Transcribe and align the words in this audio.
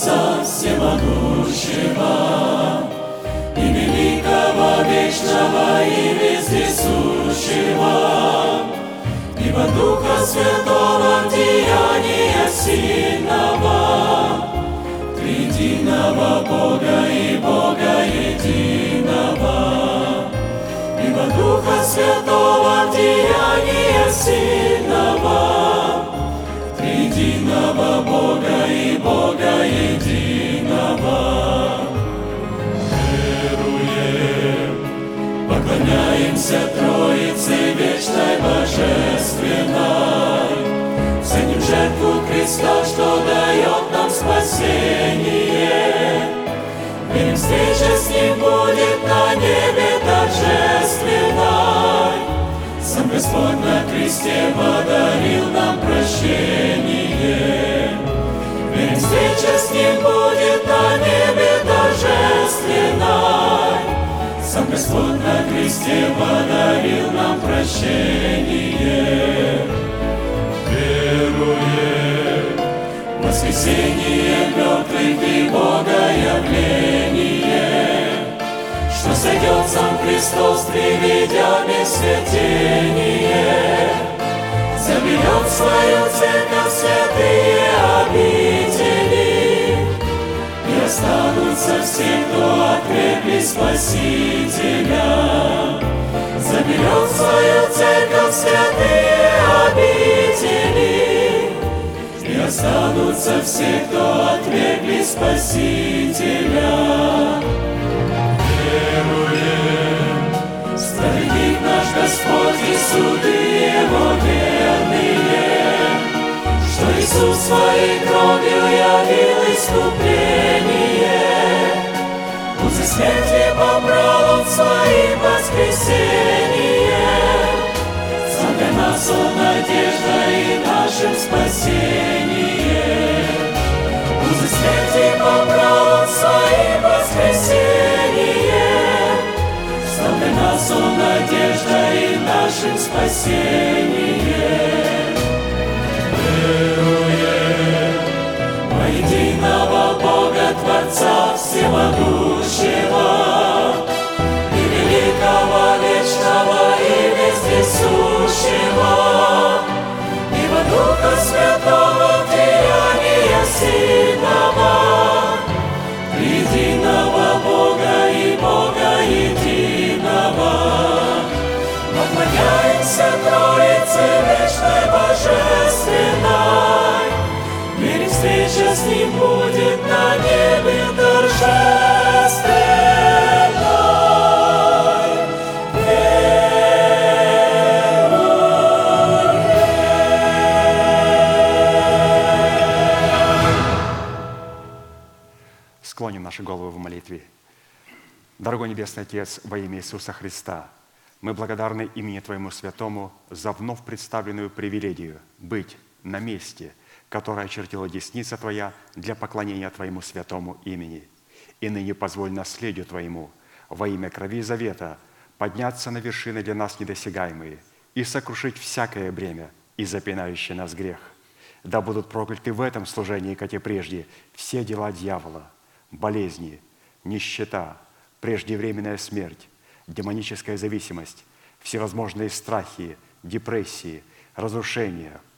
Творца 0.00 0.42
Всемогущего 0.42 2.12
и 3.54 3.60
великого, 3.60 4.82
вечного 4.88 5.84
и 5.84 6.14
вездесущего, 6.14 7.94
ибо 9.38 9.64
Духа 9.76 10.16
Святого 10.24 11.12
деяния 11.30 12.48
сильного, 12.50 13.78
Триединого 15.16 16.30
Бога 16.48 16.98
и 17.10 17.36
Бога 17.36 18.04
единого, 18.06 19.58
ибо 21.04 21.24
Духа 21.36 21.82
Святого 21.84 22.76
деяния 22.90 24.10
сильного, 24.10 25.79
единого 27.20 28.02
Бога 28.02 28.66
и 28.68 28.96
Бога 28.96 29.64
единого. 29.64 31.18
Веруем, 33.50 34.74
поклоняемся 35.48 36.60
Троице 36.76 37.56
вечной 37.74 38.36
божественной, 38.40 39.68
ценим 41.22 41.60
жертву 41.60 42.22
Христа, 42.30 42.84
что 42.84 43.06
дает 43.24 43.92
нам 43.92 44.10
спасение. 44.10 45.60
Верим, 47.12 47.36
встреча 47.36 47.96
с 47.96 48.08
Ним 48.08 48.34
будет 48.38 49.00
на 49.06 49.34
небе 49.34 49.98
торжественной. 50.06 51.40
Сам 52.82 53.08
Господь 53.08 53.60
на 53.64 53.84
кресте 53.90 54.52
подарил 54.56 55.46
нам 55.52 55.78
прощение. 55.80 56.99
Встреча 59.10 59.58
с 59.58 59.66
Ним 59.72 59.96
будет 59.96 60.62
на 60.68 60.96
небе 60.98 61.58
торжественной. 61.66 63.80
Сам 64.40 64.70
Господь 64.70 65.18
на 65.24 65.42
кресте 65.50 66.14
подарил 66.16 67.10
нам 67.10 67.40
прощение. 67.40 69.66
Веруем 70.70 72.54
воскресение 73.20 74.52
мертвых 74.56 75.20
и 75.26 75.48
Бога 75.48 76.12
явление, 76.14 77.58
что 78.96 79.12
сойдет 79.12 79.66
сам 79.66 79.98
Христос, 80.04 80.66
приведя 80.72 81.64
смятение, 81.84 83.88
заберет 84.78 85.48
свою 85.50 86.08
церковь 86.16 86.72
святые 86.72 87.50
и 88.14 88.39
останутся 90.90 91.82
все, 91.84 92.24
кто 92.26 92.44
отвергли 92.74 93.40
Спасителя. 93.40 95.08
Заберет 96.40 97.10
свою 97.12 97.60
церковь 97.72 98.34
святые 98.34 99.30
обители, 99.68 100.94
и 102.24 102.40
останутся 102.40 103.40
все, 103.44 103.86
кто 103.86 104.02
отвергли 104.34 105.02
Спасителя 105.04 106.72
веруем. 108.90 110.18
Справедлив 110.76 111.58
наш 111.62 111.86
Господь 111.94 112.62
и 112.68 112.76
суды 112.90 113.38
Его 113.78 114.06
верные, 114.24 115.70
что 116.72 116.84
Иисус 116.98 117.38
своей 117.38 117.96
кровью 118.00 118.62
явил 118.64 119.40
искупление. 119.54 120.69
Смерти 123.00 123.44
побрал 123.54 124.40
Он 124.40 124.46
своим 124.46 125.18
воскресением. 125.20 127.56
Сам 128.28 128.52
для 128.58 128.72
нас 128.72 129.08
Он 129.08 129.38
надежда 129.38 130.28
и 130.28 130.58
нашим 130.66 131.14
спасением. 131.16 132.66
Узы 134.22 134.48
смерти 134.48 135.18
побрал 135.18 136.02
Он 136.02 136.08
своим 136.08 136.82
воскресением. 136.82 139.16
Стал 139.94 140.14
для 140.18 140.32
нас 140.32 140.70
Он 140.70 140.98
надежда 140.98 141.78
и 141.94 142.18
нашим 142.18 142.76
спасением. 142.76 145.16
Веруем 146.36 147.49
во 148.80 148.86
единого 148.88 149.82
Бога 150.00 150.46
Творца 150.60 151.36
Всемогущего 151.36 153.08
и 154.54 154.62
великого, 154.72 155.64
вечного 155.82 156.62
и 156.80 157.12
вездесущего, 157.18 158.94
ибо 160.32 160.60
Духа 160.70 161.12
Святого 161.20 162.10
деяния 162.32 163.42
сильного, 163.58 164.72
единого 166.18 167.26
Бога 167.44 167.96
и 168.10 168.14
Бога 168.40 168.90
единого. 169.02 170.54
Поклоняемся 171.92 173.08
Троице 173.24 174.04
вечной 174.26 174.84
божественной, 174.90 176.79
встреча 178.20 178.74
с 178.74 178.86
Ним 178.86 179.12
будет 179.12 179.80
на 179.88 180.16
небе 180.18 180.84
торжественной. 180.94 182.60
Склоним 195.82 196.22
наши 196.22 196.42
головы 196.42 196.70
в 196.70 196.76
молитве. 196.76 197.22
Дорогой 198.38 198.68
Небесный 198.68 199.04
Отец, 199.04 199.40
во 199.44 199.58
имя 199.58 199.78
Иисуса 199.78 200.12
Христа, 200.12 200.70
мы 201.22 201.32
благодарны 201.32 201.90
имени 201.94 202.20
Твоему 202.20 202.50
Святому 202.50 203.12
за 203.30 203.52
вновь 203.52 203.82
представленную 203.82 204.50
привилегию 204.50 205.20
быть 205.38 205.76
на 206.02 206.18
месте, 206.18 206.72
которое 207.10 207.44
очертила 207.44 207.88
десница 207.88 208.38
Твоя 208.38 208.72
для 208.94 209.14
поклонения 209.14 209.68
Твоему 209.68 210.00
святому 210.00 210.58
имени. 210.64 211.06
И 211.60 211.68
ныне 211.68 211.92
позволь 211.92 212.30
наследию 212.30 212.86
Твоему 212.86 213.30
во 213.68 213.88
имя 213.88 214.08
крови 214.08 214.40
завета 214.40 214.96
подняться 215.36 215.90
на 215.90 215.98
вершины 215.98 216.42
для 216.42 216.54
нас 216.54 216.80
недосягаемые 216.80 217.58
и 217.94 218.04
сокрушить 218.04 218.56
всякое 218.56 219.10
бремя 219.10 219.50
и 219.76 219.84
запинающий 219.84 220.54
нас 220.54 220.72
грех. 220.72 221.00
Да 221.64 221.80
будут 221.80 222.08
прокляты 222.08 222.52
в 222.52 222.60
этом 222.60 222.86
служении, 222.86 223.34
как 223.34 223.52
и 223.52 223.58
прежде, 223.58 224.06
все 224.32 224.64
дела 224.64 224.92
дьявола, 224.92 225.50
болезни, 225.90 226.60
нищета, 227.04 227.76
преждевременная 228.20 228.96
смерть, 228.96 229.48
демоническая 229.86 230.56
зависимость, 230.56 231.24
всевозможные 231.58 232.30
страхи, 232.30 232.96
депрессии, 233.22 234.04
разрушения, 234.36 235.20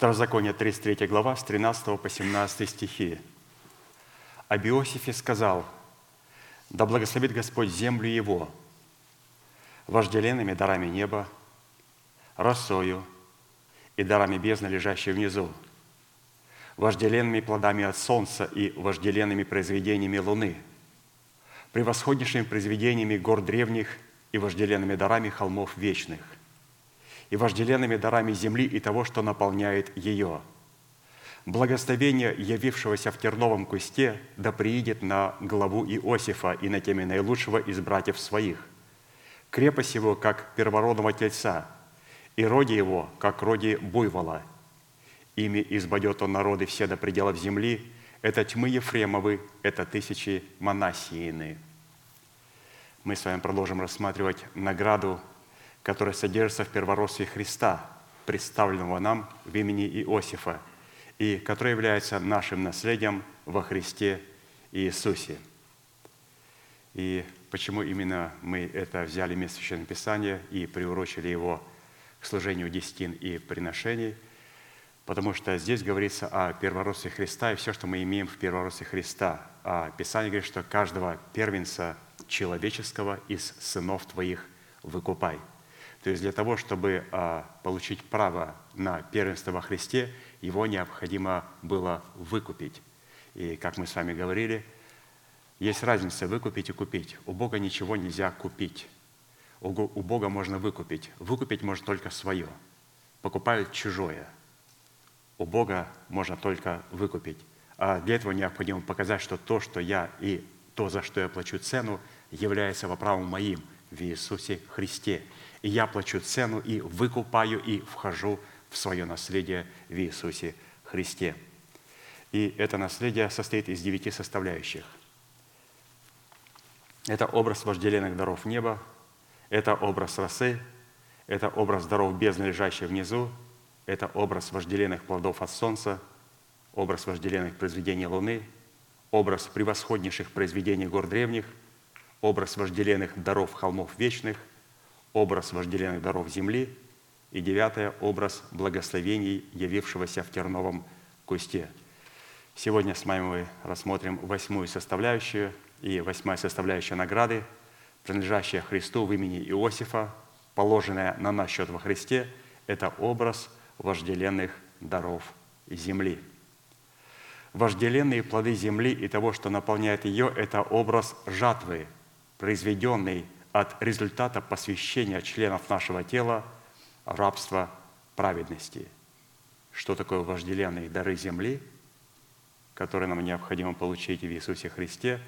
Второзаконие, 0.00 0.54
33 0.54 1.06
глава, 1.08 1.36
с 1.36 1.44
13 1.44 2.00
по 2.00 2.08
17 2.08 2.70
стихи. 2.70 3.18
Об 4.48 4.66
Иосифе 4.66 5.12
сказал, 5.12 5.66
«Да 6.70 6.86
благословит 6.86 7.34
Господь 7.34 7.68
землю 7.68 8.08
его, 8.08 8.48
вожделенными 9.86 10.54
дарами 10.54 10.86
неба, 10.86 11.28
росою 12.38 13.04
и 13.98 14.02
дарами 14.02 14.38
бездны, 14.38 14.68
лежащей 14.68 15.12
внизу, 15.12 15.52
вожделенными 16.78 17.40
плодами 17.40 17.84
от 17.84 17.98
солнца 17.98 18.46
и 18.46 18.72
вожделенными 18.80 19.42
произведениями 19.42 20.16
луны, 20.16 20.56
превосходнейшими 21.72 22.44
произведениями 22.44 23.18
гор 23.18 23.42
древних 23.42 23.98
и 24.32 24.38
вожделенными 24.38 24.94
дарами 24.94 25.28
холмов 25.28 25.76
вечных, 25.76 26.20
и 27.30 27.36
вожделенными 27.36 27.96
дарами 27.96 28.32
земли 28.32 28.64
и 28.64 28.80
того, 28.80 29.04
что 29.04 29.22
наполняет 29.22 29.96
ее. 29.96 30.40
Благословение, 31.46 32.34
явившегося 32.36 33.10
в 33.10 33.18
терновом 33.18 33.64
кусте, 33.64 34.20
да 34.36 34.52
приидет 34.52 35.02
на 35.02 35.34
главу 35.40 35.86
Иосифа 35.86 36.52
и 36.52 36.68
на 36.68 36.80
теме 36.80 37.06
наилучшего 37.06 37.58
из 37.58 37.80
братьев 37.80 38.18
своих. 38.18 38.66
Крепость 39.50 39.94
его, 39.94 40.14
как 40.14 40.54
первородного 40.54 41.12
тельца, 41.12 41.66
и 42.36 42.44
роди 42.44 42.74
его, 42.74 43.08
как 43.18 43.42
роди 43.42 43.76
буйвола. 43.76 44.42
Ими 45.34 45.66
избадет 45.70 46.22
он 46.22 46.32
народы 46.32 46.66
все 46.66 46.86
до 46.86 46.96
пределов 46.96 47.38
земли, 47.38 47.90
это 48.22 48.44
тьмы 48.44 48.68
Ефремовы, 48.68 49.40
это 49.62 49.86
тысячи 49.86 50.44
Манасиины. 50.58 51.58
Мы 53.02 53.16
с 53.16 53.24
вами 53.24 53.40
продолжим 53.40 53.80
рассматривать 53.80 54.44
награду 54.54 55.20
которая 55.82 56.14
содержится 56.14 56.64
в 56.64 56.68
первородстве 56.68 57.26
Христа, 57.26 57.86
представленного 58.26 58.98
нам 58.98 59.28
в 59.44 59.54
имени 59.54 59.86
Иосифа, 60.02 60.60
и 61.18 61.36
которая 61.36 61.74
является 61.74 62.18
нашим 62.18 62.62
наследием 62.62 63.22
во 63.44 63.62
Христе 63.62 64.20
Иисусе. 64.72 65.36
И 66.94 67.24
почему 67.50 67.82
именно 67.82 68.32
мы 68.42 68.70
это 68.72 69.02
взяли 69.02 69.34
место 69.34 69.58
Священного 69.58 69.86
Писания 69.86 70.40
и 70.50 70.66
приурочили 70.66 71.28
его 71.28 71.62
к 72.20 72.26
служению 72.26 72.68
десятин 72.68 73.12
и 73.12 73.38
приношений? 73.38 74.14
Потому 75.06 75.34
что 75.34 75.56
здесь 75.58 75.82
говорится 75.82 76.28
о 76.28 76.52
первородстве 76.52 77.10
Христа 77.10 77.52
и 77.52 77.56
все, 77.56 77.72
что 77.72 77.86
мы 77.86 78.02
имеем 78.02 78.26
в 78.26 78.36
первородстве 78.36 78.86
Христа. 78.86 79.50
А 79.64 79.90
Писание 79.90 80.30
говорит, 80.30 80.46
что 80.46 80.62
каждого 80.62 81.18
первенца 81.32 81.96
человеческого 82.28 83.18
из 83.28 83.54
сынов 83.58 84.06
твоих 84.06 84.46
выкупай– 84.82 85.38
то 86.02 86.08
есть 86.10 86.22
для 86.22 86.32
того, 86.32 86.56
чтобы 86.56 87.04
а, 87.12 87.44
получить 87.62 88.02
право 88.02 88.56
на 88.74 89.02
первенство 89.02 89.50
во 89.50 89.60
Христе, 89.60 90.12
его 90.40 90.66
необходимо 90.66 91.44
было 91.62 92.02
выкупить. 92.14 92.80
И 93.34 93.56
как 93.56 93.76
мы 93.76 93.86
с 93.86 93.94
вами 93.94 94.14
говорили, 94.14 94.64
есть 95.58 95.82
разница 95.82 96.26
выкупить 96.26 96.70
и 96.70 96.72
купить. 96.72 97.18
У 97.26 97.32
Бога 97.32 97.58
ничего 97.58 97.96
нельзя 97.96 98.30
купить. 98.30 98.88
У 99.60 100.02
Бога 100.02 100.30
можно 100.30 100.58
выкупить. 100.58 101.10
Выкупить 101.18 101.62
можно 101.62 101.84
только 101.84 102.08
свое. 102.08 102.48
Покупают 103.20 103.70
чужое. 103.72 104.26
У 105.36 105.44
Бога 105.44 105.86
можно 106.08 106.38
только 106.38 106.82
выкупить. 106.90 107.36
А 107.76 108.00
для 108.00 108.16
этого 108.16 108.32
необходимо 108.32 108.80
показать, 108.80 109.20
что 109.20 109.36
то, 109.36 109.60
что 109.60 109.80
я 109.80 110.10
и 110.18 110.46
то, 110.74 110.88
за 110.88 111.02
что 111.02 111.20
я 111.20 111.28
плачу 111.28 111.58
цену, 111.58 112.00
является 112.30 112.88
во 112.88 112.96
правом 112.96 113.26
моим 113.26 113.62
в 113.90 114.00
Иисусе 114.00 114.60
Христе– 114.70 115.22
и 115.62 115.68
я 115.68 115.86
плачу 115.86 116.20
цену 116.20 116.60
и 116.60 116.80
выкупаю 116.80 117.62
и 117.62 117.80
вхожу 117.80 118.40
в 118.68 118.76
свое 118.76 119.04
наследие 119.04 119.66
в 119.88 119.94
Иисусе 119.94 120.54
Христе. 120.84 121.34
И 122.32 122.54
это 122.58 122.78
наследие 122.78 123.28
состоит 123.30 123.68
из 123.68 123.82
девяти 123.82 124.10
составляющих. 124.10 124.84
Это 127.06 127.26
образ 127.26 127.64
вожделенных 127.64 128.16
даров 128.16 128.44
неба, 128.44 128.80
это 129.48 129.74
образ 129.74 130.18
росы, 130.18 130.60
это 131.26 131.48
образ 131.48 131.86
даров 131.86 132.16
бездны, 132.16 132.44
лежащей 132.44 132.86
внизу, 132.86 133.30
это 133.86 134.06
образ 134.14 134.52
вожделенных 134.52 135.02
плодов 135.02 135.42
от 135.42 135.50
солнца, 135.50 136.00
образ 136.72 137.06
вожделенных 137.06 137.56
произведений 137.56 138.06
луны, 138.06 138.42
образ 139.10 139.48
превосходнейших 139.48 140.30
произведений 140.30 140.86
гор 140.86 141.08
древних, 141.08 141.46
образ 142.20 142.56
вожделенных 142.56 143.20
даров 143.20 143.52
холмов 143.54 143.98
вечных, 143.98 144.36
образ 145.12 145.52
вожделенных 145.52 146.02
даров 146.02 146.28
земли, 146.28 146.76
и 147.32 147.40
девятое– 147.40 147.94
образ 148.00 148.42
благословений, 148.50 149.44
явившегося 149.52 150.22
в 150.22 150.30
терновом 150.30 150.84
кусте. 151.24 151.68
Сегодня 152.56 152.94
с 152.94 153.04
вами 153.04 153.22
мы 153.22 153.46
рассмотрим 153.62 154.18
восьмую 154.18 154.66
составляющую, 154.66 155.52
и 155.80 156.00
восьмая 156.00 156.36
составляющая 156.36 156.94
награды, 156.94 157.42
принадлежащая 158.04 158.60
Христу 158.60 159.06
в 159.06 159.12
имени 159.12 159.38
Иосифа, 159.38 160.12
положенная 160.54 161.16
на 161.18 161.32
наш 161.32 161.50
счет 161.50 161.70
во 161.70 161.78
Христе, 161.78 162.28
это 162.66 162.88
образ 162.98 163.48
вожделенных 163.78 164.50
даров 164.80 165.22
земли. 165.68 166.18
Вожделенные 167.52 168.22
плоды 168.22 168.54
земли 168.54 168.92
и 168.92 169.08
того, 169.08 169.32
что 169.32 169.50
наполняет 169.50 170.04
ее, 170.04 170.32
это 170.36 170.62
образ 170.62 171.16
жатвы, 171.26 171.86
произведенный 172.38 173.24
от 173.52 173.80
результата 173.82 174.40
посвящения 174.40 175.20
членов 175.22 175.68
нашего 175.68 176.04
тела 176.04 176.44
рабство 177.04 177.70
праведности. 178.16 178.88
Что 179.72 179.94
такое 179.94 180.20
вожделенные 180.20 180.88
дары 180.88 181.16
земли, 181.16 181.62
которые 182.74 183.08
нам 183.08 183.24
необходимо 183.24 183.74
получить 183.74 184.22
в 184.22 184.26
Иисусе 184.26 184.68
Христе, 184.68 185.20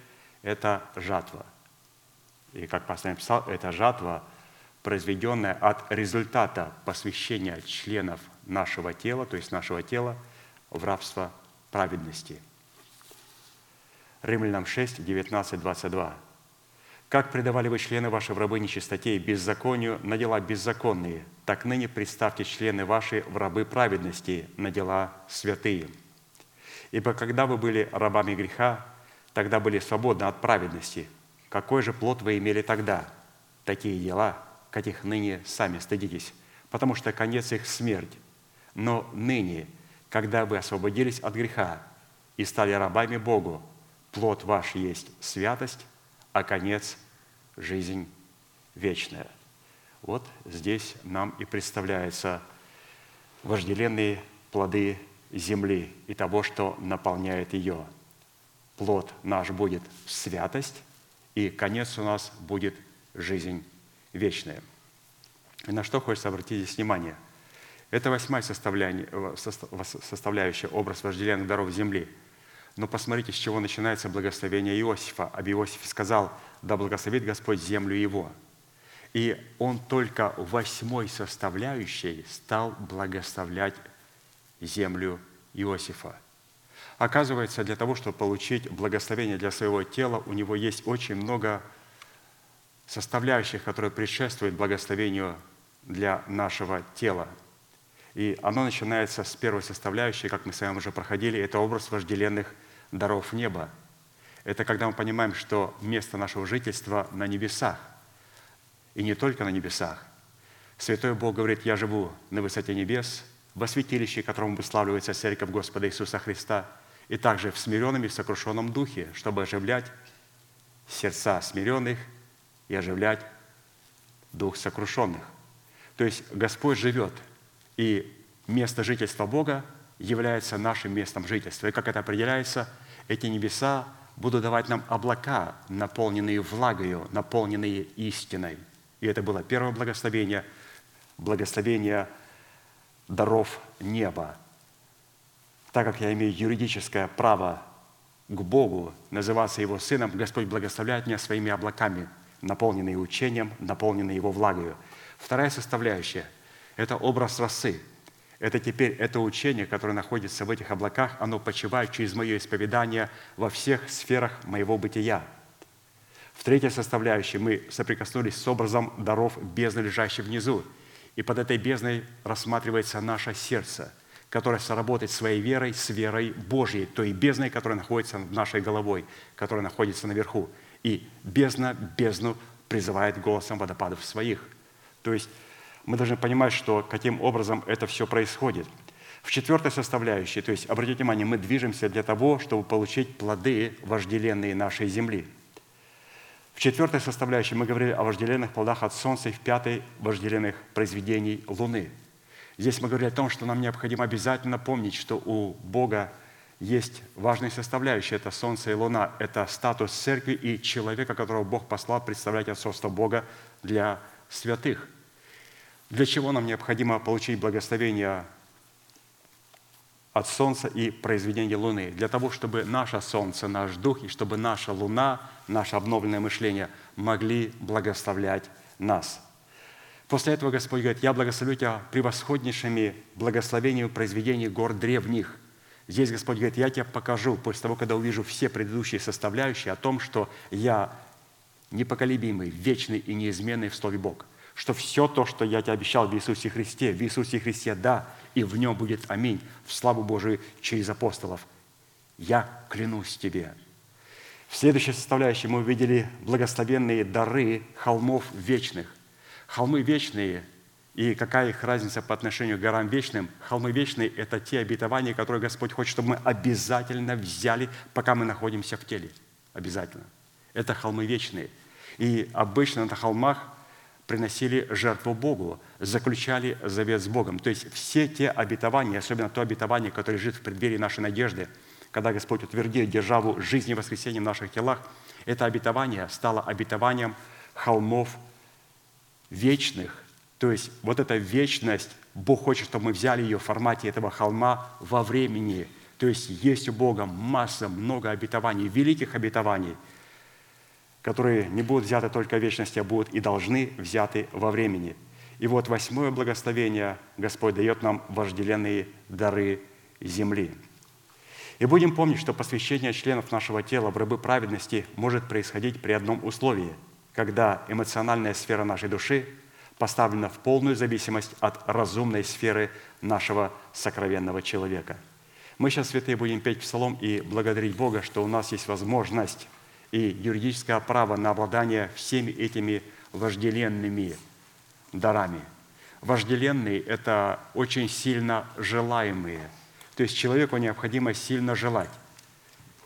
это 0.43 0.83
жатва. 0.97 1.45
И 2.52 2.67
как 2.67 2.87
пастор 2.87 3.12
написал, 3.12 3.45
эта 3.49 3.73
жатва 3.73 4.25
произведенное 4.83 5.55
от 5.55 5.91
результата 5.91 6.73
посвящения 6.85 7.61
членов 7.62 8.21
нашего 8.47 8.93
тела, 8.93 9.26
то 9.26 9.37
есть 9.37 9.52
нашего 9.52 9.83
тела, 9.83 10.17
в 10.71 10.85
рабство 10.85 11.31
праведности. 11.71 12.41
Римлянам 14.23 14.67
6, 14.67 15.05
19, 15.05 15.61
22. 15.61 16.14
Как 17.12 17.31
предавали 17.31 17.69
вы 17.69 17.78
члены 17.78 18.09
ваши 18.09 18.33
в 18.33 18.38
рабы 18.38 18.59
нечистоте 18.59 19.16
и 19.16 19.19
беззаконию 19.19 20.00
на 20.02 20.16
дела 20.16 20.40
беззаконные, 20.40 21.26
так 21.45 21.66
ныне 21.66 21.87
представьте 21.87 22.42
члены 22.42 22.87
ваши 22.87 23.23
в 23.28 23.37
рабы 23.37 23.66
праведности 23.66 24.49
на 24.57 24.71
дела 24.71 25.12
святые. 25.28 25.90
Ибо 26.90 27.12
когда 27.12 27.45
вы 27.45 27.59
были 27.59 27.87
рабами 27.92 28.35
греха, 28.35 28.87
тогда 29.35 29.61
были 29.61 29.78
свободны 29.78 30.25
от 30.25 30.40
праведности. 30.40 31.07
Какой 31.50 31.83
же 31.83 31.92
плод 31.92 32.23
вы 32.23 32.38
имели 32.38 32.62
тогда? 32.62 33.07
Такие 33.66 34.02
дела, 34.02 34.38
каких 34.71 35.04
ныне 35.04 35.42
сами 35.45 35.81
стыдитесь, 35.81 36.33
потому 36.71 36.95
что 36.95 37.12
конец 37.12 37.52
их– 37.52 37.66
смерть. 37.69 38.16
Но 38.75 39.07
ныне, 39.12 39.66
когда 40.09 40.47
вы 40.47 40.57
освободились 40.57 41.21
от 41.21 41.35
греха 41.35 41.83
и 42.38 42.47
стали 42.47 42.73
рабами 42.73 43.19
Богу, 43.19 43.61
плод 44.12 44.45
ваш 44.45 44.75
есть 44.76 45.11
святость, 45.21 45.85
а 46.33 46.42
конец– 46.42 46.97
жизнь 47.56 48.09
вечная. 48.75 49.28
Вот 50.02 50.26
здесь 50.44 50.94
нам 51.04 51.30
и 51.38 51.44
представляются 51.44 52.42
вожделенные 53.42 54.21
плоды 54.50 54.98
земли 55.31 55.92
и 56.07 56.14
того, 56.14 56.42
что 56.42 56.77
наполняет 56.81 57.55
ее. 57.55 57.87
Плод 58.77 59.12
наш 59.22 59.50
будет 59.50 59.83
святость, 60.07 60.83
и 61.35 61.48
конец 61.50 61.98
у 61.98 62.05
нас 62.05 62.33
будет 62.40 62.74
жизнь 63.14 63.64
вечная. 64.12 64.62
И 65.66 65.72
на 65.72 65.85
что 65.85 66.00
хочется 66.00 66.29
обратить 66.29 66.64
здесь 66.64 66.77
внимание? 66.77 67.14
Это 67.90 68.11
восьмая 68.11 68.42
составляющая, 68.42 69.37
составляющая 69.37 70.68
образ 70.68 71.05
вожделенных 71.05 71.46
даров 71.46 71.70
земли– 71.70 72.09
но 72.77 72.87
посмотрите, 72.87 73.33
с 73.33 73.37
чего 73.37 73.61
начинается 73.61 74.09
благословение 74.09 74.79
Иосифа. 74.81 75.27
Об 75.27 75.48
Иосифе 75.48 75.87
сказал, 75.87 76.33
да 76.62 76.77
благословит 76.77 77.25
Господь 77.25 77.61
землю 77.61 77.94
его. 77.94 78.33
И 79.12 79.37
он 79.59 79.79
только 79.79 80.33
восьмой 80.38 81.09
составляющей 81.09 82.25
стал 82.31 82.70
благословлять 82.79 83.75
землю 84.61 85.20
Иосифа. 85.53 86.16
Оказывается, 86.98 87.64
для 87.64 87.77
того, 87.77 87.94
чтобы 87.94 88.16
получить 88.16 88.70
благословение 88.70 89.37
для 89.37 89.51
своего 89.51 89.83
тела, 89.83 90.22
у 90.27 90.33
него 90.33 90.55
есть 90.55 90.87
очень 90.87 91.16
много 91.16 91.62
составляющих, 92.87 93.64
которые 93.64 93.90
предшествуют 93.90 94.55
благословению 94.55 95.37
для 95.83 96.22
нашего 96.27 96.83
тела. 96.94 97.29
И 98.14 98.38
оно 98.42 98.64
начинается 98.64 99.25
с 99.25 99.35
первой 99.35 99.62
составляющей, 99.62 100.29
как 100.29 100.46
мы 100.46 100.53
с 100.53 100.61
вами 100.61 100.77
уже 100.77 100.92
проходили, 100.92 101.40
это 101.40 101.59
образ 101.59 101.90
вожделенных 101.90 102.55
даров 102.92 103.33
неба. 103.33 103.70
Это 104.44 104.64
когда 104.64 104.87
мы 104.87 104.92
понимаем, 104.92 105.35
что 105.35 105.76
место 105.81 106.16
нашего 106.16 106.46
жительства 106.46 107.09
на 107.12 107.26
небесах. 107.26 107.78
И 108.94 109.02
не 109.02 109.14
только 109.14 109.44
на 109.44 109.50
небесах. 109.50 110.05
Святой 110.78 111.14
Бог 111.14 111.37
говорит, 111.37 111.64
я 111.64 111.76
живу 111.76 112.12
на 112.31 112.42
высоте 112.42 112.74
небес, 112.74 113.24
во 113.55 113.66
святилище, 113.66 114.22
которому 114.22 114.57
выславливается 114.57 115.14
Церковь 115.14 115.50
Господа 115.50 115.87
Иисуса 115.87 116.18
Христа, 116.18 116.66
и 117.09 117.16
также 117.16 117.50
в 117.50 117.59
смиренном 117.59 118.05
и 118.05 118.09
сокрушенном 118.09 118.72
духе, 118.72 119.09
чтобы 119.14 119.42
оживлять 119.42 119.90
сердца 120.88 121.40
смиренных 121.40 121.98
и 122.68 122.74
оживлять 122.74 123.24
дух 124.33 124.57
сокрушенных. 124.57 125.22
То 125.96 126.05
есть 126.05 126.24
Господь 126.33 126.78
живет, 126.78 127.12
и 127.76 128.11
место 128.46 128.83
жительства 128.83 129.26
Бога 129.26 129.64
является 129.98 130.59
нашим 130.59 130.94
местом 130.94 131.26
жительства. 131.28 131.68
И 131.68 131.72
как 131.72 131.87
это 131.87 132.00
определяется– 132.00 132.68
эти 133.09 133.26
небеса 133.26 133.87
будут 134.22 134.42
давать 134.42 134.68
нам 134.68 134.85
облака, 134.88 135.56
наполненные 135.68 136.40
влагою, 136.40 137.08
наполненные 137.11 137.82
истиной. 137.96 138.56
И 139.00 139.06
это 139.06 139.20
было 139.20 139.42
первое 139.42 139.72
благословение, 139.72 140.44
благословение 141.18 142.08
даров 143.08 143.61
неба. 143.80 144.37
Так 145.72 145.87
как 145.87 146.00
я 146.00 146.12
имею 146.12 146.32
юридическое 146.35 147.08
право 147.08 147.62
к 148.28 148.40
Богу 148.40 148.94
называться 149.11 149.61
Его 149.61 149.78
сыном, 149.80 150.12
Господь 150.14 150.46
благословляет 150.46 151.06
меня 151.06 151.18
своими 151.18 151.50
облаками, 151.50 152.08
наполненные 152.42 152.96
учением, 152.96 153.52
наполненные 153.58 154.16
Его 154.16 154.30
влагою. 154.30 154.76
Вторая 155.18 155.50
составляющая– 155.50 156.24
это 156.76 156.96
образ 156.96 157.40
росы– 157.40 157.82
это 158.42 158.59
теперь 158.59 158.96
это 158.98 159.20
учение, 159.20 159.66
которое 159.66 159.92
находится 159.92 160.44
в 160.44 160.50
этих 160.50 160.72
облаках, 160.72 161.16
оно 161.20 161.38
почивает 161.38 161.92
через 161.92 162.12
мое 162.14 162.38
исповедание 162.38 163.09
во 163.37 163.48
всех 163.48 163.88
сферах 163.88 164.33
моего 164.44 164.76
бытия. 164.76 165.22
В 166.33 166.42
третьей 166.42 166.70
составляющей 166.70 167.38
мы 167.38 167.62
соприкоснулись 167.70 168.35
с 168.35 168.48
образом 168.48 168.92
даров 168.98 169.40
бездны, 169.55 169.83
лежащей 169.83 170.24
внизу. 170.24 170.64
И 171.14 171.22
под 171.22 171.38
этой 171.38 171.57
бездной 171.57 172.05
рассматривается 172.24 173.00
наше 173.00 173.33
сердце, 173.33 173.94
которое 174.28 174.59
сработает 174.59 175.12
своей 175.12 175.40
верой 175.40 175.72
с 175.72 175.90
верой 175.90 176.33
Божьей, 176.33 176.87
той 176.87 177.12
бездной, 177.12 177.48
которая 177.48 177.78
находится 177.78 178.18
над 178.18 178.33
нашей 178.33 178.61
головой, 178.61 179.05
которая 179.37 179.62
находится 179.62 180.09
наверху. 180.09 180.50
И 180.83 181.09
бездна 181.22 181.74
бездну 181.74 182.37
призывает 182.68 183.20
голосом 183.20 183.59
водопадов 183.59 184.05
своих. 184.05 184.42
То 185.02 185.12
есть 185.12 185.28
мы 185.85 185.97
должны 185.97 186.16
понимать, 186.16 186.53
что 186.53 186.87
каким 186.88 187.21
образом 187.21 187.62
это 187.66 187.87
все 187.87 188.07
происходит. 188.07 188.66
В 189.23 189.31
четвертой 189.31 189.71
составляющей, 189.71 190.40
то 190.40 190.51
есть, 190.51 190.68
обратите 190.68 190.99
внимание, 190.99 191.25
мы 191.25 191.38
движемся 191.38 191.88
для 191.88 192.03
того, 192.03 192.38
чтобы 192.38 192.64
получить 192.64 193.16
плоды 193.16 193.77
вожделенные 193.83 194.55
нашей 194.55 194.88
земли. 194.88 195.27
В 196.55 196.61
четвертой 196.61 197.01
составляющей 197.01 197.55
мы 197.55 197.64
говорили 197.64 197.92
о 197.92 198.03
вожделенных 198.03 198.53
плодах 198.53 198.83
от 198.83 198.92
Солнца 198.92 199.29
и 199.29 199.33
в 199.33 199.40
пятой– 199.40 199.83
вожделенных 200.01 200.57
произведений 200.75 201.45
Луны. 201.47 201.90
Здесь 202.59 202.81
мы 202.81 202.88
говорили 202.88 203.09
о 203.09 203.12
том, 203.12 203.31
что 203.31 203.47
нам 203.47 203.61
необходимо 203.61 204.05
обязательно 204.05 204.59
помнить, 204.59 204.95
что 204.95 205.16
у 205.25 205.55
Бога 205.62 206.12
есть 206.61 207.03
важные 207.16 207.51
составляющие. 207.51 208.16
Это 208.16 208.31
Солнце 208.31 208.73
и 208.73 208.75
Луна. 208.75 209.12
Это 209.18 209.47
статус 209.47 209.92
церкви 209.92 210.33
и 210.33 210.61
человека, 210.61 211.14
которого 211.14 211.42
Бог 211.42 211.66
послал 211.66 212.05
представлять 212.05 212.49
отцовство 212.49 212.88
Бога 212.88 213.25
для 213.62 214.01
святых– 214.29 214.88
для 215.92 216.07
чего 216.07 216.33
нам 216.33 216.46
необходимо 216.46 216.98
получить 216.98 217.38
благословение 217.38 218.24
от 220.14 220.26
Солнца 220.26 220.68
и 220.68 220.90
произведения 220.90 221.57
Луны? 221.57 221.90
Для 221.90 222.09
того, 222.09 222.31
чтобы 222.31 222.64
наше 222.64 223.02
Солнце, 223.02 223.46
наш 223.46 223.76
Дух, 223.76 224.02
и 224.02 224.09
чтобы 224.09 224.38
наша 224.38 224.72
Луна, 224.72 225.20
наше 225.48 225.76
обновленное 225.76 226.18
мышление 226.18 226.70
могли 226.96 227.52
благословлять 227.61 228.48
нас. 228.78 229.20
После 230.09 230.33
этого 230.33 230.50
Господь 230.50 230.81
говорит, 230.81 231.02
я 231.02 231.12
благословлю 231.12 231.57
тебя 231.57 231.83
превосходнейшими 231.90 232.96
благословениями 233.14 233.88
произведений 233.88 234.48
гор 234.48 234.72
древних. 234.72 235.37
Здесь 235.88 236.11
Господь 236.11 236.38
говорит, 236.38 236.57
я 236.57 236.70
тебе 236.70 236.85
покажу, 236.85 237.37
после 237.37 237.61
того, 237.61 237.76
когда 237.76 237.96
увижу 237.96 238.22
все 238.22 238.48
предыдущие 238.48 238.98
составляющие, 238.98 239.72
о 239.72 239.76
том, 239.76 240.00
что 240.00 240.31
я 240.50 240.90
непоколебимый, 241.70 242.48
вечный 242.48 242.98
и 242.98 243.12
неизменный 243.12 243.68
в 243.68 243.74
Слове 243.74 243.98
Бог 243.98 244.24
что 244.62 244.75
все 244.75 245.09
то, 245.09 245.27
что 245.27 245.44
я 245.44 245.61
тебе 245.61 245.72
обещал 245.72 246.07
в 246.07 246.14
Иисусе 246.14 246.48
Христе, 246.48 246.92
в 246.92 247.03
Иисусе 247.03 247.40
Христе 247.40 247.75
да, 247.75 248.07
и 248.37 248.44
в 248.44 248.57
нем 248.57 248.77
будет 248.77 249.11
аминь, 249.11 249.40
в 249.66 249.72
славу 249.72 250.05
Божию 250.05 250.38
через 250.61 250.88
апостолов. 250.88 251.48
Я 252.16 252.48
клянусь 252.68 253.16
тебе. 253.16 253.55
В 254.46 254.57
следующей 254.57 254.92
составляющей 254.92 255.48
мы 255.48 255.59
увидели 255.59 256.09
благословенные 256.20 257.03
дары 257.03 257.64
холмов 257.75 258.25
вечных. 258.35 258.87
Холмы 259.48 259.83
вечные, 259.83 260.44
и 260.94 261.16
какая 261.16 261.48
их 261.48 261.64
разница 261.64 262.01
по 262.01 262.14
отношению 262.14 262.57
к 262.57 262.61
горам 262.61 262.87
вечным? 262.87 263.29
Холмы 263.40 263.72
вечные– 263.72 264.09
это 264.16 264.38
те 264.38 264.61
обетования, 264.61 265.12
которые 265.12 265.40
Господь 265.40 265.72
хочет, 265.72 265.90
чтобы 265.90 266.11
мы 266.11 266.16
обязательно 266.22 267.16
взяли, 267.16 267.68
пока 267.94 268.14
мы 268.14 268.25
находимся 268.25 268.77
в 268.77 268.85
теле. 268.85 269.11
Обязательно. 269.55 270.05
Это 270.55 270.72
холмы 270.72 271.05
вечные. 271.05 271.51
И 271.98 272.31
обычно 272.33 272.85
на 272.85 272.94
холмах 272.94 273.52
приносили 274.12 274.66
жертву 274.68 275.14
Богу, 275.14 275.59
заключали 275.79 276.59
завет 276.62 277.01
с 277.01 277.09
Богом. 277.09 277.38
То 277.38 277.48
есть 277.48 277.72
все 277.72 278.07
те 278.07 278.29
обетования, 278.29 278.98
особенно 278.98 279.31
то 279.31 279.40
обетование, 279.40 279.90
которое 279.90 280.18
лежит 280.18 280.35
в 280.35 280.42
преддверии 280.42 280.77
нашей 280.77 281.01
надежды, 281.01 281.48
когда 281.90 282.12
Господь 282.12 282.42
утвердил 282.42 282.87
державу 282.87 283.40
жизни 283.40 283.70
и 283.70 283.75
воскресения 283.75 284.20
в 284.20 284.25
наших 284.25 284.51
телах, 284.51 284.83
это 285.25 285.46
обетование 285.46 286.11
стало 286.11 286.42
обетованием 286.42 287.14
холмов 287.55 288.14
вечных. 289.31 290.05
То 290.37 290.53
есть 290.53 290.70
вот 290.83 291.01
эта 291.01 291.16
вечность, 291.16 291.88
Бог 292.12 292.42
хочет, 292.42 292.66
чтобы 292.66 292.85
мы 292.85 292.92
взяли 292.92 293.22
ее 293.22 293.38
в 293.38 293.42
формате 293.42 293.88
этого 293.88 294.11
холма 294.11 294.68
во 294.81 295.03
времени. 295.03 295.66
То 295.96 296.07
есть 296.07 296.29
есть 296.29 296.68
у 296.68 296.75
Бога 296.75 297.07
масса, 297.07 297.70
много 297.70 298.11
обетований, 298.11 298.68
великих 298.68 299.14
обетований– 299.14 299.75
которые 301.03 301.49
не 301.49 301.62
будут 301.62 301.85
взяты 301.85 302.09
только 302.09 302.37
в 302.37 302.43
вечности, 302.43 302.79
а 302.79 302.85
будут 302.85 303.11
и 303.11 303.21
должны 303.21 303.73
взяты 303.77 304.29
во 304.33 304.51
времени. 304.51 304.97
И 305.38 305.49
вот 305.49 305.69
восьмое 305.69 306.12
благословение 306.12 306.97
Господь 307.19 307.57
дает 307.57 307.83
нам 307.83 308.03
вожделенные 308.09 308.87
дары 309.09 309.61
земли. 310.01 310.53
И 311.59 311.67
будем 311.67 311.95
помнить, 311.95 312.21
что 312.21 312.33
посвящение 312.33 312.93
членов 312.93 313.31
нашего 313.33 313.62
тела 313.62 313.91
в 313.91 313.97
рабы 313.97 314.19
праведности 314.19 314.87
может 314.97 315.29
происходить 315.29 315.83
при 315.83 315.93
одном 315.93 316.25
условии, 316.25 316.73
когда 317.12 317.65
эмоциональная 317.69 318.35
сфера 318.35 318.65
нашей 318.65 318.88
души 318.88 319.27
поставлена 319.79 320.29
в 320.29 320.38
полную 320.38 320.77
зависимость 320.77 321.35
от 321.41 321.61
разумной 321.69 322.23
сферы 322.23 322.71
нашего 323.01 323.53
сокровенного 323.73 324.43
человека. 324.43 324.97
Мы 325.59 325.71
сейчас, 325.71 325.88
святые, 325.91 326.17
будем 326.17 326.41
петь 326.41 326.61
псалом 326.61 326.97
и 327.01 327.21
благодарить 327.21 327.77
Бога, 327.77 328.03
что 328.03 328.23
у 328.23 328.29
нас 328.29 328.53
есть 328.53 328.69
возможность 328.69 329.49
и 329.92 330.00
юридическое 330.20 330.81
право 330.81 331.16
на 331.16 331.31
обладание 331.31 331.90
всеми 331.94 332.31
этими 332.33 332.83
вожделенными 333.12 334.16
дарами. 334.92 335.40
Вожделенные– 336.00 336.81
это 336.87 337.38
очень 337.55 337.88
сильно 337.88 338.46
желаемые. 338.57 339.48
То 339.94 340.02
есть 340.02 340.16
человеку 340.16 340.57
необходимо 340.57 341.14
сильно 341.14 341.55
желать. 341.55 341.90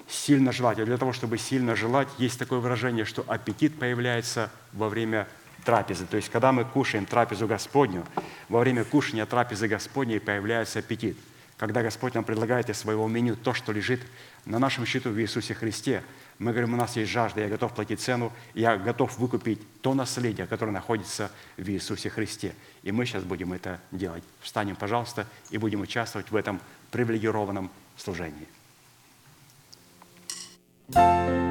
Сильно 0.08 0.52
желать. 0.52 0.78
А 0.78 0.84
для 0.84 0.98
того, 0.98 1.12
чтобы 1.12 1.38
сильно 1.38 1.74
желать, 1.76 2.08
есть 2.18 2.38
такое 2.38 2.58
выражение, 2.58 3.04
что 3.04 3.24
аппетит 3.26 3.78
появляется 3.78 4.50
во 4.72 4.88
время 4.88 5.26
трапезы. 5.64 6.06
То 6.06 6.16
есть, 6.16 6.28
когда 6.28 6.52
мы 6.52 6.64
кушаем 6.64 7.06
трапезу 7.06 7.46
Господню, 7.46 8.04
во 8.48 8.60
время 8.60 8.84
кушания 8.84 9.26
трапезы 9.26 9.66
Господней 9.68 10.20
появляется 10.20 10.80
аппетит. 10.80 11.16
Когда 11.56 11.82
Господь 11.82 12.14
нам 12.14 12.24
предлагает 12.24 12.68
из 12.68 12.78
своего 12.78 13.08
меню 13.08 13.34
то, 13.34 13.54
что 13.54 13.72
лежит 13.72 14.00
на 14.44 14.58
нашем 14.58 14.84
счету 14.84 15.10
в 15.10 15.18
Иисусе 15.18 15.54
Христе, 15.54 16.02
мы 16.38 16.52
говорим, 16.52 16.74
у 16.74 16.76
нас 16.76 16.96
есть 16.96 17.10
жажда, 17.10 17.40
я 17.40 17.48
готов 17.48 17.74
платить 17.74 18.00
цену, 18.00 18.32
я 18.54 18.76
готов 18.76 19.16
выкупить 19.18 19.60
то 19.80 19.94
наследие, 19.94 20.46
которое 20.46 20.72
находится 20.72 21.30
в 21.56 21.68
Иисусе 21.68 22.10
Христе. 22.10 22.54
И 22.82 22.92
мы 22.92 23.06
сейчас 23.06 23.24
будем 23.24 23.52
это 23.52 23.80
делать. 23.90 24.24
Встанем, 24.40 24.76
пожалуйста, 24.76 25.26
и 25.50 25.58
будем 25.58 25.80
участвовать 25.80 26.30
в 26.30 26.36
этом 26.36 26.60
привилегированном 26.90 27.70
служении. 27.96 28.46
Тропинкою 30.92 31.45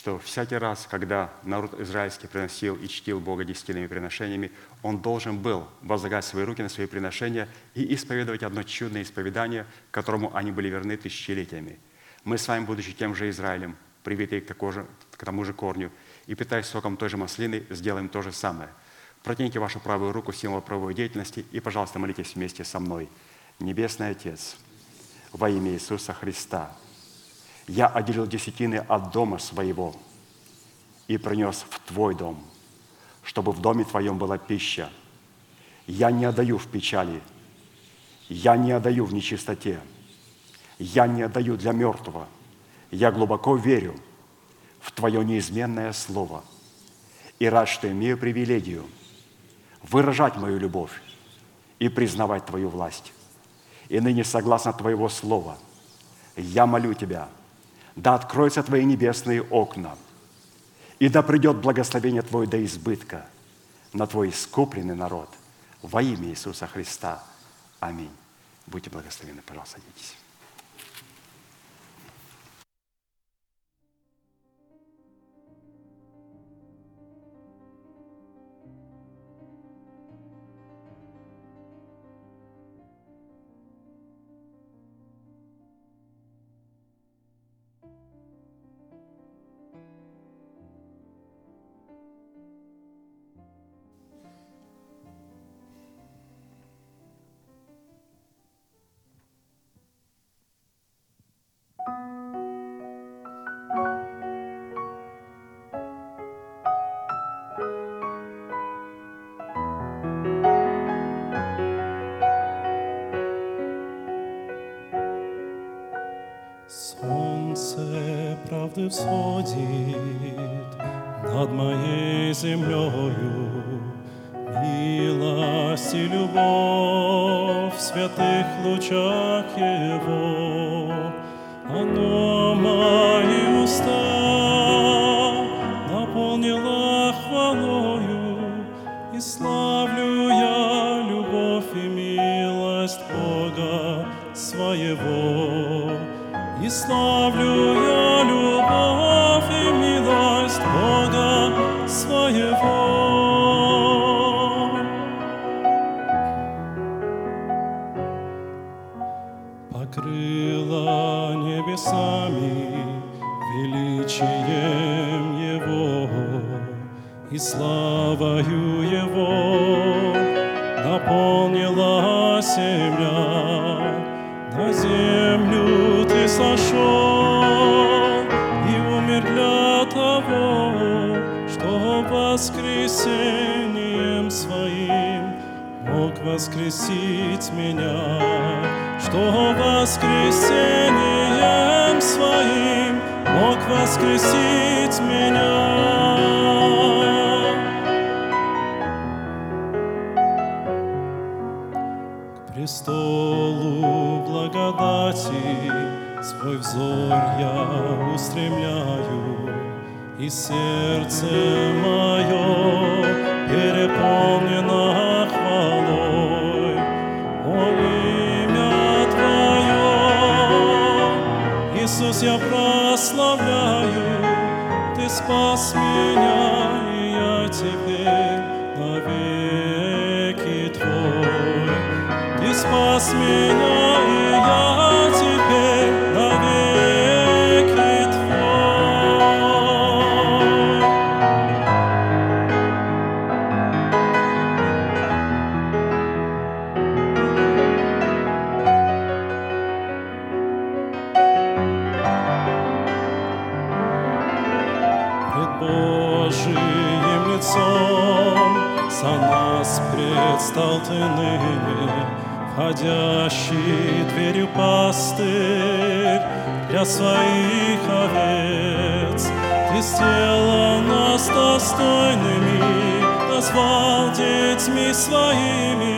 что 0.00 0.18
всякий 0.18 0.56
раз, 0.56 0.88
когда 0.90 1.30
народ 1.42 1.78
израильский 1.78 2.26
приносил 2.26 2.74
и 2.74 2.88
чтил 2.88 3.20
Бога 3.20 3.44
десятильными 3.44 3.86
приношениями, 3.86 4.50
он 4.82 5.02
должен 5.02 5.36
был 5.36 5.68
возлагать 5.82 6.24
свои 6.24 6.42
руки 6.44 6.62
на 6.62 6.70
свои 6.70 6.86
приношения 6.86 7.46
и 7.74 7.94
исповедовать 7.94 8.42
одно 8.42 8.62
чудное 8.62 9.02
исповедание, 9.02 9.66
которому 9.90 10.34
они 10.34 10.52
были 10.52 10.68
верны 10.68 10.96
тысячелетиями. 10.96 11.78
Мы 12.24 12.38
с 12.38 12.48
вами, 12.48 12.64
будучи 12.64 12.94
тем 12.94 13.14
же 13.14 13.28
Израилем, 13.28 13.76
привитые 14.02 14.40
к, 14.40 14.46
такому 14.46 14.72
же- 14.72 14.86
к 15.10 15.22
тому 15.22 15.44
же 15.44 15.52
корню, 15.52 15.92
и 16.26 16.34
питаясь 16.34 16.64
соком 16.64 16.96
той 16.96 17.10
же 17.10 17.18
маслины, 17.18 17.66
сделаем 17.68 18.08
то 18.08 18.22
же 18.22 18.32
самое. 18.32 18.70
Протяните 19.22 19.58
вашу 19.58 19.80
правую 19.80 20.12
руку 20.12 20.32
символ 20.32 20.62
правовой 20.62 20.94
деятельности 20.94 21.44
и, 21.52 21.60
пожалуйста, 21.60 21.98
молитесь 21.98 22.36
вместе 22.36 22.64
со 22.64 22.80
мной. 22.80 23.10
Небесный 23.58 24.08
Отец, 24.08 24.56
во 25.30 25.50
имя 25.50 25.72
Иисуса 25.72 26.14
Христа– 26.14 26.74
Я 27.70 27.86
отделил 27.86 28.26
десятины 28.26 28.84
от 28.88 29.12
дома 29.12 29.38
своего 29.38 29.94
и 31.06 31.18
принес 31.18 31.64
в 31.70 31.78
Твой 31.86 32.16
дом, 32.16 32.44
чтобы 33.22 33.52
в 33.52 33.60
доме 33.60 33.84
Твоем 33.84 34.18
была 34.18 34.38
пища. 34.38 34.90
Я 35.86 36.10
не 36.10 36.24
отдаю 36.24 36.58
в 36.58 36.66
печали, 36.66 37.22
я 38.28 38.56
не 38.56 38.72
отдаю 38.72 39.04
в 39.04 39.14
нечистоте, 39.14 39.78
я 40.80 41.06
не 41.06 41.22
отдаю 41.22 41.56
для 41.56 41.70
мертвого. 41.70 42.26
Я 42.90 43.12
глубоко 43.12 43.54
верю 43.54 43.94
в 44.80 44.90
Твое 44.90 45.24
неизменное 45.24 45.92
Слово 45.92 46.44
и 47.38 47.48
рад, 47.48 47.68
что 47.68 47.88
имею 47.88 48.18
привилегию 48.18 48.84
выражать 49.84 50.34
мою 50.34 50.58
любовь 50.58 51.00
и 51.78 51.88
признавать 51.88 52.46
Твою 52.46 52.68
власть. 52.68 53.12
И 53.88 54.00
ныне, 54.00 54.24
согласно 54.24 54.72
Твоего 54.72 55.08
Слова, 55.08 55.56
я 56.34 56.66
молю 56.66 56.94
Тебя, 56.94 57.28
да 57.96 58.14
откроются 58.14 58.62
Твои 58.62 58.84
небесные 58.84 59.42
окна, 59.42 59.96
и 60.98 61.08
да 61.08 61.22
придет 61.22 61.56
благословение 61.56 62.22
Твое 62.22 62.46
до 62.46 62.62
избытка 62.64 63.26
на 63.92 64.06
Твой 64.06 64.30
искупленный 64.30 64.94
народ 64.94 65.28
во 65.82 66.02
имя 66.02 66.28
Иисуса 66.28 66.66
Христа. 66.66 67.22
Аминь. 67.80 68.10
Будьте 68.66 68.90
благословены, 68.90 69.42
пожалуйста, 69.42 69.80
садитесь. 69.80 70.19
Правды 118.80 118.88
всходит 118.88 119.96
над 121.22 121.50
моей 121.52 122.32
землею, 122.32 123.50
Милость 124.62 125.94
и 125.94 126.06
любовь 126.06 127.74
в 127.76 127.80
святых 127.80 128.46
лучах 128.64 129.44
Его, 129.56 130.92
Оно 131.68 132.54
мои 132.54 133.62
уста 133.62 135.44
наполнило 135.90 137.12
хвалою, 137.12 138.38
И 139.14 139.20
славлю 139.20 140.28
я 140.28 141.06
любовь 141.08 141.74
и 141.74 141.88
милость 141.88 143.00
Бога 143.12 144.06
своего. 144.34 145.90
И 146.62 146.68
славлю 146.68 147.84
я 147.84 147.89
воскресить 186.70 187.50
меня, 187.52 188.20
что 189.00 189.18
воскресением 189.58 192.00
своим 192.00 193.00
мог 193.40 193.58
воскресить 193.68 195.00
меня. 195.00 195.80
К 202.46 202.48
престолу 202.54 204.22
благодати 204.28 205.72
свой 206.22 206.56
взор 206.58 207.18
я 207.40 207.66
устремляю, 208.14 209.50
и 210.20 210.28
сердце 210.28 211.26
мое 211.82 211.99
спас 232.60 233.14
меня, 233.14 233.79
пастырь 264.90 266.20
для 266.68 266.84
своих 266.84 267.80
овец. 267.88 269.28
Ты 269.70 269.80
сделал 269.82 270.80
нас 270.80 271.28
достойными, 271.28 272.58
назвал 273.32 274.10
детьми 274.10 274.92
своими, 274.92 275.89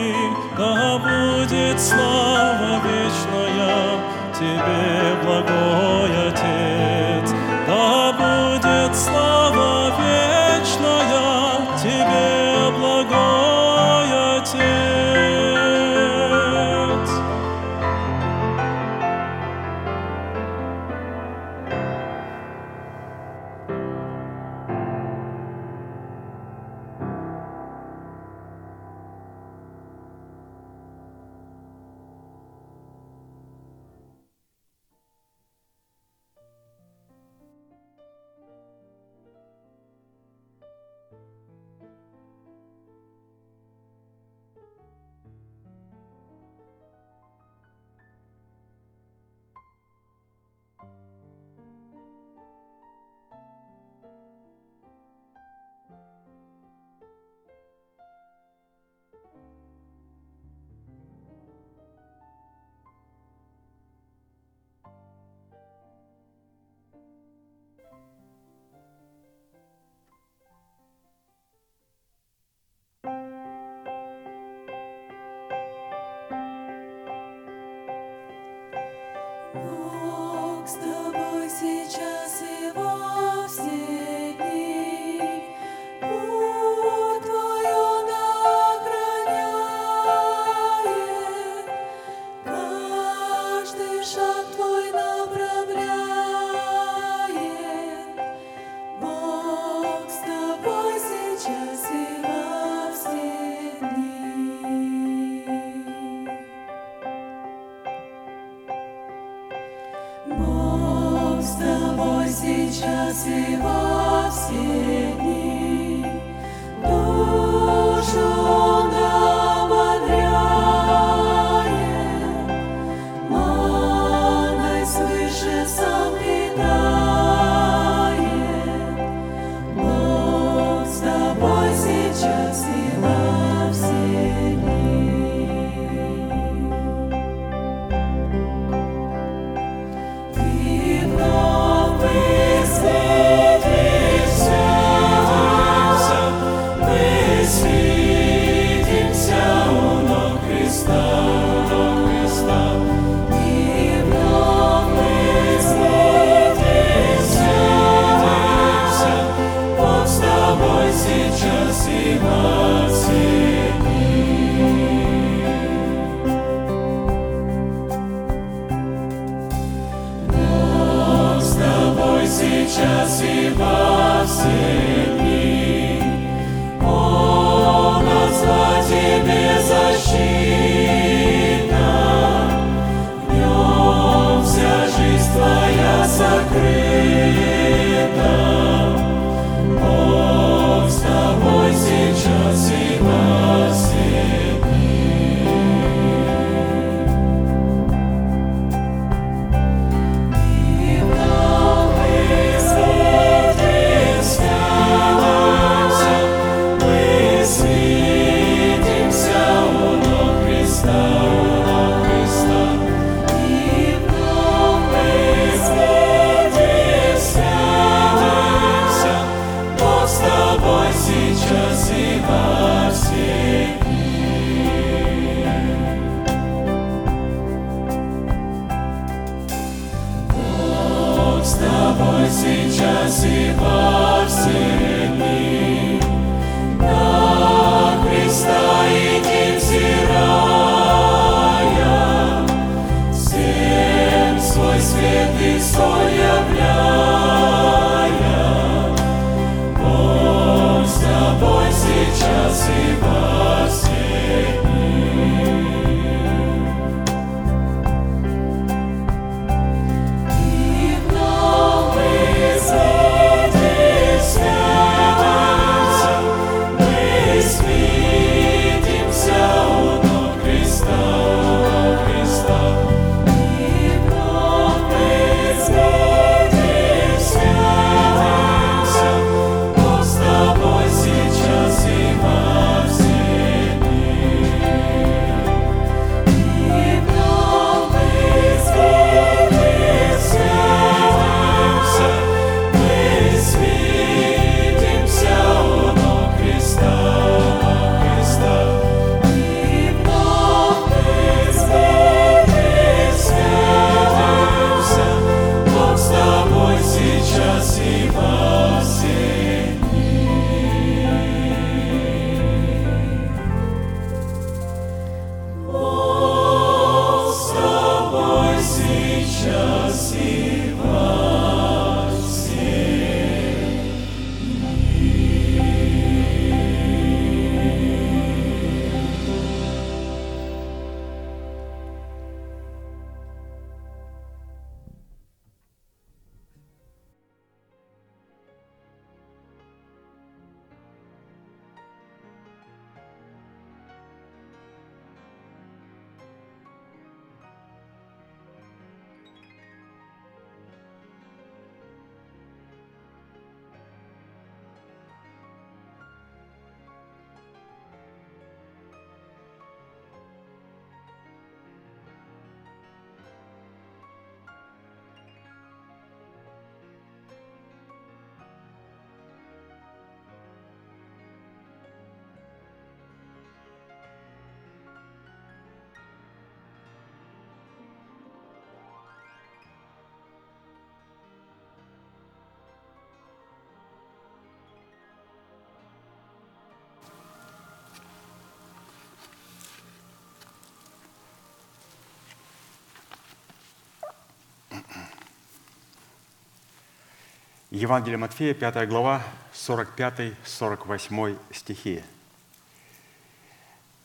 Евангелие 397.73 398.17
Матфея, 398.19 398.53
5 398.53 398.87
глава, 398.87 399.23
45-48 399.55 401.39
стихи. 401.51 402.03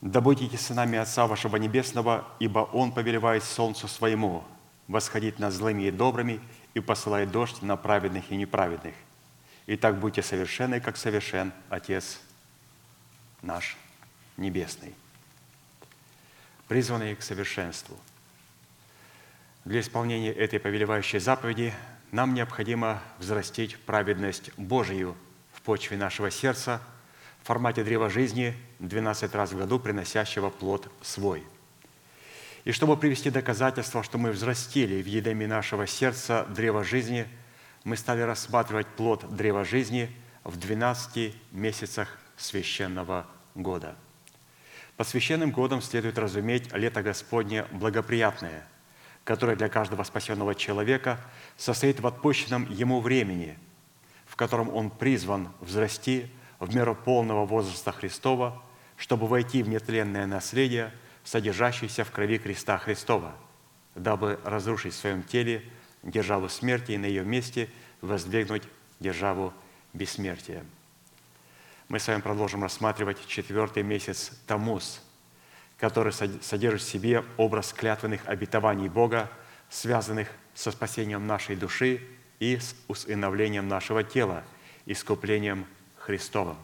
«Да 0.01 0.21
будете 0.21 0.57
сынами 0.57 0.97
Отца 0.97 1.27
вашего 1.27 1.55
Небесного, 1.57 2.27
ибо 2.39 2.61
Он 2.73 2.91
повелевает 2.91 3.43
солнцу 3.43 3.87
своему 3.87 4.43
восходить 4.87 5.37
над 5.37 5.53
злыми 5.53 5.83
и 5.83 5.91
добрыми 5.91 6.39
и 6.73 6.79
посылает 6.79 7.29
дождь 7.29 7.61
на 7.61 7.77
праведных 7.77 8.31
и 8.31 8.37
неправедных. 8.37 8.95
И 9.67 9.77
так 9.77 9.99
будьте 9.99 10.23
совершенны, 10.23 10.79
как 10.79 10.97
совершен 10.97 11.53
Отец 11.69 12.21
наш 13.43 13.77
Небесный». 14.37 14.95
Призванные 16.67 17.15
к 17.15 17.21
совершенству– 17.21 17.95
для 19.65 19.81
исполнения 19.81 20.31
этой 20.31 20.59
повелевающей 20.59 21.19
заповеди 21.19 21.73
нам 22.11 22.33
необходимо 22.33 23.01
взрастить 23.19 23.77
праведность 23.79 24.51
Божию 24.57 25.15
в 25.53 25.61
почве 25.61 25.97
нашего 25.97 26.31
сердца 26.31 26.81
в 27.41 27.47
формате 27.47 27.83
древа 27.83 28.09
жизни 28.09 28.55
12 28.79 29.33
раз 29.35 29.51
в 29.51 29.57
году, 29.57 29.79
приносящего 29.79 30.49
плод 30.49 30.91
свой. 31.01 31.43
И 32.65 32.71
чтобы 32.71 32.97
привести 32.97 33.29
доказательство, 33.29 34.03
что 34.03 34.17
мы 34.17 34.31
взрастили 34.31 35.01
в 35.01 35.05
едеме 35.05 35.47
нашего 35.47 35.87
сердца 35.87 36.45
древо 36.49 36.83
жизни, 36.83 37.27
мы 37.83 37.95
стали 37.95 38.21
рассматривать 38.21 38.87
плод 38.87 39.35
древа 39.35 39.63
жизни 39.63 40.09
в 40.43 40.57
12 40.57 41.33
месяцах 41.51 42.17
священного 42.37 43.25
года. 43.55 43.95
Под 44.97 45.07
священным 45.07 45.51
годом 45.51 45.81
следует 45.81 46.17
разуметь 46.17 46.73
лето 46.73 47.01
Господне 47.01 47.65
благоприятное– 47.71 48.67
которое 49.29 49.55
для 49.55 49.69
каждого 49.69 50.01
спасенного 50.01 50.55
человека 50.55 51.19
состоит 51.55 51.99
в 51.99 52.07
отпущенном 52.07 52.67
ему 52.71 52.99
времени, 52.99 53.59
в 54.25 54.35
котором 54.35 54.75
он 54.75 54.89
призван 54.89 55.49
взрасти 55.61 56.31
в 56.57 56.73
меру 56.73 56.95
полного 56.95 57.45
возраста 57.45 57.91
Христова, 57.91 58.59
чтобы 58.97 59.27
войти 59.27 59.61
в 59.61 59.69
нетленное 59.69 60.25
наследие, 60.25 60.91
содержащееся 61.23 62.05
в 62.05 62.09
крови 62.09 62.39
креста 62.39 62.79
Христова, 62.79 63.35
дабы 63.93 64.39
разрушить 64.45 64.95
в 64.95 64.97
своем 64.97 65.21
теле 65.21 65.63
державу 66.01 66.49
смерти 66.49 66.93
и 66.93 66.97
на 66.97 67.05
ее 67.05 67.23
месте 67.23 67.69
воздвигнуть 68.01 68.63
державу 68.99 69.53
бессмертия. 69.93 70.65
Мы 71.87 71.99
с 71.99 72.07
вами 72.07 72.21
продолжим 72.21 72.63
рассматривать 72.63 73.27
четвертый 73.27 73.83
месяц 73.83 74.31
Тамуз, 74.47 75.03
который 75.79 76.11
содержит 76.11 76.81
в 76.81 76.89
себе 76.89 77.23
образ 77.37 77.73
клятвенных 77.73 78.27
обетований 78.27 78.89
Бога, 78.89 79.29
связанных 79.69 80.27
со 80.53 80.71
спасением 80.71 81.25
нашей 81.25 81.55
души 81.55 82.01
и 82.39 82.57
с 82.57 82.75
усыновлением 82.87 83.67
нашего 83.67 84.03
тела, 84.03 84.43
искуплением 84.85 85.65
Христовым. 85.97 86.57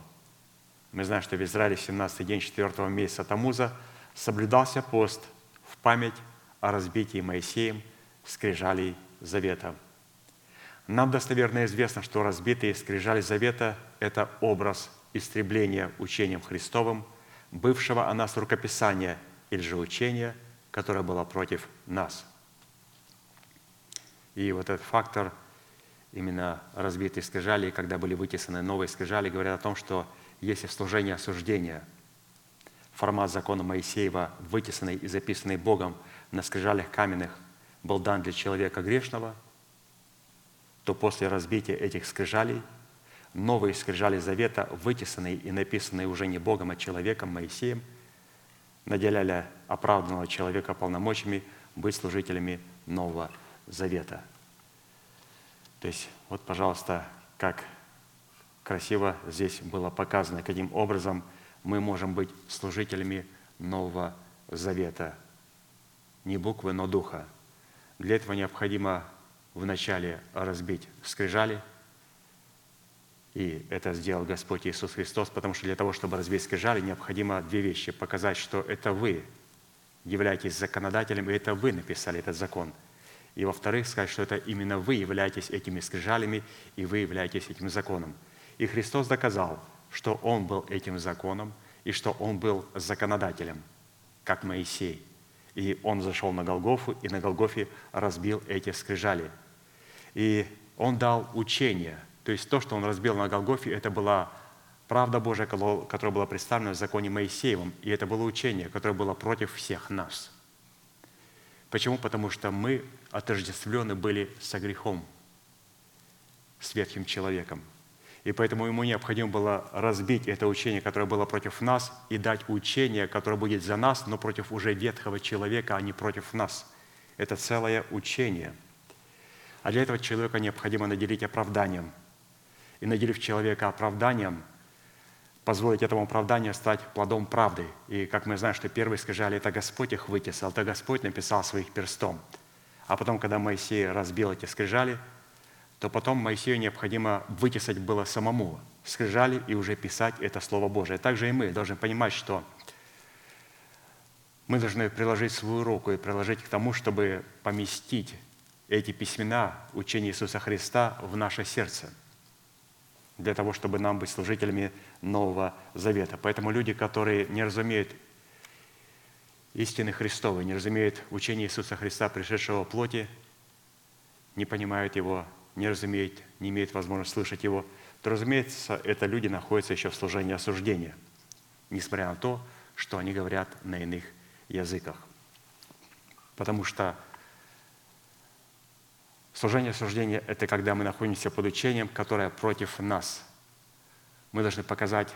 Мы 0.91 1.03
знаем, 1.03 1.23
что 1.23 1.37
в 1.37 1.43
Израиле 1.43 1.77
17 1.77 2.25
день 2.25 2.39
4 2.39 2.89
месяца 2.89 3.23
Тамуза 3.23 3.73
соблюдался 4.13 4.81
пост 4.81 5.21
в 5.69 5.77
память 5.77 6.15
о 6.61 6.71
разбитии 6.71 7.21
Моисеем 7.21 7.81
скрижалей 8.23 8.95
Завета. 9.21 9.75
Нам 10.87 11.09
достоверно 11.09 11.65
известно, 11.65 12.01
что 12.01 12.21
разбитые 12.21 12.75
скрижали 12.75 13.21
Завета– 13.21 13.77
это 13.99 14.29
образ 14.41 14.89
истребления 15.13 15.91
учением 15.99 16.41
Христовым, 16.41 17.05
бывшего 17.51 18.09
о 18.09 18.13
нас 18.13 18.37
рукописания 18.37 19.17
или 19.49 19.61
же 19.61 19.77
учения, 19.77 20.35
которое 20.71 21.03
было 21.03 21.23
против 21.23 21.67
нас. 21.85 22.25
И 24.35 24.51
вот 24.51 24.69
этот 24.69 24.85
фактор 24.85 25.31
именно 26.11 26.61
разбитые 26.73 27.23
скрижали, 27.23 27.69
когда 27.69 27.97
были 27.97 28.13
вытесаны 28.13 28.61
новые 28.61 28.87
скрижали, 28.87 29.29
говорят 29.29 29.59
о 29.59 29.63
том, 29.63 29.75
что 29.75 30.07
если 30.41 30.67
в 30.67 30.71
служении 30.71 31.13
осуждения 31.13 31.83
формат 32.93 33.31
закона 33.31 33.63
Моисеева, 33.63 34.31
вытесанный 34.39 34.95
и 34.95 35.07
записанный 35.07 35.57
Богом 35.57 35.95
на 36.31 36.41
скрижалях 36.41 36.89
каменных, 36.91 37.37
был 37.83 37.99
дан 37.99 38.21
для 38.21 38.31
человека 38.31 38.81
грешного, 38.81 39.35
то 40.83 40.93
после 40.93 41.27
разбития 41.27 41.75
этих 41.75 42.05
скрижалей 42.05 42.61
новые 43.35 43.73
скрижали 43.73 44.17
завета, 44.17 44.67
вытесанные 44.71 45.35
и 45.35 45.51
написанные 45.51 46.07
уже 46.07 46.25
не 46.25 46.39
Богом, 46.39 46.71
а 46.71 46.75
человеком, 46.75 47.29
Моисеем, 47.29 47.83
наделяли 48.85 49.45
оправданного 49.67 50.25
человека 50.25 50.73
полномочиями 50.73 51.43
быть 51.75 51.95
служителями 51.95 52.61
Нового 52.85 53.29
Завета. 53.67 54.23
То 55.81 55.87
есть, 55.87 56.07
вот, 56.29 56.41
пожалуйста, 56.41 57.05
как 57.37 57.63
красиво 58.63 59.17
здесь 59.27 59.59
было 59.59 59.89
показано, 59.89 60.41
каким 60.41 60.73
образом 60.73 61.23
мы 61.63 61.81
можем 61.81 62.13
быть 62.13 62.29
служителями 62.47 63.25
Нового 63.59 64.15
Завета. 64.47 65.17
Не 66.23 66.37
буквы, 66.37 66.71
но 66.71 66.87
духа. 66.87 67.25
Для 67.99 68.15
этого 68.15 68.33
необходимо 68.33 69.03
вначале 69.53 70.21
разбить 70.33 70.87
скрижали, 71.03 71.61
и 73.35 73.63
это 73.69 73.93
сделал 73.93 74.25
Господь 74.25 74.65
Иисус 74.65 74.93
Христос, 74.93 75.29
потому 75.29 75.53
что 75.53 75.65
для 75.65 75.75
того, 75.75 75.93
чтобы 75.93 76.17
разбить 76.17 76.41
скрижали, 76.41 76.81
необходимо 76.81 77.43
две 77.43 77.61
вещи. 77.61 77.91
Показать, 77.91 78.37
что 78.37 78.61
это 78.61 78.93
вы 78.93 79.23
являетесь 80.05 80.57
законодателем, 80.57 81.29
и 81.29 81.33
это 81.33 81.53
вы 81.53 81.71
написали 81.71 82.17
этот 82.19 82.35
закон. 82.35 82.73
И 83.35 83.45
во-вторых, 83.45 83.87
сказать, 83.87 84.09
что 84.09 84.23
это 84.23 84.37
именно 84.37 84.79
вы 84.79 84.95
являетесь 84.95 85.51
этими 85.51 85.81
скрижалями, 85.81 86.41
и 86.75 86.85
вы 86.85 86.99
являетесь 86.99 87.49
этим 87.49 87.69
законом. 87.69 88.15
И 88.57 88.65
Христос 88.65 89.07
доказал, 89.07 89.63
что 89.91 90.15
Он 90.23 90.47
был 90.47 90.65
этим 90.69 90.97
законом, 90.97 91.53
и 91.83 91.91
что 91.91 92.15
Он 92.19 92.39
был 92.39 92.65
законодателем, 92.73 93.61
как 94.23 94.43
Моисей. 94.43 95.05
И 95.53 95.77
Он 95.83 96.01
зашел 96.01 96.31
на 96.31 96.43
Голгофу, 96.43 96.97
и 97.03 97.09
на 97.09 97.19
Голгофе 97.19 97.67
разбил 97.91 98.41
эти 98.47 98.71
скрижали– 98.71 99.29
и 100.15 100.47
он 100.77 100.97
дал 100.97 101.29
учение. 101.33 101.99
То 102.25 102.31
есть 102.31 102.49
то, 102.49 102.59
что 102.59 102.75
он 102.75 102.83
разбил 102.83 103.15
на 103.15 103.29
Голгофе, 103.29 103.71
это 103.71 103.89
была 103.89 104.31
правда 104.87 105.19
Божия, 105.19 105.45
которая 105.45 106.11
была 106.11 106.25
представлена 106.25 106.71
в 106.71 106.75
законе 106.75 107.09
Моисеевом. 107.09 107.71
И 107.81 107.89
это 107.89 108.05
было 108.05 108.23
учение, 108.23 108.67
которое 108.67 108.93
было 108.93 109.13
против 109.13 109.53
всех 109.53 109.89
нас. 109.89 110.31
Почему? 111.69 111.97
Потому 111.97 112.29
что 112.29 112.51
мы 112.51 112.83
отождествлены 113.11 113.95
были 113.95 114.29
со 114.41 114.59
грехом, 114.59 115.05
с 116.59 116.75
ветхим 116.75 117.05
человеком. 117.05 117.61
И 118.23 118.31
поэтому 118.31 118.65
ему 118.65 118.83
необходимо 118.83 119.29
было 119.29 119.69
разбить 119.71 120.27
это 120.27 120.47
учение, 120.47 120.81
которое 120.81 121.05
было 121.05 121.25
против 121.25 121.61
нас, 121.61 121.93
и 122.09 122.17
дать 122.17 122.49
учение, 122.49 123.07
которое 123.07 123.37
будет 123.37 123.63
за 123.63 123.77
нас, 123.77 124.07
но 124.07 124.17
против 124.17 124.51
уже 124.51 124.73
ветхого 124.73 125.19
человека, 125.19 125.77
а 125.77 125.81
не 125.81 125.93
против 125.93 126.33
нас. 126.33 126.65
Это 127.17 127.35
целое 127.35 127.85
учение– 127.91 128.53
а 129.65 129.71
для 129.71 129.81
этого 129.81 129.97
человека 129.97 130.39
необходимо 130.39 130.85
наделить 130.85 131.23
оправданием. 131.23 131.91
И 132.79 132.85
наделив 132.85 133.19
человека 133.19 133.67
оправданием, 133.67 134.43
позволить 135.45 135.83
этому 135.83 136.03
оправданию 136.03 136.53
стать 136.53 136.81
плодом 136.93 137.25
правды. 137.25 137.67
И 137.87 138.05
как 138.05 138.25
мы 138.25 138.37
знаем, 138.37 138.55
что 138.55 138.67
первые 138.67 138.97
скажали, 138.97 139.37
это 139.37 139.51
Господь 139.51 139.93
их 139.93 140.09
вытесал, 140.09 140.49
это 140.49 140.63
Господь 140.63 141.03
написал 141.03 141.43
своих 141.43 141.71
перстом. 141.71 142.19
А 142.87 142.97
потом, 142.97 143.19
когда 143.19 143.39
Моисей 143.39 143.89
разбил 143.89 144.31
эти 144.31 144.45
скрижали, 144.45 144.97
то 145.79 145.89
потом 145.89 146.17
Моисею 146.17 146.59
необходимо 146.59 147.23
вытесать 147.27 147.79
было 147.79 148.05
самому 148.05 148.59
скрижали 148.83 149.41
и 149.47 149.55
уже 149.55 149.75
писать 149.75 150.15
это 150.19 150.39
Слово 150.39 150.69
Божие. 150.69 150.97
Также 150.97 151.29
и 151.29 151.31
мы 151.31 151.51
должны 151.51 151.75
понимать, 151.75 152.13
что 152.13 152.43
мы 154.47 154.59
должны 154.59 154.89
приложить 154.89 155.31
свою 155.31 155.63
руку 155.63 155.91
и 155.91 155.97
приложить 155.97 156.41
к 156.41 156.47
тому, 156.47 156.71
чтобы 156.71 157.23
поместить 157.43 158.15
эти 158.67 158.91
письмена 158.91 159.55
учения 159.73 160.09
Иисуса 160.09 160.39
Христа 160.39 160.97
в 161.01 161.17
наше 161.17 161.45
сердце, 161.45 161.91
для 163.17 163.33
того, 163.33 163.53
чтобы 163.53 163.79
нам 163.79 163.99
быть 163.99 164.09
служителями 164.09 164.71
Нового 165.01 165.53
Завета. 165.73 166.17
Поэтому 166.17 166.51
люди, 166.51 166.73
которые 166.73 167.27
не 167.27 167.43
разумеют 167.43 167.95
истины 169.53 169.91
Христовой, 169.91 170.43
не 170.43 170.53
разумеют 170.53 171.01
учения 171.11 171.45
Иисуса 171.45 171.75
Христа, 171.75 172.09
пришедшего 172.09 172.65
в 172.65 172.69
плоти, 172.69 173.07
не 174.35 174.45
понимают 174.45 174.95
Его, 174.95 175.25
не 175.55 175.69
разумеют, 175.69 176.21
не 176.39 176.49
имеют 176.49 176.73
возможности 176.73 177.13
слышать 177.13 177.43
Его, 177.43 177.65
то, 178.01 178.09
разумеется, 178.09 178.79
это 178.83 179.05
люди 179.05 179.27
находятся 179.27 179.73
еще 179.73 179.89
в 179.89 179.95
служении 179.95 180.33
осуждения, 180.33 180.95
несмотря 181.69 182.09
на 182.09 182.15
то, 182.15 182.41
что 182.75 182.97
они 182.97 183.13
говорят 183.13 183.47
на 183.63 183.81
иных 183.81 184.03
языках. 184.49 184.97
Потому 186.35 186.65
что 186.65 186.97
Служение 189.35 189.71
осуждения– 189.71 190.23
это 190.27 190.47
когда 190.47 190.75
мы 190.75 190.85
находимся 190.85 191.29
под 191.29 191.45
учением, 191.45 191.89
которое 191.89 192.29
против 192.29 192.79
нас. 192.79 193.21
Мы 194.31 194.41
должны 194.43 194.63
показать 194.63 195.13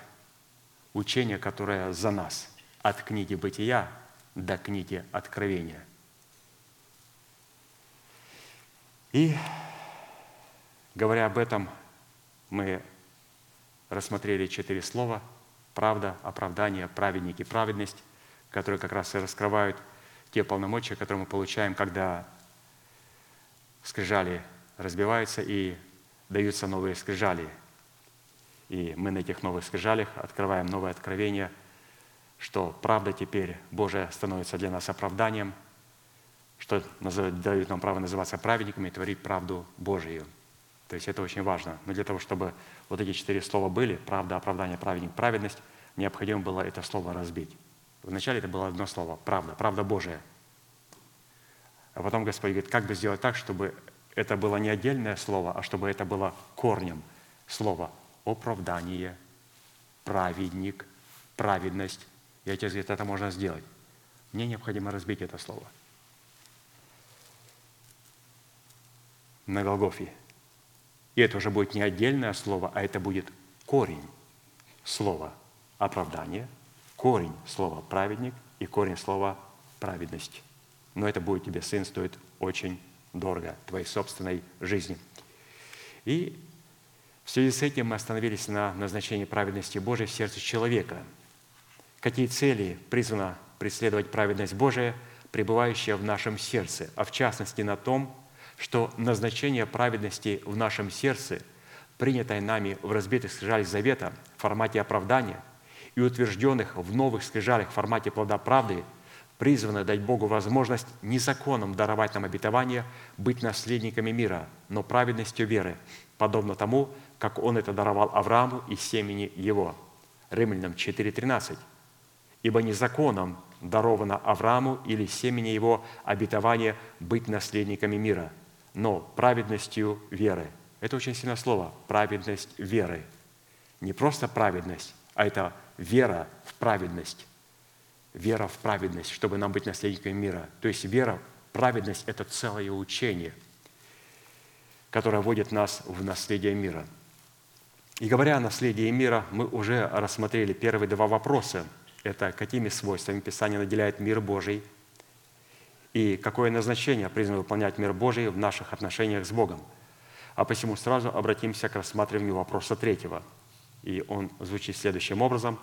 учение, 0.94 1.38
которое 1.38 1.94
за 1.94 2.12
нас, 2.12 2.54
от 2.82 3.02
книги 3.02 3.34
«Бытия» 3.34 3.90
до 4.36 4.58
книги 4.58 5.06
«Откровения». 5.14 5.86
И, 9.14 9.36
говоря 10.96 11.26
об 11.26 11.38
этом, 11.38 11.70
мы 12.50 12.84
рассмотрели 13.90 14.48
четыре 14.48 14.82
слова– 14.82 15.22
правда, 15.74 16.18
оправдание, 16.24 16.90
праведник 16.90 17.40
и 17.40 17.46
праведность, 17.46 18.04
которые 18.52 18.80
как 18.80 18.92
раз 18.92 19.16
и 19.16 19.20
раскрывают 19.20 19.78
те 20.32 20.44
полномочия, 20.44 20.98
которые 20.98 21.22
мы 21.22 21.26
получаем, 21.26 21.74
когда 21.74 22.28
скрижали 23.84 24.42
разбиваются 24.80 25.42
и 25.42 25.78
даются 26.30 26.66
новые 26.66 26.96
скрижали. 26.96 27.48
И 28.70 28.94
мы 28.96 29.12
на 29.12 29.20
этих 29.20 29.44
новых 29.44 29.64
скрижалях 29.64 30.08
открываем 30.16 30.66
новое 30.68 30.92
откровение, 30.92 31.52
что 32.38 32.78
правда 32.82 33.12
теперь 33.12 33.58
Божия 33.72 34.10
становится 34.12 34.58
для 34.58 34.72
нас 34.72 34.90
оправданием, 34.90 35.54
что 36.58 36.82
дают 37.02 37.70
нам 37.70 37.80
право 37.80 38.00
называться 38.00 38.38
праведниками 38.38 38.88
и 38.88 38.92
творить 38.92 39.20
правду 39.20 39.66
Божию. 39.78 40.26
То 40.88 40.96
есть 40.96 41.08
это 41.08 41.22
очень 41.22 41.44
важно. 41.44 41.78
Но 41.86 41.94
для 41.94 42.04
того, 42.04 42.20
чтобы 42.20 42.54
вот 42.88 43.02
эти 43.02 43.12
четыре 43.12 43.42
слова 43.42 43.70
были, 43.70 43.98
правда, 43.98 44.38
оправдание, 44.38 44.78
праведник, 44.78 45.12
праведность, 45.12 45.62
необходимо 45.98 46.40
было 46.40 46.62
это 46.62 46.82
слово 46.84 47.14
разбить. 47.14 47.56
Вначале 48.04 48.40
это 48.40 48.48
было 48.48 48.68
одно 48.68 48.86
слово– 48.86 49.18
правда, 49.26 49.56
правда 49.56 49.84
Божия– 49.84 50.22
а 51.94 52.04
потом 52.04 52.24
Господь 52.24 52.52
говорит, 52.52 52.70
как 52.70 52.86
бы 52.86 52.96
сделать 52.96 53.22
так, 53.22 53.36
чтобы 53.36 53.76
это 54.16 54.38
было 54.38 54.58
не 54.58 54.70
отдельное 54.70 55.16
слово, 55.16 55.54
а 55.54 55.64
чтобы 55.64 55.90
это 55.90 56.06
было 56.06 56.34
корнем 56.56 57.02
слова 57.48 57.92
оправдание, 58.26 59.18
праведник, 60.04 60.86
праведность. 61.36 62.06
И 62.46 62.52
Отец 62.52 62.72
говорит, 62.72 62.90
это 62.90 63.06
можно 63.06 63.32
сделать. 63.32 63.64
Мне 64.32 64.46
необходимо 64.46 64.92
разбить 64.92 65.22
это 65.22 65.38
слово. 65.38 65.64
На 69.48 69.64
Голгофе. 69.64 70.14
И 71.16 71.22
это 71.22 71.38
уже 71.38 71.50
будет 71.50 71.74
не 71.74 71.82
отдельное 71.82 72.34
слово, 72.34 72.72
а 72.76 72.84
это 72.84 73.00
будет 73.00 73.32
корень 73.66 74.08
слова 74.84 75.34
оправдание, 75.80 76.48
корень 76.96 77.36
слова 77.48 77.82
праведник 77.82 78.34
и 78.60 78.66
корень 78.68 78.98
слова 78.98 79.38
праведность 79.80 80.44
но 81.00 81.08
это 81.08 81.22
будет 81.22 81.45
тебе, 81.45 81.62
сын, 81.62 81.86
стоить 81.86 82.14
очень 82.39 82.80
дорого, 83.14 83.56
твоей 83.66 83.86
собственной 83.86 84.43
жизни. 84.60 84.97
И 86.06 86.38
в 87.24 87.30
связи 87.30 87.52
с 87.52 87.62
этим 87.62 87.88
мы 87.88 87.95
остановились 87.95 88.47
на 88.47 88.74
назначении 88.74 89.26
праведности 89.26 89.78
Божией 89.78 90.08
в 90.08 90.12
сердце 90.12 90.39
человека. 90.39 91.04
Какие 92.02 92.28
цели 92.28 92.78
призвана 92.89 93.38
преследовать 93.60 94.12
праведность 94.12 94.54
Божия, 94.54 94.95
пребывающая 95.32 95.95
в 95.95 96.04
нашем 96.04 96.38
сердце, 96.38 96.89
а 96.95 97.04
в 97.04 97.12
частности 97.12 97.62
на 97.62 97.78
том, 97.78 98.16
что 98.58 98.91
назначение 98.97 99.66
праведности 99.66 100.41
в 100.45 100.58
нашем 100.58 100.91
сердце, 100.91 101.39
принятое 101.97 102.41
нами 102.41 102.78
в 102.82 102.91
разбитых 102.91 103.32
скрижалях 103.32 103.68
завета 103.68 104.14
в 104.38 104.41
формате 104.41 104.82
оправдания 104.82 105.41
и 105.95 106.02
утвержденных 106.02 106.76
в 106.76 106.95
новых 106.95 107.24
скрижалях 107.24 107.70
в 107.70 107.74
формате 107.74 108.12
плода 108.12 108.38
правды, 108.38 108.84
призвано 109.40 109.86
дать 109.86 110.02
Богу 110.02 110.28
возможность 110.28 110.86
не 111.02 111.18
законом 111.18 111.74
даровать 111.74 112.14
нам 112.14 112.26
обетование 112.26 112.84
быть 113.18 113.42
наследниками 113.42 114.12
мира, 114.12 114.48
но 114.68 114.84
праведностью 114.84 115.48
веры, 115.48 115.78
подобно 116.18 116.56
тому, 116.56 116.90
как 117.18 117.40
Он 117.40 117.58
это 117.58 117.74
даровал 117.74 118.12
Аврааму 118.14 118.62
и 118.68 118.76
семени 118.76 119.32
его. 119.36 119.76
Римлянам 120.30 120.74
4.13. 120.74 121.58
«Ибо 122.44 122.62
не 122.62 122.74
законом 122.74 123.38
даровано 123.62 124.18
Аврааму 124.18 124.80
или 124.86 125.06
семени 125.06 125.50
его 125.50 125.84
обетование 126.04 126.76
быть 127.00 127.28
наследниками 127.28 127.96
мира, 127.96 128.32
но 128.74 129.00
праведностью 129.16 130.00
веры». 130.12 130.52
Это 130.82 130.98
очень 130.98 131.16
сильное 131.16 131.38
слово– 131.38 131.74
праведность 131.88 132.50
веры. 132.58 133.06
Не 133.80 133.94
просто 133.94 134.28
праведность, 134.28 134.94
а 135.16 135.26
это 135.26 135.54
вера 135.78 136.28
в 136.44 136.54
праведность. 136.56 137.26
Вера 138.14 138.47
в 138.47 138.57
праведность, 138.57 139.12
чтобы 139.12 139.38
нам 139.38 139.51
быть 139.51 139.66
наследниками 139.66 140.14
мира. 140.14 140.49
То 140.62 140.68
есть 140.68 140.84
вера, 140.86 141.20
праведность– 141.53 142.03
это 142.07 142.24
целое 142.24 142.72
учение, 142.72 143.34
которое 144.89 145.22
вводит 145.22 145.51
нас 145.51 145.82
в 145.86 146.03
наследие 146.03 146.53
мира– 146.53 146.86
и 147.99 148.07
говоря 148.07 148.38
о 148.38 148.39
наследии 148.39 148.89
мира, 148.89 149.26
мы 149.30 149.45
уже 149.45 149.86
рассмотрели 149.89 150.53
первые 150.53 150.88
два 150.88 151.05
вопроса. 151.05 151.66
Это 152.03 152.32
какими 152.32 152.70
свойствами 152.70 153.20
Писание 153.20 153.60
наделяет 153.60 153.99
мир 153.99 154.22
Божий 154.22 154.64
и 155.91 156.16
какое 156.16 156.49
назначение 156.49 157.10
призвано 157.10 157.39
выполнять 157.39 157.78
мир 157.78 157.91
Божий 157.91 158.30
в 158.30 158.38
наших 158.38 158.72
отношениях 158.72 159.26
с 159.26 159.32
Богом. 159.34 159.60
А 160.36 160.45
посему 160.45 160.78
сразу 160.78 161.10
обратимся 161.10 161.68
к 161.68 161.76
рассматриванию 161.76 162.36
вопроса 162.36 162.78
третьего. 162.78 163.22
И 163.84 164.01
он 164.07 164.32
звучит 164.39 164.78
следующим 164.78 165.22
образом. 165.22 165.60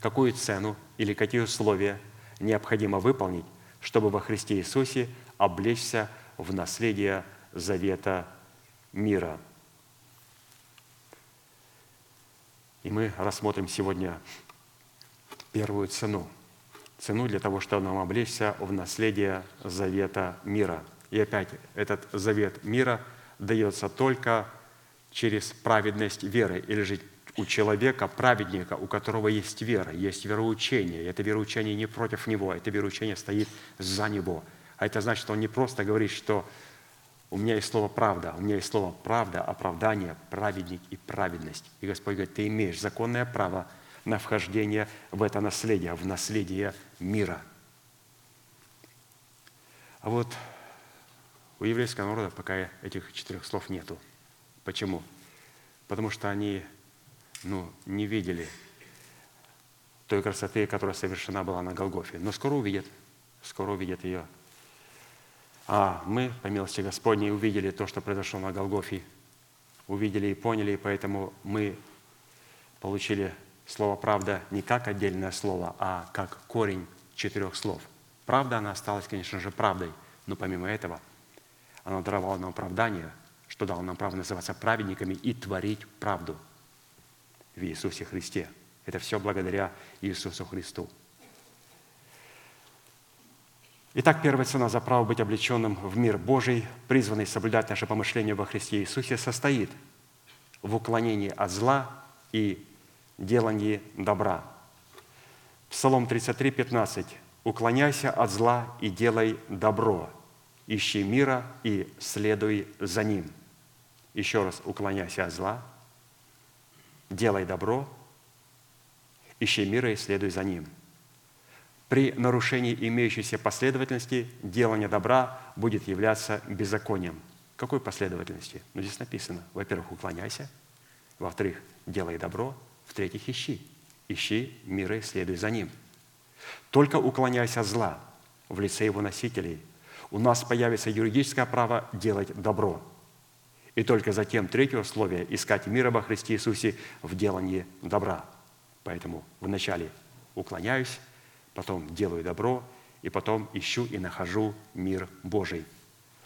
Какую 0.00 0.32
цену 0.32 0.76
или 0.96 1.14
какие 1.14 1.40
условия 1.40 2.00
необходимо 2.40 2.98
выполнить, 3.00 3.46
чтобы 3.80 4.10
во 4.10 4.20
Христе 4.20 4.56
Иисусе 4.56 5.08
облечься 5.38 6.08
в 6.36 6.54
наследие 6.54 7.24
завета 7.52 8.26
мира– 8.92 9.38
И 12.88 12.90
мы 12.90 13.12
рассмотрим 13.18 13.68
сегодня 13.68 14.18
первую 15.52 15.88
цену. 15.88 16.26
Цену 16.98 17.28
для 17.28 17.38
того, 17.38 17.60
чтобы 17.60 17.84
нам 17.84 17.98
облечься 17.98 18.56
в 18.60 18.72
наследие 18.72 19.42
завета 19.62 20.38
мира. 20.42 20.82
И 21.10 21.20
опять, 21.20 21.48
этот 21.74 22.08
завет 22.12 22.64
мира 22.64 23.02
дается 23.38 23.90
только 23.90 24.48
через 25.10 25.52
праведность 25.52 26.22
веры 26.22 26.64
или 26.66 26.80
же 26.80 26.98
у 27.38 27.46
человека, 27.46 28.08
праведника, 28.08 28.74
у 28.74 28.88
которого 28.88 29.28
есть 29.28 29.62
вера, 29.62 29.92
есть 29.92 30.24
вероучение. 30.24 31.06
Это 31.06 31.22
вероучение 31.22 31.76
не 31.76 31.86
против 31.86 32.26
него, 32.26 32.52
это 32.52 32.68
вероучение 32.70 33.14
стоит 33.14 33.48
за 33.78 34.08
него. 34.08 34.42
А 34.76 34.86
это 34.86 35.00
значит, 35.00 35.22
что 35.22 35.34
он 35.34 35.40
не 35.40 35.46
просто 35.46 35.84
говорит, 35.84 36.10
что 36.10 36.44
у 37.30 37.36
меня 37.36 37.54
есть 37.54 37.70
слово 37.70 37.86
«правда», 37.86 38.34
у 38.36 38.40
меня 38.40 38.56
есть 38.56 38.68
слово 38.68 38.92
«правда», 39.04 39.40
оправдание, 39.40 40.16
праведник 40.30 40.80
и 40.90 40.96
праведность. 40.96 41.64
И 41.80 41.86
Господь 41.86 42.16
говорит, 42.16 42.34
ты 42.34 42.48
имеешь 42.48 42.80
законное 42.80 43.24
право 43.24 43.68
на 44.04 44.18
вхождение 44.18 44.88
в 45.12 45.22
это 45.22 45.40
наследие, 45.40 45.94
в 45.94 46.04
наследие 46.04 46.74
мира. 46.98 47.40
А 50.00 50.10
вот 50.10 50.26
у 51.60 51.64
еврейского 51.64 52.08
народа 52.08 52.34
пока 52.34 52.68
этих 52.82 53.12
четырех 53.12 53.44
слов 53.44 53.68
нету. 53.68 53.96
Почему? 54.64 55.04
Потому 55.86 56.10
что 56.10 56.30
они 56.30 56.64
ну, 57.44 57.70
не 57.86 58.06
видели 58.06 58.48
той 60.06 60.22
красоты, 60.22 60.66
которая 60.66 60.94
совершена 60.94 61.44
была 61.44 61.62
на 61.62 61.72
Голгофе. 61.72 62.18
Но 62.18 62.32
скоро 62.32 62.54
увидят, 62.54 62.86
скоро 63.42 63.72
увидят 63.72 64.04
ее 64.04 64.26
а 65.68 66.02
мы, 66.06 66.32
по 66.42 66.46
милости 66.46 66.80
Господней, 66.80 67.30
увидели 67.30 67.70
то, 67.70 67.86
что 67.86 68.00
произошло 68.00 68.40
на 68.40 68.52
Голгофе, 68.52 69.02
увидели 69.86 70.28
и 70.28 70.34
поняли, 70.34 70.72
и 70.72 70.76
поэтому 70.78 71.34
мы 71.44 71.76
получили 72.80 73.34
слово 73.66 73.94
«правда» 73.94 74.40
не 74.50 74.62
как 74.62 74.88
отдельное 74.88 75.30
слово, 75.30 75.76
а 75.78 76.08
как 76.14 76.38
корень 76.46 76.86
четырех 77.14 77.54
слов. 77.54 77.82
Правда, 78.24 78.58
она 78.58 78.70
осталась, 78.70 79.06
конечно 79.06 79.40
же, 79.40 79.50
правдой, 79.50 79.92
но 80.26 80.36
помимо 80.36 80.68
этого 80.68 81.00
она 81.84 82.00
даровала 82.00 82.38
нам 82.38 82.50
оправдание, 82.50 83.12
что 83.46 83.66
дало 83.66 83.82
нам 83.82 83.96
право 83.96 84.16
называться 84.16 84.54
праведниками 84.54 85.14
и 85.14 85.34
творить 85.34 85.86
правду 86.00 86.36
в 87.58 87.64
Иисусе 87.64 88.04
Христе. 88.04 88.48
Это 88.86 88.98
все 88.98 89.18
благодаря 89.18 89.72
Иисусу 90.00 90.46
Христу. 90.46 90.88
Итак, 93.94 94.22
первая 94.22 94.44
цена 94.44 94.68
за 94.68 94.80
право 94.80 95.04
быть 95.04 95.20
облеченным 95.20 95.74
в 95.74 95.96
мир 95.96 96.18
Божий, 96.18 96.66
призванный 96.86 97.26
соблюдать 97.26 97.68
наше 97.68 97.86
помышление 97.86 98.34
во 98.34 98.46
Христе 98.46 98.80
Иисусе, 98.80 99.16
состоит 99.16 99.70
в 100.62 100.74
уклонении 100.74 101.32
от 101.36 101.50
зла 101.50 101.90
и 102.32 102.64
делании 103.18 103.82
добра. 103.96 104.44
Псалом 105.68 106.06
33, 106.06 106.50
15. 106.50 107.06
«Уклоняйся 107.44 108.10
от 108.10 108.30
зла 108.30 108.76
и 108.80 108.90
делай 108.90 109.38
добро, 109.48 110.10
ищи 110.66 111.02
мира 111.02 111.46
и 111.62 111.92
следуй 111.98 112.68
за 112.78 113.04
ним». 113.04 113.30
Еще 114.12 114.44
раз, 114.44 114.60
уклоняйся 114.64 115.24
от 115.24 115.32
зла, 115.32 115.62
делай 117.10 117.44
добро, 117.44 117.88
ищи 119.40 119.68
мира 119.68 119.92
и 119.92 119.96
следуй 119.96 120.30
за 120.30 120.44
ним– 120.44 120.66
при 121.88 122.12
нарушении 122.12 122.76
имеющейся 122.78 123.38
последовательности 123.38 124.28
делание 124.42 124.88
добра 124.88 125.40
будет 125.56 125.88
являться 125.88 126.42
беззаконием. 126.46 127.18
Какой 127.56 127.80
последовательности? 127.80 128.62
Ну, 128.74 128.82
здесь 128.82 128.98
написано, 128.98 129.42
во-первых, 129.54 129.90
уклоняйся, 129.92 130.50
во-вторых, 131.18 131.56
делай 131.86 132.18
добро, 132.18 132.54
в-третьих, 132.86 133.28
ищи. 133.28 133.66
Ищи 134.08 134.58
мира 134.64 134.98
и 134.98 135.02
следуй 135.02 135.36
за 135.36 135.50
ним. 135.50 135.70
Только 136.70 136.96
уклоняйся 136.96 137.60
от 137.60 137.66
зла 137.66 137.98
в 138.48 138.60
лице 138.60 138.84
его 138.84 139.02
носителей. 139.02 139.60
У 140.10 140.18
нас 140.18 140.44
появится 140.44 140.88
юридическое 140.88 141.46
право 141.46 141.88
делать 141.92 142.34
добро. 142.40 142.82
И 143.78 143.84
только 143.84 144.10
затем 144.10 144.48
третье 144.48 144.78
условие– 144.78 145.24
искать 145.32 145.68
мира 145.68 145.92
во 145.92 146.02
Христе 146.02 146.34
Иисусе 146.34 146.74
в 147.00 147.14
делании 147.14 147.64
добра. 147.80 148.24
Поэтому 148.82 149.24
вначале 149.38 149.88
уклоняюсь, 150.34 150.98
потом 151.54 151.86
делаю 151.94 152.24
добро, 152.24 152.64
и 153.02 153.08
потом 153.08 153.48
ищу 153.52 153.86
и 153.86 153.98
нахожу 153.98 154.52
мир 154.74 155.08
Божий. 155.22 155.64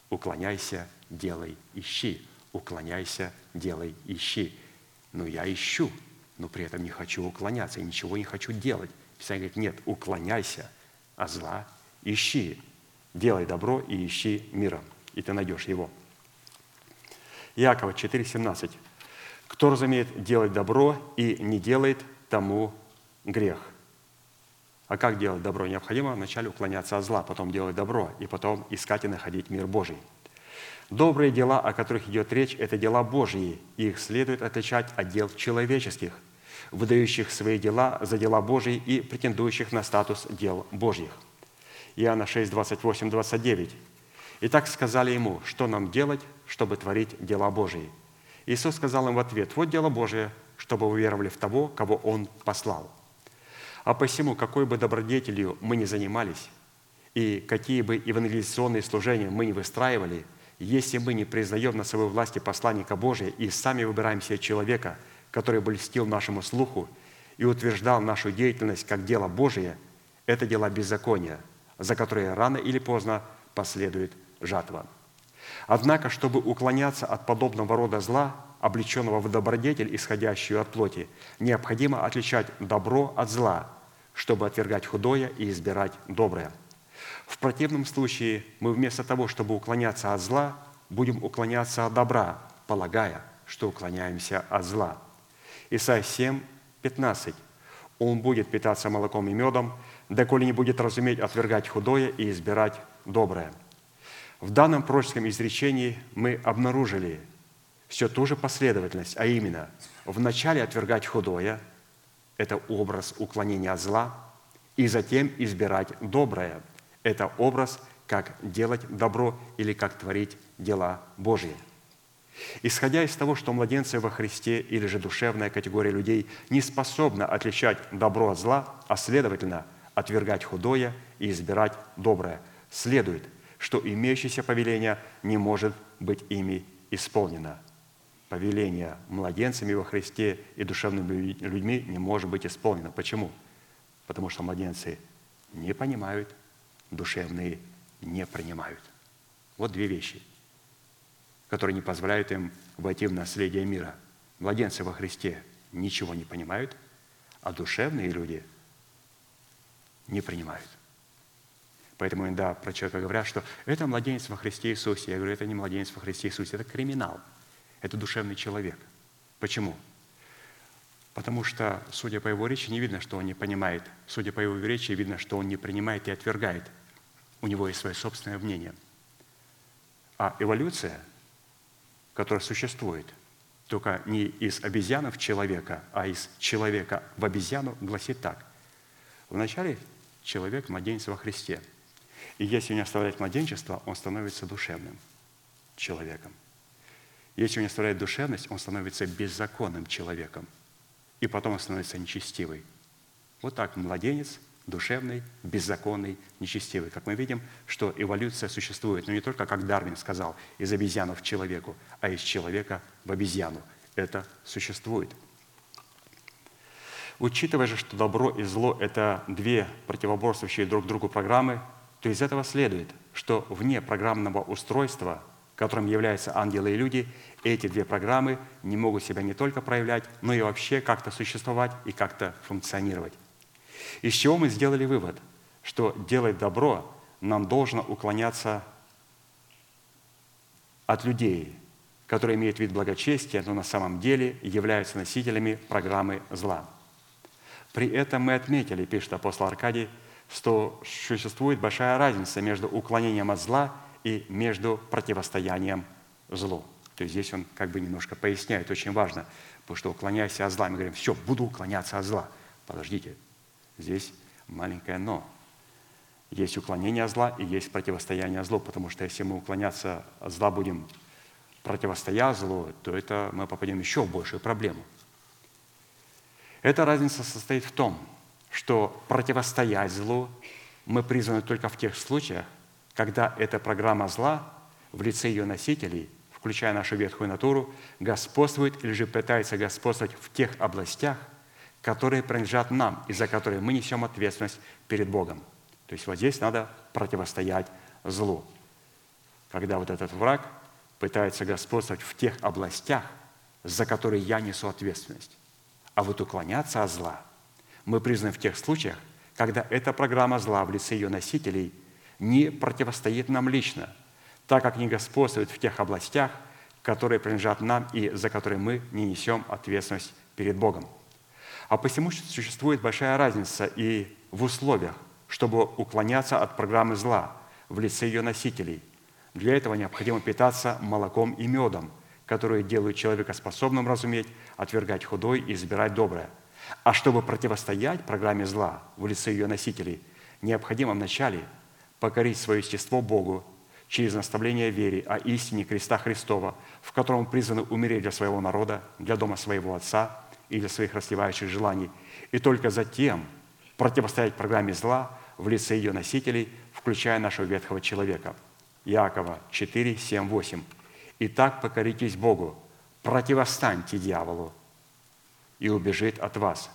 Уклоняйся, 0.09 0.89
делай, 1.11 1.59
ищи. 1.75 2.27
Уклоняйся, 2.55 3.35
делай, 3.53 3.95
ищи. 4.07 4.59
Но 5.13 5.27
я 5.27 5.45
ищу, 5.53 5.91
но 6.39 6.49
при 6.49 6.65
этом 6.65 6.83
не 6.83 6.89
хочу 6.89 7.23
уклоняться, 7.23 7.81
и 7.81 7.85
ничего 7.85 8.17
не 8.17 8.25
хочу 8.25 8.53
делать. 8.53 8.91
Писание 9.19 9.51
говорит, 9.51 9.57
нет, 9.57 9.83
уклоняйся, 9.85 10.71
а 11.17 11.29
зла 11.29 11.69
ищи. 12.03 12.59
Делай 13.13 13.45
добро 13.45 13.81
и 13.81 14.07
ищи 14.07 14.49
мира, 14.53 14.83
и 15.13 15.21
ты 15.21 15.35
найдешь 15.35 15.69
его. 15.69 15.91
Иакова 17.57 17.91
4,17. 17.91 18.71
Кто 19.49 19.71
разумеет 19.71 20.23
делать 20.23 20.53
добро 20.53 20.97
и 21.17 21.37
не 21.41 21.59
делает, 21.59 22.03
тому 22.31 22.73
грех. 23.25 23.59
А 24.89 24.97
как 24.97 25.19
делать 25.19 25.43
добро? 25.43 25.67
Необходимо 25.67 26.13
вначале 26.13 26.49
уклоняться 26.49 26.97
от 26.97 27.05
зла, 27.05 27.23
потом 27.23 27.51
делать 27.51 27.77
добро, 27.77 28.11
и 28.19 28.27
потом 28.27 28.67
искать 28.71 29.05
и 29.05 29.09
находить 29.09 29.51
мир 29.51 29.67
Божий. 29.67 29.97
Добрые 30.91 31.31
дела, 31.31 31.61
о 31.61 31.73
которых 31.73 32.09
идет 32.09 32.33
речь, 32.33 32.55
это 32.59 32.77
дела 32.77 33.03
Божьи, 33.03 33.59
их 33.77 33.99
следует 33.99 34.43
отличать 34.43 34.91
от 34.97 35.09
дел 35.09 35.31
человеческих, 35.31 36.13
выдающих 36.71 37.31
свои 37.31 37.59
дела 37.59 37.99
за 38.03 38.19
дела 38.19 38.43
Божьи 38.43 38.83
и 38.85 39.01
претендующих 39.01 39.73
на 39.73 39.83
статус 39.83 40.27
дел 40.29 40.67
Божьих. 40.71 41.11
Иоанна 41.97 42.27
6, 42.27 42.51
28, 42.51 43.11
29. 43.11 43.71
«Итак 44.43 44.67
сказали 44.67 45.13
ему, 45.13 45.41
что 45.45 45.67
нам 45.67 45.91
делать, 45.91 46.21
чтобы 46.53 46.77
творить 46.77 47.17
дела 47.19 47.51
Божьи?» 47.51 47.89
Иисус 48.45 48.77
сказал 48.77 49.09
им 49.09 49.15
в 49.15 49.19
ответ, 49.19 49.57
«Вот 49.57 49.71
дело 49.71 49.89
Божие, 49.89 50.31
чтобы 50.59 50.91
вы 50.91 51.01
веровали 51.01 51.31
в 51.31 51.39
того, 51.39 51.69
кого 51.69 51.97
Он 51.97 52.27
послал». 52.45 52.91
А 53.85 53.95
посему, 53.95 54.37
какой 54.37 54.67
бы 54.67 54.77
добродетелью 54.77 55.57
мы 55.63 55.77
ни 55.77 55.87
занимались, 55.87 56.51
и 57.15 57.41
какие 57.41 57.81
бы 57.81 58.03
евангелизационные 58.05 58.83
служения 58.83 59.31
мы 59.31 59.47
ни 59.47 59.53
выстраивали, 59.53 60.27
если 60.59 60.99
мы 60.99 61.15
не 61.15 61.25
признаем 61.25 61.75
на 61.75 61.85
своей 61.85 62.11
власти 62.11 62.39
посланника 62.39 62.97
Божия 62.97 63.29
и 63.39 63.49
сами 63.49 63.85
выбираем 63.85 64.21
себе 64.21 64.37
человека, 64.37 64.99
который 65.31 65.63
бы 65.63 65.73
льстил 65.73 66.05
нашему 66.05 66.43
слуху 66.43 66.87
и 67.39 67.47
утверждал 67.47 68.03
нашу 68.03 68.31
деятельность 68.31 68.87
как 68.87 69.07
дело 69.07 69.27
Божие, 69.27 69.79
это 70.27 70.47
дела 70.47 70.69
беззакония, 70.69 71.41
за 71.79 71.97
которые 71.97 72.35
рано 72.35 72.59
или 72.59 72.79
поздно 72.79 73.23
последует 73.55 74.13
жатва. 74.43 74.87
Однако, 75.67 76.09
чтобы 76.09 76.41
уклоняться 76.41 77.07
от 77.07 77.27
подобного 77.27 77.77
рода 77.77 78.01
зла, 78.01 78.35
облеченного 78.61 79.21
в 79.21 79.31
добродетель, 79.31 79.95
исходящую 79.95 80.61
от 80.61 80.69
плоти, 80.69 81.09
необходимо 81.41 82.05
отличать 82.05 82.47
добро 82.61 83.13
от 83.17 83.31
зла, 83.31 83.69
чтобы 84.15 84.47
отвергать 84.47 84.87
худое 84.87 85.33
и 85.39 85.51
избирать 85.51 85.93
доброе. 86.09 86.53
В 87.27 87.39
противном 87.39 87.85
случае 87.85 88.45
мы 88.61 88.73
вместо 88.73 89.05
того, 89.05 89.27
чтобы 89.27 89.55
уклоняться 89.55 90.15
от 90.15 90.21
зла, 90.21 90.57
будем 90.91 91.23
уклоняться 91.25 91.87
от 91.87 91.95
добра, 91.95 92.39
полагая, 92.67 93.23
что 93.47 93.69
уклоняемся 93.69 94.45
от 94.49 94.65
зла. 94.65 94.99
Исайя 95.71 96.03
7, 96.03 96.41
15. 96.83 97.35
«Он 97.99 98.21
будет 98.21 98.51
питаться 98.51 98.91
молоком 98.91 99.29
и 99.29 99.33
медом, 99.33 99.73
доколе 100.09 100.45
не 100.45 100.53
будет 100.53 100.81
разуметь 100.81 101.21
отвергать 101.21 101.69
худое 101.69 102.09
и 102.09 102.31
избирать 102.31 102.81
доброе». 103.05 103.53
В 104.43 104.51
данном 104.51 104.83
пророческом 104.83 105.29
изречении 105.29 105.97
мы 106.17 106.41
обнаружили 106.43 107.21
все 107.87 108.09
ту 108.09 108.27
же 108.27 108.35
последовательность, 108.35 109.17
а 109.17 109.25
именно 109.25 109.71
вначале 110.05 110.65
отвергать 110.65 111.07
худое– 111.07 111.61
это 112.39 112.57
образ 112.69 113.15
уклонения 113.19 113.71
от 113.71 113.81
зла, 113.81 114.13
и 114.77 114.89
затем 114.89 115.31
избирать 115.39 115.91
доброе– 116.01 116.61
это 117.05 117.31
образ, 117.39 117.79
как 118.09 118.35
делать 118.43 118.81
добро 118.89 119.39
или 119.59 119.73
как 119.75 119.97
творить 119.97 120.37
дела 120.59 121.01
Божьи. 121.19 121.55
Исходя 122.65 123.05
из 123.05 123.15
того, 123.15 123.37
что 123.37 123.53
младенцы 123.53 124.01
во 124.01 124.11
Христе 124.11 124.59
или 124.59 124.89
же 124.89 124.99
душевная 124.99 125.51
категория 125.51 125.93
людей 125.93 126.27
не 126.51 126.61
способна 126.63 127.27
отличать 127.27 127.79
добро 127.93 128.31
от 128.31 128.41
зла, 128.41 128.75
а 128.89 128.97
следовательно 128.97 129.65
отвергать 129.95 130.43
худое 130.43 130.93
и 131.21 131.31
избирать 131.31 131.75
доброе, 131.97 132.41
следует– 132.73 133.23
что 133.63 133.79
имеющееся 133.79 134.43
повеление 134.43 134.99
не 135.23 135.37
может 135.37 135.73
быть 136.01 136.25
ими 136.29 136.65
исполнено. 136.91 137.63
Повеление 138.29 138.97
младенцами 139.09 139.73
во 139.73 139.85
Христе 139.85 140.41
и 140.57 140.65
душевными 140.65 141.35
людьми 141.35 141.85
не 141.87 141.99
может 141.99 142.29
быть 142.29 142.45
исполнено. 142.45 142.91
Почему? 142.91 143.31
Потому 144.09 144.31
что 144.31 144.43
младенцы 144.43 144.99
не 145.53 145.75
понимают, 145.75 146.35
душевные 146.91 147.61
не 148.01 148.27
принимают. 148.27 148.81
Вот 149.57 149.71
две 149.71 149.87
вещи, 149.87 150.21
которые 151.49 151.77
не 151.77 151.83
позволяют 151.83 152.33
им 152.33 152.51
войти 152.79 153.07
в 153.07 153.13
наследие 153.13 153.65
мира. 153.65 153.95
Младенцы 154.41 154.83
во 154.83 154.93
Христе 154.93 155.41
ничего 155.71 156.17
не 156.17 156.25
понимают, 156.25 156.77
а 157.43 157.53
душевные 157.53 158.11
люди 158.11 158.43
не 160.09 160.21
принимают. 160.21 160.69
Поэтому 162.03 162.25
иногда 162.25 162.55
про 162.55 162.73
человека 162.73 163.01
говорят, 163.01 163.29
что 163.29 163.45
это 163.65 163.87
младенец 163.87 164.29
во 164.29 164.37
Христе 164.37 164.71
Иисусе. 164.71 165.13
Я 165.13 165.19
говорю, 165.19 165.35
это 165.35 165.47
не 165.47 165.55
младенец 165.55 165.93
во 165.95 166.01
Христе 166.01 166.27
Иисусе, 166.27 166.57
это 166.57 166.65
криминал. 166.65 167.21
Это 167.81 167.97
душевный 167.97 168.35
человек. 168.35 168.77
Почему? 169.39 169.77
Потому 171.15 171.45
что, 171.45 171.81
судя 171.93 172.19
по 172.19 172.27
его 172.27 172.49
речи, 172.49 172.71
не 172.71 172.81
видно, 172.81 173.01
что 173.01 173.19
он 173.19 173.27
не 173.27 173.35
понимает. 173.35 173.85
Судя 174.09 174.33
по 174.33 174.41
его 174.41 174.59
речи, 174.59 174.91
видно, 174.91 175.17
что 175.17 175.39
он 175.39 175.47
не 175.47 175.57
принимает 175.57 176.09
и 176.09 176.11
отвергает. 176.11 176.69
У 177.41 177.47
него 177.47 177.69
есть 177.69 177.79
свое 177.79 177.95
собственное 177.95 178.39
мнение. 178.41 178.75
А 180.19 180.35
эволюция, 180.41 180.99
которая 182.15 182.43
существует, 182.43 183.07
только 183.69 184.03
не 184.07 184.25
из 184.25 184.65
обезьяны 184.65 185.13
в 185.13 185.19
человека, 185.19 185.85
а 185.93 186.09
из 186.09 186.31
человека 186.41 187.05
в 187.17 187.25
обезьяну, 187.25 187.79
гласит 187.81 188.21
так. 188.21 188.45
Вначале 189.31 189.79
человек– 190.25 190.69
младенец 190.69 191.07
во 191.07 191.17
Христе– 191.17 191.63
и 192.43 192.45
если 192.45 192.75
не 192.75 192.81
оставляет 192.81 193.21
младенчество, 193.21 193.85
он 193.87 193.95
становится 193.95 194.47
душевным 194.47 194.99
человеком. 195.77 196.33
Если 197.37 197.61
он 197.61 197.63
не 197.63 197.67
оставляет 197.69 197.99
душевность, 197.99 198.51
он 198.51 198.59
становится 198.59 199.07
беззаконным 199.07 199.87
человеком. 199.87 200.49
И 201.21 201.29
потом 201.29 201.53
он 201.53 201.61
становится 201.61 201.99
нечестивый. 201.99 202.65
Вот 203.43 203.55
так 203.55 203.77
младенец, 203.77 204.41
душевный, 204.67 205.23
беззаконный, 205.45 206.19
нечестивый. 206.41 206.91
Как 206.91 207.07
мы 207.07 207.15
видим, 207.15 207.41
что 207.67 207.95
эволюция 207.97 208.49
существует, 208.49 209.07
но 209.07 209.13
не 209.13 209.21
только, 209.21 209.47
как 209.47 209.65
Дарвин 209.65 209.97
сказал, 209.97 210.35
из 210.59 210.73
обезьяну 210.73 211.15
в 211.15 211.23
человеку, 211.23 211.77
а 212.01 212.09
из 212.09 212.23
человека 212.23 212.83
в 213.05 213.13
обезьяну. 213.13 213.63
Это 213.95 214.27
существует. 214.43 215.15
Учитывая 217.21 217.69
же, 217.69 217.77
что 217.77 217.97
добро 217.97 218.31
и 218.31 218.43
зло– 218.43 218.77
это 218.81 219.23
две 219.29 219.69
противоборствующие 219.87 220.67
друг 220.67 220.89
другу 220.89 221.09
программы, 221.09 221.61
то 222.03 222.09
из 222.09 222.21
этого 222.21 222.43
следует, 222.43 222.89
что 223.15 223.47
вне 223.49 223.81
программного 223.81 224.43
устройства, 224.43 225.23
которым 225.55 225.87
являются 225.87 226.37
ангелы 226.37 226.73
и 226.73 226.77
люди, 226.77 227.09
эти 227.45 227.69
две 227.69 227.85
программы 227.85 228.39
не 228.65 228.77
могут 228.77 229.05
себя 229.05 229.23
не 229.23 229.35
только 229.35 229.61
проявлять, 229.61 230.05
но 230.21 230.35
и 230.35 230.43
вообще 230.43 230.81
как-то 230.81 231.13
существовать 231.13 231.71
и 231.85 231.93
как-то 231.93 232.35
функционировать. 232.43 233.13
Из 234.03 234.15
чего 234.15 234.37
мы 234.37 234.49
сделали 234.49 234.85
вывод, 234.85 235.17
что 235.63 235.95
делать 236.09 236.39
добро 236.39 236.93
нам 237.21 237.47
должно 237.47 237.83
уклоняться 237.83 238.65
от 240.87 241.05
людей, 241.05 241.55
которые 242.09 242.35
имеют 242.35 242.59
вид 242.59 242.73
благочестия, 242.73 243.45
но 243.47 243.55
на 243.55 243.63
самом 243.63 244.01
деле 244.01 244.37
являются 244.43 244.99
носителями 244.99 245.55
программы 245.69 246.21
зла. 246.31 246.69
При 247.73 247.89
этом 247.89 248.23
мы 248.23 248.35
отметили, 248.35 248.85
пишет 248.87 249.13
апостол 249.13 249.47
Аркадий, 249.47 249.89
что 250.33 250.81
существует 250.85 251.61
большая 251.61 251.99
разница 251.99 252.41
между 252.41 252.67
уклонением 252.67 253.31
от 253.31 253.41
зла 253.41 253.73
и 254.03 254.25
между 254.29 254.81
противостоянием 254.91 255.85
злу. 256.29 256.65
То 256.97 257.05
есть 257.05 257.13
здесь 257.13 257.33
он 257.35 257.45
как 257.55 257.71
бы 257.71 257.81
немножко 257.81 258.17
поясняет, 258.17 258.71
очень 258.71 258.93
важно, 258.93 259.27
потому 259.63 259.77
что 259.77 259.91
уклоняясь 259.91 260.41
от 260.41 260.53
зла, 260.53 260.69
мы 260.69 260.77
говорим, 260.77 260.95
все, 260.95 261.15
буду 261.15 261.45
уклоняться 261.45 261.99
от 261.99 262.05
зла. 262.05 262.29
Подождите, 262.67 263.15
здесь 263.79 264.13
маленькое 264.49 264.99
«но». 264.99 265.29
Есть 266.31 266.57
уклонение 266.57 267.05
от 267.05 267.11
зла 267.11 267.35
и 267.39 267.45
есть 267.45 267.71
противостояние 267.71 268.43
злу, 268.45 268.59
потому 268.59 268.89
что 268.89 269.05
если 269.05 269.23
мы 269.23 269.37
уклоняться 269.37 270.03
от 270.19 270.33
зла 270.33 270.51
будем 270.51 270.89
противостоя 271.63 272.33
злу, 272.33 272.73
то 272.83 272.97
это 272.97 273.29
мы 273.35 273.47
попадем 273.47 273.79
еще 273.79 274.03
в 274.03 274.11
большую 274.11 274.41
проблему. 274.41 274.83
Эта 276.63 276.87
разница 276.87 277.23
состоит 277.23 277.65
в 277.65 277.73
том, 277.73 277.99
что 278.53 279.03
противостоять 279.09 279.91
злу 279.91 280.29
мы 280.85 281.03
призваны 281.03 281.41
только 281.41 281.69
в 281.69 281.77
тех 281.77 281.97
случаях, 281.97 282.45
когда 282.95 283.35
эта 283.39 283.59
программа 283.59 284.09
зла 284.09 284.53
в 284.93 285.01
лице 285.03 285.29
ее 285.29 285.47
носителей, 285.47 286.09
включая 286.31 286.75
нашу 286.75 286.97
ветхую 286.97 287.29
натуру, 287.29 287.75
господствует 287.99 288.85
или 288.85 288.93
же 288.93 289.07
пытается 289.07 289.57
господствовать 289.57 290.15
в 290.21 290.31
тех 290.33 290.51
областях, 290.59 291.17
которые 291.81 292.23
принадлежат 292.23 292.71
нам 292.71 293.03
и 293.09 293.15
за 293.15 293.27
которые 293.27 293.61
мы 293.61 293.73
несем 293.73 294.05
ответственность 294.05 294.61
перед 294.87 295.09
Богом. 295.09 295.43
То 295.87 295.95
есть 295.95 296.07
вот 296.07 296.17
здесь 296.17 296.41
надо 296.41 296.69
противостоять 296.93 297.69
злу. 298.05 298.45
Когда 299.51 299.79
вот 299.79 299.91
этот 299.91 300.13
враг 300.13 300.47
пытается 300.99 301.45
господствовать 301.45 302.03
в 302.03 302.15
тех 302.17 302.35
областях, 302.43 303.05
за 303.65 303.87
которые 303.87 304.23
я 304.23 304.41
несу 304.41 304.69
ответственность. 304.69 305.37
А 305.95 306.03
вот 306.03 306.21
уклоняться 306.21 306.83
от 306.83 306.91
зла– 306.91 307.23
мы 307.85 308.01
признаны 308.01 308.33
в 308.33 308.39
тех 308.39 308.57
случаях, 308.57 308.99
когда 309.37 309.67
эта 309.71 309.93
программа 309.93 310.39
зла 310.39 310.65
в 310.65 310.71
лице 310.71 310.95
ее 310.95 311.09
носителей 311.09 311.73
не 312.19 312.51
противостоит 312.51 313.29
нам 313.29 313.49
лично, 313.49 313.93
так 314.47 314.63
как 314.63 314.77
не 314.77 314.89
господствует 314.89 315.51
в 315.51 315.59
тех 315.59 315.81
областях, 315.81 316.31
которые 316.83 317.19
принадлежат 317.21 317.61
нам 317.61 317.87
и 317.93 318.11
за 318.11 318.29
которые 318.29 318.59
мы 318.59 318.83
не 318.93 319.07
несем 319.07 319.45
ответственность 319.49 320.15
перед 320.37 320.57
Богом. 320.57 320.87
А 321.69 321.77
посему 321.77 322.11
существует 322.11 322.81
большая 322.81 323.17
разница 323.17 323.67
и 323.67 324.15
в 324.31 324.43
условиях, 324.43 324.95
чтобы 325.29 325.65
уклоняться 325.65 326.41
от 326.41 326.57
программы 326.57 326.97
зла 326.97 327.37
в 327.69 327.81
лице 327.81 328.07
ее 328.07 328.23
носителей. 328.23 328.83
Для 329.35 329.57
этого 329.57 329.75
необходимо 329.75 330.21
питаться 330.21 330.79
молоком 330.83 331.33
и 331.35 331.47
медом, 331.47 331.91
которые 332.27 332.63
делают 332.63 332.97
человека 332.97 333.33
способным 333.33 333.89
разуметь, 333.89 334.29
отвергать 334.57 335.05
худой 335.05 335.41
и 335.41 335.55
избирать 335.55 335.95
доброе– 335.95 336.29
а 336.85 336.93
чтобы 336.93 337.23
противостоять 337.23 338.05
программе 338.05 338.47
зла 338.47 338.83
в 338.97 339.07
лице 339.07 339.33
ее 339.33 339.47
носителей, 339.47 340.03
необходимо 340.41 340.93
вначале 340.93 341.41
покорить 342.01 342.37
свое 342.37 342.61
естество 342.61 343.01
Богу 343.01 343.45
через 343.89 344.15
наставление 344.15 344.71
вере 344.71 345.05
о 345.07 345.19
истине 345.19 345.65
креста 345.65 345.99
Христова, 345.99 346.55
в 346.81 346.93
котором 346.93 347.27
призваны 347.27 347.63
умереть 347.63 348.03
для 348.03 348.11
своего 348.11 348.41
народа, 348.41 348.83
для 348.99 349.17
дома 349.17 349.37
своего 349.37 349.75
Отца 349.75 350.25
и 350.49 350.59
для 350.59 350.69
своих 350.69 350.95
расливающих 350.95 351.49
желаний, 351.49 351.91
и 352.31 352.39
только 352.39 352.71
затем 352.71 353.25
противостоять 353.77 354.35
программе 354.35 354.73
зла 354.73 355.19
в 355.37 355.49
лице 355.49 355.77
ее 355.77 355.93
носителей, 355.93 356.49
включая 356.73 357.19
нашего 357.19 357.47
ветхого 357.47 357.81
человека. 357.81 358.35
Иакова 358.85 359.39
4, 359.51 359.97
7, 359.97 360.29
8. 360.29 360.63
«Итак, 361.21 361.61
покоритесь 361.61 362.17
Богу, 362.17 362.57
противостаньте 363.03 363.99
дьяволу, 363.99 364.53
и 365.63 365.69
убежит 365.69 366.19
от 366.19 366.37
вас. 366.37 366.71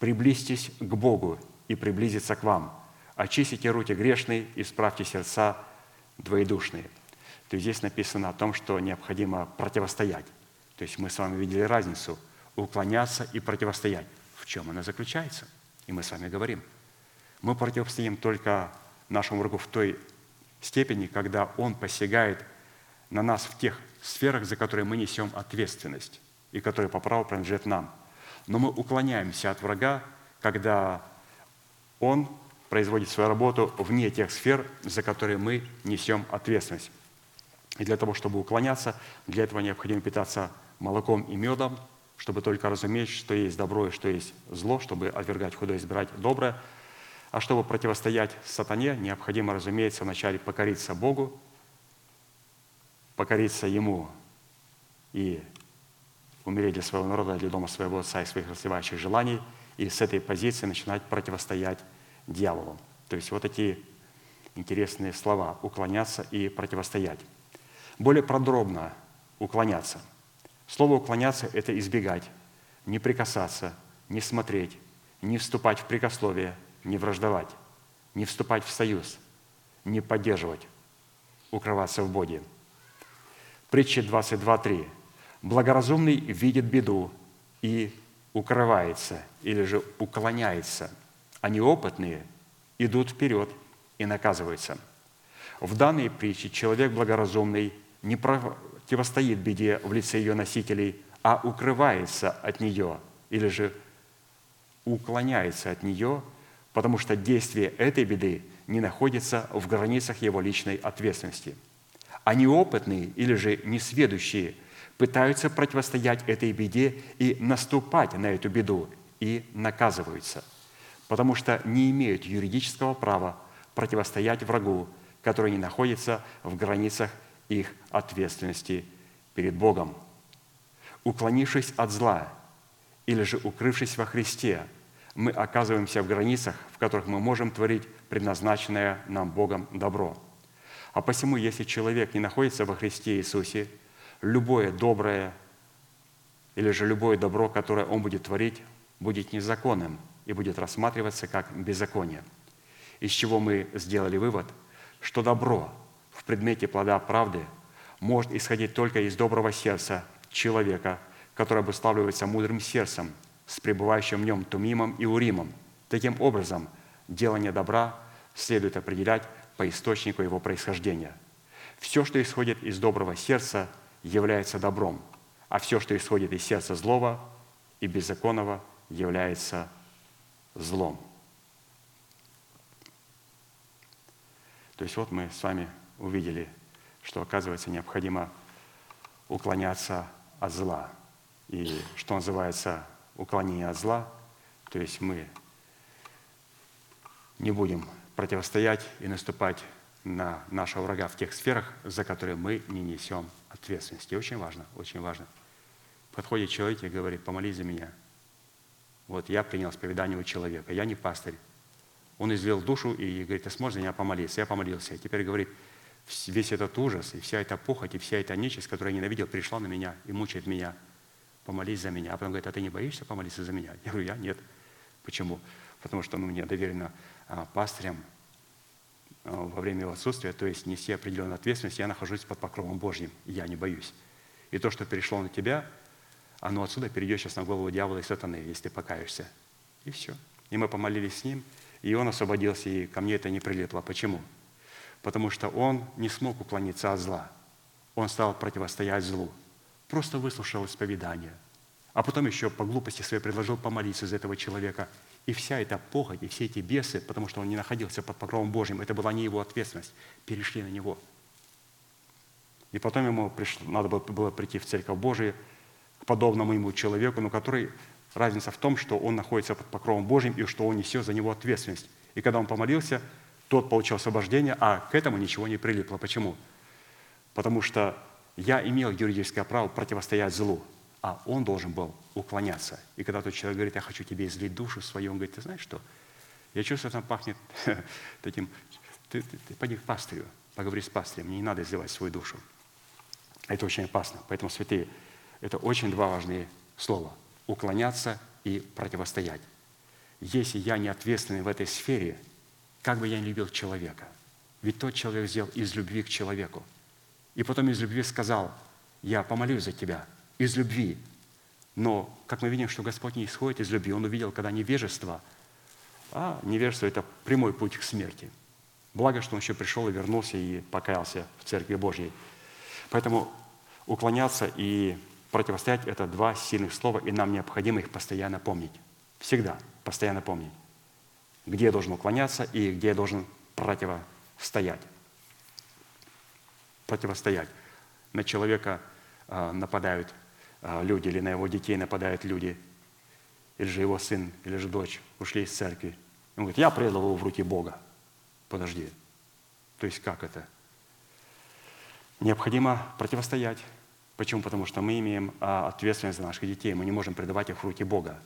Приблизьтесь 0.00 0.72
к 0.80 0.94
Богу, 0.94 1.38
и 1.68 1.76
приблизится 1.76 2.34
к 2.34 2.42
вам. 2.42 2.76
Очистите 3.14 3.70
руки 3.70 3.94
грешные, 3.94 4.48
исправьте 4.56 5.04
сердца 5.04 5.56
двоедушные». 6.18 6.90
То 7.48 7.54
есть 7.54 7.62
здесь 7.62 7.82
написано 7.82 8.30
о 8.30 8.32
том, 8.32 8.54
что 8.54 8.80
необходимо 8.80 9.46
противостоять. 9.46 10.26
То 10.76 10.82
есть 10.82 10.98
мы 10.98 11.10
с 11.10 11.18
вами 11.18 11.36
видели 11.36 11.60
разницу– 11.60 12.18
уклоняться 12.56 13.28
и 13.32 13.38
противостоять. 13.38 14.06
В 14.34 14.46
чем 14.46 14.68
она 14.68 14.82
заключается? 14.82 15.46
И 15.86 15.92
мы 15.92 16.02
с 16.02 16.10
вами 16.10 16.28
говорим. 16.28 16.60
Мы 17.40 17.54
противостоим 17.54 18.16
только 18.16 18.72
нашему 19.08 19.40
врагу 19.40 19.58
в 19.58 19.68
той 19.68 19.96
степени, 20.60 21.06
когда 21.06 21.52
он 21.56 21.76
посягает 21.76 22.44
на 23.10 23.22
нас 23.22 23.44
в 23.44 23.56
тех 23.58 23.78
сферах, 24.00 24.44
за 24.44 24.56
которые 24.56 24.84
мы 24.84 24.96
несем 24.96 25.30
ответственность 25.34 26.20
и 26.52 26.60
которые 26.60 26.88
по 26.88 27.00
праву 27.00 27.24
принадлежат 27.24 27.66
нам. 27.66 27.90
Но 28.46 28.58
мы 28.58 28.70
уклоняемся 28.70 29.50
от 29.50 29.62
врага, 29.62 30.02
когда 30.40 31.02
он 32.00 32.28
производит 32.68 33.08
свою 33.08 33.28
работу 33.28 33.72
вне 33.78 34.10
тех 34.10 34.30
сфер, 34.30 34.66
за 34.82 35.02
которые 35.02 35.38
мы 35.38 35.64
несем 35.84 36.24
ответственность. 36.30 36.90
И 37.78 37.84
для 37.84 37.96
того, 37.96 38.14
чтобы 38.14 38.38
уклоняться, 38.38 38.96
для 39.26 39.44
этого 39.44 39.60
необходимо 39.60 40.00
питаться 40.00 40.50
молоком 40.78 41.22
и 41.22 41.36
медом, 41.36 41.78
чтобы 42.16 42.42
только 42.42 42.68
разуметь, 42.68 43.08
что 43.08 43.34
есть 43.34 43.56
добро 43.56 43.88
и 43.88 43.90
что 43.90 44.08
есть 44.08 44.34
зло, 44.50 44.78
чтобы 44.78 45.08
отвергать 45.08 45.54
худое 45.54 45.76
и 45.76 45.80
избирать 45.80 46.08
доброе– 46.20 46.56
а 47.32 47.40
чтобы 47.40 47.64
противостоять 47.64 48.36
сатане, 48.44 48.94
необходимо, 48.94 49.54
разумеется, 49.54 50.04
вначале 50.04 50.38
покориться 50.38 50.94
Богу, 50.94 51.40
покориться 53.16 53.66
Ему 53.66 54.10
и 55.14 55.42
умереть 56.44 56.74
для 56.74 56.82
своего 56.82 57.06
народа, 57.06 57.36
для 57.36 57.50
дома 57.50 57.68
своего 57.68 57.98
отца 58.00 58.22
и 58.22 58.26
своих 58.26 58.48
развивающих 58.48 58.98
желаний, 58.98 59.40
и 59.76 59.88
с 59.88 60.00
этой 60.00 60.20
позиции 60.20 60.66
начинать 60.66 61.02
противостоять 61.02 61.78
дьяволу. 62.26 62.78
То 63.08 63.16
есть 63.16 63.30
вот 63.30 63.42
такие 63.42 63.78
интересные 64.54 65.12
слова– 65.12 65.58
уклоняться 65.62 66.26
и 66.30 66.48
противостоять. 66.48 67.20
Более 67.98 68.22
подробно 68.22 68.92
уклоняться. 69.38 70.00
Слово 70.66 70.94
«уклоняться»– 70.94 71.48
это 71.52 71.78
избегать, 71.78 72.30
не 72.86 72.98
прикасаться, 72.98 73.74
не 74.08 74.20
смотреть, 74.20 74.78
не 75.20 75.38
вступать 75.38 75.78
в 75.78 75.84
прикословие– 75.84 76.56
не 76.84 76.98
враждовать, 76.98 77.48
не 78.14 78.24
вступать 78.24 78.64
в 78.64 78.70
союз, 78.70 79.18
не 79.84 80.00
поддерживать, 80.00 80.66
укрываться 81.50 82.02
в 82.02 82.10
Боге. 82.10 82.42
Притча 83.70 84.00
22.3. 84.00 84.88
Благоразумный 85.42 86.16
видит 86.16 86.64
беду 86.64 87.10
и 87.60 87.92
укрывается 88.32 89.22
или 89.42 89.62
же 89.64 89.82
уклоняется, 89.98 90.90
а 91.40 91.48
неопытные 91.48 92.22
идут 92.78 93.10
вперед 93.10 93.48
и 93.98 94.06
наказываются. 94.06 94.78
В 95.60 95.76
данной 95.76 96.10
притче 96.10 96.48
человек 96.48 96.92
благоразумный 96.92 97.72
не 98.02 98.16
противостоит 98.16 99.38
беде 99.38 99.80
в 99.84 99.92
лице 99.92 100.18
ее 100.18 100.34
носителей, 100.34 101.00
а 101.22 101.40
укрывается 101.42 102.30
от 102.30 102.60
нее 102.60 102.98
или 103.30 103.48
же 103.48 103.72
уклоняется 104.84 105.70
от 105.70 105.82
нее 105.82 106.22
потому 106.72 106.98
что 106.98 107.16
действие 107.16 107.68
этой 107.78 108.04
беды 108.04 108.42
не 108.66 108.80
находится 108.80 109.48
в 109.52 109.66
границах 109.66 110.22
его 110.22 110.40
личной 110.40 110.76
ответственности. 110.76 111.54
А 112.24 112.34
неопытные 112.34 113.12
или 113.16 113.34
же 113.34 113.58
несведущие 113.64 114.54
пытаются 115.02 115.50
противостоять 115.50 116.22
этой 116.28 116.52
беде 116.52 116.94
и 117.18 117.36
наступать 117.40 118.12
на 118.12 118.26
эту 118.26 118.48
беду, 118.48 118.88
и 119.18 119.44
наказываются, 119.52 120.44
потому 121.08 121.34
что 121.34 121.60
не 121.64 121.90
имеют 121.90 122.22
юридического 122.22 122.94
права 122.94 123.36
противостоять 123.74 124.44
врагу, 124.44 124.86
который 125.20 125.50
не 125.50 125.58
находится 125.58 126.24
в 126.44 126.54
границах 126.54 127.10
их 127.48 127.72
ответственности 127.90 128.84
перед 129.34 129.54
Богом. 129.54 129.96
Уклонившись 131.02 131.74
от 131.76 131.90
зла 131.90 132.32
или 133.06 133.24
же 133.24 133.40
укрывшись 133.42 133.98
во 133.98 134.06
Христе– 134.06 134.62
мы 135.16 135.32
оказываемся 135.32 136.02
в 136.02 136.06
границах, 136.06 136.54
в 136.72 136.78
которых 136.78 137.08
мы 137.08 137.18
можем 137.18 137.50
творить 137.50 137.88
предназначенное 138.08 139.02
нам 139.08 139.30
Богом 139.32 139.66
добро. 139.72 140.16
А 140.92 141.02
посему, 141.02 141.36
если 141.36 141.64
человек 141.64 142.14
не 142.14 142.20
находится 142.20 142.64
во 142.64 142.76
Христе 142.76 143.16
Иисусе, 143.16 143.66
любое 144.22 144.72
доброе 144.72 145.34
или 146.54 146.70
же 146.70 146.86
любое 146.86 147.16
добро, 147.18 147.48
которое 147.48 147.84
он 147.84 148.02
будет 148.02 148.24
творить, 148.24 148.62
будет 149.00 149.32
незаконным 149.32 149.98
и 150.24 150.32
будет 150.32 150.58
рассматриваться 150.58 151.26
как 151.26 151.54
беззаконие. 151.54 152.22
Из 153.00 153.10
чего 153.10 153.40
мы 153.40 153.68
сделали 153.74 154.16
вывод, 154.16 154.46
что 155.00 155.22
добро 155.22 155.72
в 156.10 156.24
предмете 156.24 156.68
плода 156.68 156.98
правды 156.98 157.40
может 158.00 158.32
исходить 158.32 158.74
только 158.74 159.00
из 159.00 159.16
доброго 159.16 159.52
сердца 159.52 160.04
человека, 160.30 160.98
который 161.34 161.60
обуславливается 161.60 162.26
мудрым 162.26 162.60
сердцем– 162.60 163.12
с 163.52 163.60
пребывающим 163.60 164.22
в 164.22 164.24
нем 164.24 164.44
Тумимом 164.44 164.96
и 164.96 165.04
Уримом. 165.04 165.52
Таким 165.88 166.18
образом, 166.20 166.68
делание 167.08 167.52
добра 167.52 167.98
следует 168.34 168.76
определять 168.78 169.22
по 169.56 169.68
источнику 169.68 170.22
его 170.22 170.40
происхождения. 170.40 171.14
Все, 171.78 172.04
что 172.04 172.20
исходит 172.22 172.62
из 172.62 172.78
доброго 172.78 173.14
сердца, 173.14 173.68
является 174.02 174.58
добром, 174.58 175.00
а 175.48 175.58
все, 175.58 175.80
что 175.80 175.96
исходит 175.96 176.32
из 176.32 176.42
сердца 176.44 176.74
злого 176.74 177.20
и 177.80 177.86
беззаконного, 177.86 178.62
является 178.88 179.68
злом. 180.54 181.00
То 184.76 184.84
есть 184.84 184.96
вот 184.96 185.10
мы 185.10 185.30
с 185.30 185.42
вами 185.42 185.68
увидели, 185.98 186.48
что, 187.02 187.22
оказывается, 187.22 187.70
необходимо 187.70 188.30
уклоняться 189.28 190.08
от 190.40 190.52
зла. 190.52 190.90
И 191.48 191.80
что 191.96 192.14
называется 192.14 192.86
уклонение 193.16 193.68
от 193.68 193.78
зла, 193.78 194.08
то 194.70 194.78
есть 194.78 195.00
мы 195.00 195.28
не 197.38 197.50
будем 197.50 197.86
противостоять 198.16 198.86
и 199.00 199.06
наступать 199.06 199.62
на 200.04 200.42
нашего 200.50 200.84
врага 200.84 201.08
в 201.08 201.16
тех 201.16 201.32
сферах, 201.32 201.72
за 201.84 202.04
которые 202.04 202.36
мы 202.36 202.62
не 202.68 202.80
несем 202.80 203.28
ответственности. 203.52 204.14
очень 204.14 204.38
важно, 204.38 204.66
очень 204.76 205.00
важно. 205.00 205.26
Подходит 206.12 206.50
человек 206.50 206.82
и 206.82 206.88
говорит, 206.88 207.24
помолись 207.24 207.56
за 207.56 207.64
меня. 207.64 207.90
Вот 209.08 209.28
я 209.28 209.42
принял 209.42 209.70
исповедание 209.70 210.18
у 210.18 210.22
человека, 210.22 210.72
я 210.72 210.84
не 210.84 210.94
пастырь. 210.94 211.34
Он 212.18 212.32
излил 212.34 212.60
душу 212.60 212.92
и 212.92 213.24
говорит, 213.24 213.44
ты 213.44 213.50
сможешь 213.50 213.74
за 213.74 213.80
меня 213.80 213.92
помолиться? 213.92 214.40
Я 214.40 214.46
помолился. 214.46 214.94
И 214.94 214.98
теперь 214.98 215.24
говорит, 215.24 215.48
весь 216.26 216.52
этот 216.52 216.76
ужас 216.78 217.14
и 217.14 217.20
вся 217.20 217.40
эта 217.40 217.56
похоть 217.56 217.94
и 217.94 217.98
вся 217.98 218.18
эта 218.18 218.36
нечисть, 218.36 218.68
которую 218.68 218.94
я 218.94 219.00
ненавидел, 219.00 219.26
пришла 219.26 219.58
на 219.60 219.66
меня 219.66 219.96
и 220.06 220.12
мучает 220.12 220.46
меня– 220.46 220.76
помолись 221.44 221.80
за 221.80 221.90
меня. 221.90 222.10
А 222.10 222.16
потом 222.16 222.28
говорит, 222.28 222.46
а 222.46 222.52
ты 222.52 222.60
не 222.60 222.70
боишься 222.70 223.04
помолиться 223.04 223.44
за 223.44 223.52
меня? 223.52 223.74
Я 223.84 223.90
говорю, 223.90 224.06
я 224.06 224.16
нет. 224.16 224.38
Почему? 225.02 225.40
Потому 225.80 226.02
что 226.02 226.16
ну, 226.16 226.26
мне 226.26 226.46
доверено 226.46 226.92
а, 227.26 227.46
пастырям 227.46 227.96
а, 227.96 228.11
во 229.24 229.60
время 229.60 229.82
его 229.82 229.92
отсутствия, 229.92 230.32
то 230.32 230.46
есть 230.46 230.66
нести 230.66 230.92
определенную 230.92 231.34
ответственность, 231.34 231.78
я 231.78 231.86
нахожусь 231.86 232.24
под 232.24 232.38
покровом 232.38 232.78
Божьим, 232.78 233.10
я 233.24 233.46
не 233.46 233.56
боюсь. 233.56 233.92
И 234.50 234.58
то, 234.58 234.70
что 234.70 234.84
перешло 234.84 235.22
на 235.22 235.28
тебя, 235.28 235.64
оно 236.40 236.62
отсюда 236.62 236.88
перейдет 236.88 237.20
сейчас 237.20 237.36
на 237.36 237.44
голову 237.44 237.70
дьявола 237.70 237.98
и 237.98 238.02
сатаны, 238.02 238.36
если 238.36 238.64
ты 238.64 238.70
покаешься. 238.70 239.28
И 239.84 239.90
все. 239.90 240.14
И 240.50 240.56
мы 240.56 240.68
помолились 240.68 241.18
с 241.18 241.24
ним, 241.24 241.44
и 241.82 241.94
он 241.94 242.08
освободился, 242.08 242.68
и 242.68 242.86
ко 242.86 243.00
мне 243.00 243.14
это 243.14 243.30
не 243.30 243.40
прилепло. 243.40 243.80
Почему? 243.80 244.20
Потому 245.02 245.30
что 245.30 245.48
он 245.48 245.84
не 245.96 246.08
смог 246.08 246.40
уклониться 246.40 246.92
от 246.92 247.00
зла. 247.00 247.30
Он 247.94 248.08
стал 248.08 248.34
противостоять 248.34 249.04
злу 249.04 249.30
просто 249.92 250.16
выслушал 250.16 250.64
исповедание, 250.64 251.34
а 251.92 252.02
потом 252.02 252.26
еще 252.26 252.48
по 252.48 252.64
глупости 252.64 253.02
своей 253.02 253.22
предложил 253.22 253.58
помолиться 253.58 254.06
за 254.06 254.16
этого 254.16 254.36
человека. 254.36 254.88
И 255.26 255.32
вся 255.32 255.60
эта 255.60 255.78
похоть, 255.78 256.22
и 256.22 256.28
все 256.28 256.46
эти 256.46 256.58
бесы, 256.58 257.00
потому 257.00 257.28
что 257.28 257.40
он 257.40 257.48
не 257.48 257.56
находился 257.56 258.02
под 258.02 258.16
покровом 258.16 258.50
Божьим, 258.50 258.80
это 258.80 258.92
была 258.92 259.12
не 259.12 259.22
его 259.22 259.40
ответственность, 259.40 259.94
перешли 260.26 260.62
на 260.62 260.68
него. 260.68 260.98
И 262.72 262.78
потом 262.78 263.06
ему 263.06 263.30
пришло, 263.30 263.70
надо 263.70 263.88
было 263.88 264.30
прийти 264.30 264.58
в 264.58 264.66
Церковь 264.66 264.98
Божию 264.98 265.34
к 266.00 266.06
подобному 266.06 266.52
ему 266.52 266.72
человеку, 266.72 267.20
но 267.20 267.30
который 267.30 267.70
разница 268.14 268.50
в 268.50 268.56
том, 268.56 268.76
что 268.76 268.98
он 268.98 269.14
находится 269.14 269.54
под 269.54 269.66
покровом 269.66 270.06
Божьим 270.06 270.32
и 270.32 270.44
что 270.44 270.66
он 270.66 270.76
несет 270.76 271.04
за 271.04 271.14
него 271.14 271.30
ответственность. 271.30 271.88
И 272.14 272.20
когда 272.20 272.38
он 272.38 272.46
помолился, 272.46 273.00
тот 273.48 273.68
получил 273.68 273.96
освобождение, 273.96 274.56
а 274.58 274.80
к 274.90 274.94
этому 274.94 275.18
ничего 275.18 275.46
не 275.46 275.56
прилипло. 275.56 275.98
Почему? 275.98 276.36
Потому 277.34 277.62
что 277.62 277.96
я 278.36 278.66
имел 278.66 278.90
юридическое 278.90 279.44
право 279.44 279.68
противостоять 279.68 280.34
злу, 280.34 280.62
а 281.02 281.20
он 281.26 281.44
должен 281.44 281.72
был 281.72 281.94
уклоняться. 282.14 282.80
И 282.96 283.02
когда 283.02 283.20
тот 283.20 283.34
человек 283.34 283.56
говорит, 283.56 283.74
я 283.74 283.80
хочу 283.80 284.04
тебе 284.04 284.26
излить 284.26 284.54
душу 284.54 284.80
свою, 284.80 285.10
он 285.10 285.18
говорит, 285.18 285.34
ты 285.34 285.42
знаешь 285.42 285.60
что? 285.60 285.80
Я 286.54 286.62
чувствую, 286.62 286.92
там 286.92 287.02
пахнет 287.02 287.36
таким, 288.22 288.48
ты, 289.08 289.22
ты, 289.22 289.36
ты 289.48 289.54
пойди 289.56 289.76
к 289.76 289.82
пастырю. 289.82 290.24
Поговори 290.54 290.80
с 290.80 290.88
пастырем, 290.88 291.26
мне 291.26 291.38
не 291.38 291.42
надо 291.42 291.62
изливать 291.62 291.90
свою 291.90 292.12
душу. 292.12 292.38
Это 293.48 293.66
очень 293.66 293.84
опасно. 293.84 294.20
Поэтому, 294.28 294.48
святые, 294.48 294.86
это 295.40 295.56
очень 295.56 295.90
два 295.90 296.06
важные 296.08 296.46
слова. 296.76 297.12
Уклоняться 297.46 298.20
и 298.44 298.60
противостоять. 298.60 299.40
Если 300.20 300.58
я 300.58 300.78
не 300.78 300.88
ответственный 300.88 301.42
в 301.42 301.48
этой 301.48 301.66
сфере, 301.66 302.16
как 302.82 302.98
бы 302.98 303.08
я 303.08 303.18
не 303.18 303.26
любил 303.26 303.48
человека, 303.48 304.06
ведь 304.60 304.78
тот 304.78 304.94
человек 304.94 305.28
сделал 305.28 305.50
из 305.54 305.74
любви 305.74 306.04
к 306.04 306.08
человеку. 306.08 306.62
И 307.34 307.42
потом 307.42 307.70
из 307.70 307.80
любви 307.80 308.02
сказал, 308.04 308.52
я 309.00 309.24
помолюсь 309.24 309.64
за 309.64 309.72
тебя, 309.72 310.06
из 310.42 310.56
любви. 310.56 310.98
Но, 311.76 312.12
как 312.26 312.42
мы 312.42 312.48
видим, 312.48 312.68
что 312.68 312.82
Господь 312.82 313.16
не 313.16 313.24
исходит 313.24 313.60
из 313.60 313.70
любви, 313.70 313.92
Он 313.92 314.04
увидел, 314.04 314.32
когда 314.32 314.50
невежество, 314.50 315.20
а 316.10 316.38
невежество– 316.42 316.86
это 316.88 317.04
прямой 317.24 317.52
путь 317.52 317.76
к 317.76 317.82
смерти. 317.82 318.30
Благо, 318.92 319.22
что 319.22 319.34
Он 319.34 319.40
еще 319.40 319.54
пришел 319.54 319.88
и 319.88 319.92
вернулся 319.92 320.36
и 320.36 320.60
покаялся 320.70 321.26
в 321.38 321.44
Церкви 321.44 321.76
Божьей. 321.76 322.12
Поэтому 322.90 323.32
уклоняться 323.86 324.50
и 324.56 324.98
противостоять– 325.30 325.84
это 325.86 326.06
два 326.06 326.34
сильных 326.34 326.74
слова, 326.74 326.98
и 326.98 327.10
нам 327.12 327.32
необходимо 327.32 327.80
их 327.80 327.90
постоянно 327.90 328.38
помнить. 328.38 328.72
Всегда 329.18 329.56
постоянно 329.84 330.20
помнить, 330.20 330.52
где 331.46 331.66
я 331.66 331.72
должен 331.72 331.92
уклоняться 331.92 332.44
и 332.52 332.72
где 332.72 332.88
я 332.88 332.94
должен 332.94 333.24
противостоять. 333.54 334.80
Противостоять. 336.86 337.48
На 338.12 338.24
человека 338.24 338.80
а, 339.28 339.52
нападают 339.52 340.12
люди, 340.62 341.08
или 341.08 341.20
на 341.20 341.30
его 341.30 341.46
детей 341.46 341.76
нападают 341.76 342.24
люди, 342.24 342.56
или 343.58 343.68
же 343.68 343.80
его 343.80 343.98
сын, 343.98 344.32
или 344.44 344.56
же 344.56 344.68
дочь 344.68 345.00
ушли 345.18 345.42
из 345.42 345.52
церкви. 345.52 345.96
Он 346.36 346.44
говорит, 346.44 346.58
я 346.58 346.70
предал 346.70 347.02
его 347.02 347.14
в 347.14 347.22
руки 347.22 347.42
Бога. 347.42 347.78
Подожди. 348.48 348.88
То 349.78 349.86
есть 349.86 350.00
как 350.00 350.22
это? 350.24 350.46
Необходимо 352.20 352.94
противостоять. 352.98 353.58
Почему? 354.16 354.42
Потому 354.42 354.66
что 354.66 354.80
мы 354.80 354.98
имеем 355.00 355.34
а, 355.40 355.68
ответственность 355.68 356.18
за 356.18 356.24
наших 356.24 356.46
детей. 356.46 356.74
Мы 356.74 356.84
не 356.84 356.92
можем 356.92 357.14
предавать 357.14 357.50
их 357.50 357.58
в 357.58 357.64
руки 357.64 357.82
Бога. 357.82 358.18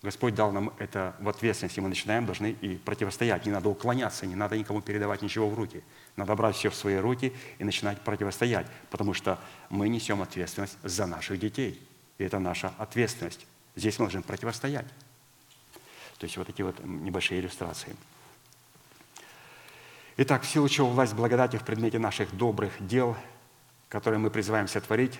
Господь 0.00 0.34
дал 0.34 0.52
нам 0.52 0.72
это 0.78 1.16
в 1.18 1.28
ответственность, 1.28 1.76
и 1.76 1.80
мы 1.80 1.88
начинаем, 1.88 2.24
должны 2.24 2.52
и 2.52 2.76
противостоять. 2.76 3.46
Не 3.46 3.52
надо 3.52 3.68
уклоняться, 3.68 4.26
не 4.26 4.36
надо 4.36 4.56
никому 4.56 4.80
передавать 4.80 5.22
ничего 5.22 5.48
в 5.48 5.54
руки. 5.54 5.82
Надо 6.14 6.36
брать 6.36 6.54
все 6.54 6.70
в 6.70 6.74
свои 6.76 6.96
руки 6.96 7.32
и 7.58 7.64
начинать 7.64 8.00
противостоять, 8.02 8.66
потому 8.90 9.12
что 9.12 9.40
мы 9.70 9.88
несем 9.88 10.22
ответственность 10.22 10.78
за 10.84 11.06
наших 11.06 11.40
детей. 11.40 11.82
И 12.18 12.24
это 12.24 12.38
наша 12.38 12.72
ответственность. 12.78 13.44
Здесь 13.74 13.98
мы 13.98 14.04
должны 14.04 14.22
противостоять. 14.22 14.86
То 16.18 16.26
есть 16.26 16.36
вот 16.36 16.46
такие 16.46 16.66
вот 16.66 16.76
небольшие 16.84 17.40
иллюстрации. 17.40 17.96
Итак, 20.16 20.42
в 20.42 20.46
силу 20.46 20.68
чего 20.68 20.88
власть 20.88 21.14
благодати 21.14 21.56
в 21.56 21.64
предмете 21.64 21.98
наших 21.98 22.36
добрых 22.36 22.72
дел, 22.78 23.16
которые 23.88 24.20
мы 24.20 24.30
призываем 24.30 24.68
сотворить, 24.68 25.18